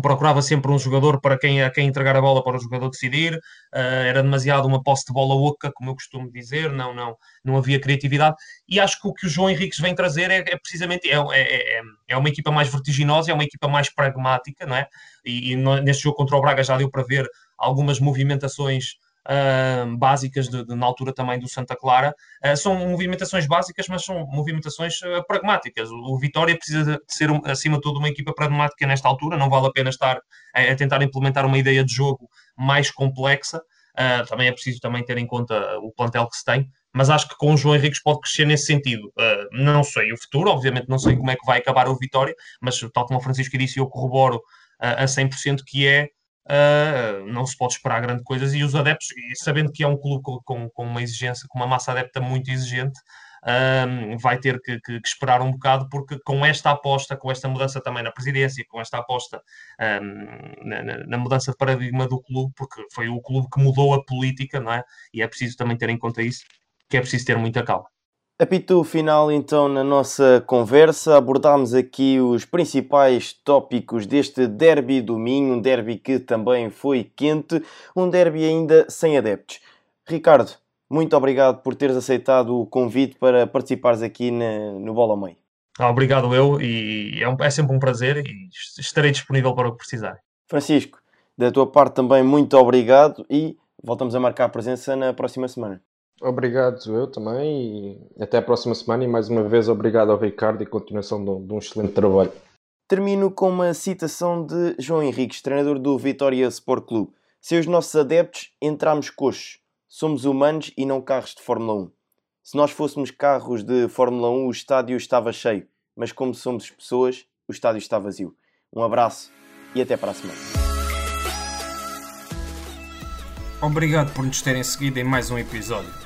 procurava 0.00 0.42
sempre 0.42 0.70
um 0.70 0.78
jogador 0.78 1.20
para 1.20 1.38
quem, 1.38 1.62
a 1.62 1.70
quem 1.70 1.86
entregar 1.86 2.16
a 2.16 2.20
bola 2.20 2.42
para 2.42 2.56
o 2.56 2.60
jogador 2.60 2.90
decidir, 2.90 3.34
uh, 3.34 3.78
era 3.78 4.22
demasiado 4.22 4.66
uma 4.66 4.82
posse 4.82 5.06
de 5.06 5.12
bola 5.12 5.34
oca, 5.34 5.72
como 5.72 5.90
eu 5.90 5.94
costumo 5.94 6.30
dizer, 6.30 6.70
não, 6.70 6.94
não, 6.94 7.16
não 7.44 7.56
havia 7.56 7.80
criatividade, 7.80 8.36
e 8.68 8.78
acho 8.78 9.00
que 9.00 9.08
o 9.08 9.14
que 9.14 9.26
o 9.26 9.28
João 9.28 9.50
Henriques 9.50 9.78
vem 9.78 9.94
trazer 9.94 10.30
é, 10.30 10.38
é 10.38 10.56
precisamente, 10.56 11.10
é, 11.10 11.16
é, 11.16 11.78
é, 11.78 11.82
é 12.08 12.16
uma 12.16 12.28
equipa 12.28 12.50
mais 12.50 12.68
vertiginosa, 12.68 13.30
é 13.30 13.34
uma 13.34 13.44
equipa 13.44 13.68
mais 13.68 13.92
pragmática, 13.92 14.66
não 14.66 14.76
é? 14.76 14.86
E, 15.24 15.52
e 15.52 15.56
neste 15.56 16.04
jogo 16.04 16.16
contra 16.16 16.36
o 16.36 16.40
Braga 16.40 16.62
já 16.62 16.76
deu 16.76 16.90
para 16.90 17.02
ver 17.02 17.28
algumas 17.58 17.98
movimentações 17.98 18.96
uh, 19.26 19.96
básicas 19.96 20.48
de, 20.48 20.64
de, 20.64 20.74
na 20.74 20.86
altura 20.86 21.12
também 21.12 21.38
do 21.38 21.48
Santa 21.48 21.76
Clara. 21.76 22.14
Uh, 22.44 22.56
são 22.56 22.74
movimentações 22.76 23.46
básicas, 23.46 23.86
mas 23.88 24.04
são 24.04 24.26
movimentações 24.26 25.00
uh, 25.02 25.26
pragmáticas. 25.26 25.90
O, 25.90 26.14
o, 26.14 26.18
Vitória 26.18 26.56
precisa 26.56 26.84
de 26.84 27.00
ser, 27.08 27.30
um, 27.30 27.40
acima 27.44 27.76
de 27.76 27.82
tudo, 27.82 27.98
uma 27.98 28.08
equipa 28.08 28.32
pragmática 28.32 28.86
nesta 28.86 29.08
altura. 29.08 29.36
Não 29.36 29.50
vale 29.50 29.66
a 29.66 29.72
pena 29.72 29.90
estar 29.90 30.20
a, 30.54 30.62
a 30.62 30.76
tentar 30.76 31.02
implementar 31.02 31.44
uma 31.44 31.58
ideia 31.58 31.84
de 31.84 31.92
jogo 31.92 32.28
mais 32.56 32.90
complexa. 32.90 33.60
também 34.28 34.48
é 34.48 34.52
preciso 34.52 34.80
também 34.80 35.04
ter 35.04 35.18
em 35.18 35.26
conta 35.26 35.78
o 35.78 35.92
plantel 35.92 36.28
que 36.28 36.36
se 36.36 36.44
tem. 36.44 36.68
Mas 36.94 37.10
acho 37.10 37.28
que 37.28 37.36
com 37.36 37.52
o 37.52 37.56
João 37.56 37.76
Henriques 37.76 38.02
pode 38.02 38.20
crescer 38.20 38.46
nesse 38.46 38.66
sentido. 38.66 39.12
não 39.52 39.84
sei 39.84 40.12
o 40.12 40.16
futuro, 40.16 40.50
obviamente 40.50 40.88
não 40.88 40.98
sei 40.98 41.16
como 41.16 41.30
é 41.30 41.36
que 41.36 41.44
vai 41.44 41.58
acabar 41.58 41.88
o 41.88 41.96
Vitória, 41.96 42.34
mas 42.60 42.78
tal 42.94 43.06
como 43.06 43.18
o 43.18 43.22
Francisco 43.22 43.58
disse, 43.58 43.78
eu 43.78 43.86
corroboro 43.86 44.40
a 44.78 45.04
100% 45.04 45.62
que 45.66 45.86
é 45.86 46.08
Uh, 46.46 47.26
não 47.26 47.44
se 47.44 47.56
pode 47.56 47.72
esperar 47.74 48.00
grande 48.00 48.22
coisas 48.22 48.54
e 48.54 48.62
os 48.62 48.76
adeptos, 48.76 49.08
e 49.10 49.34
sabendo 49.36 49.72
que 49.72 49.82
é 49.82 49.86
um 49.86 49.96
clube 49.96 50.22
com, 50.22 50.70
com 50.70 50.84
uma 50.84 51.02
exigência, 51.02 51.46
com 51.48 51.58
uma 51.58 51.66
massa 51.66 51.90
adepta 51.90 52.20
muito 52.20 52.48
exigente, 52.50 53.00
uh, 53.42 54.18
vai 54.18 54.38
ter 54.38 54.60
que, 54.60 54.80
que, 54.80 55.00
que, 55.00 55.08
esperar 55.08 55.42
um 55.42 55.50
bocado, 55.50 55.88
porque 55.88 56.18
com 56.24 56.46
esta 56.46 56.70
aposta, 56.70 57.16
com 57.16 57.32
esta 57.32 57.48
mudança 57.48 57.80
também 57.80 58.02
na 58.02 58.12
presidência, 58.12 58.64
com 58.68 58.80
esta 58.80 58.98
aposta 58.98 59.42
um, 60.02 60.68
na, 60.68 60.82
na, 61.06 61.18
mudança 61.18 61.50
de 61.50 61.56
paradigma 61.56 62.06
do 62.06 62.22
clube, 62.22 62.52
porque 62.56 62.82
foi 62.92 63.08
o 63.08 63.20
clube 63.20 63.48
que 63.52 63.60
mudou 63.60 63.94
a 63.94 64.04
política, 64.04 64.60
não 64.60 64.72
é? 64.72 64.84
E 65.12 65.22
é 65.22 65.28
preciso 65.28 65.56
também 65.56 65.76
ter 65.76 65.88
em 65.88 65.98
conta 65.98 66.22
isso, 66.22 66.44
que 66.88 66.96
é 66.96 67.00
preciso 67.00 67.24
ter 67.24 67.36
muita 67.36 67.64
calma. 67.64 67.95
Apito 68.38 68.84
final 68.84 69.32
então 69.32 69.66
na 69.66 69.82
nossa 69.82 70.44
conversa, 70.46 71.16
abordámos 71.16 71.72
aqui 71.72 72.20
os 72.20 72.44
principais 72.44 73.32
tópicos 73.32 74.04
deste 74.06 74.46
derby 74.46 75.00
do 75.00 75.18
Minho, 75.18 75.54
um 75.54 75.60
derby 75.60 75.96
que 75.96 76.18
também 76.18 76.68
foi 76.68 77.02
quente, 77.02 77.62
um 77.96 78.10
derby 78.10 78.44
ainda 78.44 78.84
sem 78.90 79.16
adeptos. 79.16 79.58
Ricardo, 80.06 80.50
muito 80.90 81.16
obrigado 81.16 81.62
por 81.62 81.74
teres 81.74 81.96
aceitado 81.96 82.60
o 82.60 82.66
convite 82.66 83.16
para 83.18 83.46
participares 83.46 84.02
aqui 84.02 84.30
na, 84.30 84.72
no 84.72 84.92
Bola 84.92 85.16
Meio. 85.16 85.38
Ah, 85.78 85.88
obrigado 85.88 86.34
eu 86.34 86.60
e 86.60 87.22
é, 87.22 87.28
um, 87.30 87.36
é 87.40 87.48
sempre 87.48 87.74
um 87.74 87.78
prazer 87.78 88.18
e 88.18 88.50
estarei 88.78 89.12
disponível 89.12 89.54
para 89.54 89.68
o 89.68 89.72
que 89.72 89.78
precisar. 89.78 90.20
Francisco, 90.46 90.98
da 91.38 91.50
tua 91.50 91.66
parte 91.66 91.94
também 91.94 92.22
muito 92.22 92.54
obrigado 92.58 93.24
e 93.30 93.56
voltamos 93.82 94.14
a 94.14 94.20
marcar 94.20 94.44
a 94.44 94.50
presença 94.50 94.94
na 94.94 95.14
próxima 95.14 95.48
semana. 95.48 95.80
Obrigado, 96.20 96.80
eu 96.94 97.06
também, 97.06 98.00
e 98.16 98.22
até 98.22 98.38
a 98.38 98.42
próxima 98.42 98.74
semana. 98.74 99.04
E 99.04 99.08
mais 99.08 99.28
uma 99.28 99.42
vez, 99.42 99.68
obrigado 99.68 100.10
ao 100.10 100.18
Ricardo 100.18 100.62
e 100.62 100.66
continuação 100.66 101.22
de 101.22 101.30
um, 101.30 101.46
de 101.46 101.52
um 101.52 101.58
excelente 101.58 101.92
trabalho. 101.92 102.32
Termino 102.88 103.30
com 103.30 103.50
uma 103.50 103.74
citação 103.74 104.46
de 104.46 104.76
João 104.78 105.02
Henriques, 105.02 105.42
treinador 105.42 105.78
do 105.78 105.98
Vitória 105.98 106.46
Sport 106.46 106.86
Clube. 106.86 107.12
Se 107.40 107.58
os 107.58 107.66
nossos 107.66 107.94
adeptos 107.94 108.52
entramos 108.62 109.10
coxos, 109.10 109.60
somos 109.88 110.24
humanos 110.24 110.72
e 110.76 110.86
não 110.86 111.02
carros 111.02 111.34
de 111.34 111.42
Fórmula 111.42 111.82
1. 111.82 111.90
Se 112.42 112.56
nós 112.56 112.70
fôssemos 112.70 113.10
carros 113.10 113.62
de 113.62 113.88
Fórmula 113.88 114.30
1, 114.30 114.46
o 114.46 114.50
estádio 114.50 114.96
estava 114.96 115.32
cheio, 115.32 115.66
mas 115.96 116.12
como 116.12 116.32
somos 116.32 116.70
pessoas, 116.70 117.26
o 117.48 117.52
estádio 117.52 117.78
está 117.78 117.98
vazio. 117.98 118.34
Um 118.72 118.82
abraço 118.82 119.32
e 119.74 119.82
até 119.82 119.96
para 119.96 120.12
a 120.12 120.14
semana. 120.14 120.38
Obrigado 123.60 124.14
por 124.14 124.24
nos 124.24 124.42
terem 124.42 124.62
seguido 124.62 124.98
em 124.98 125.04
mais 125.04 125.30
um 125.30 125.38
episódio. 125.38 126.05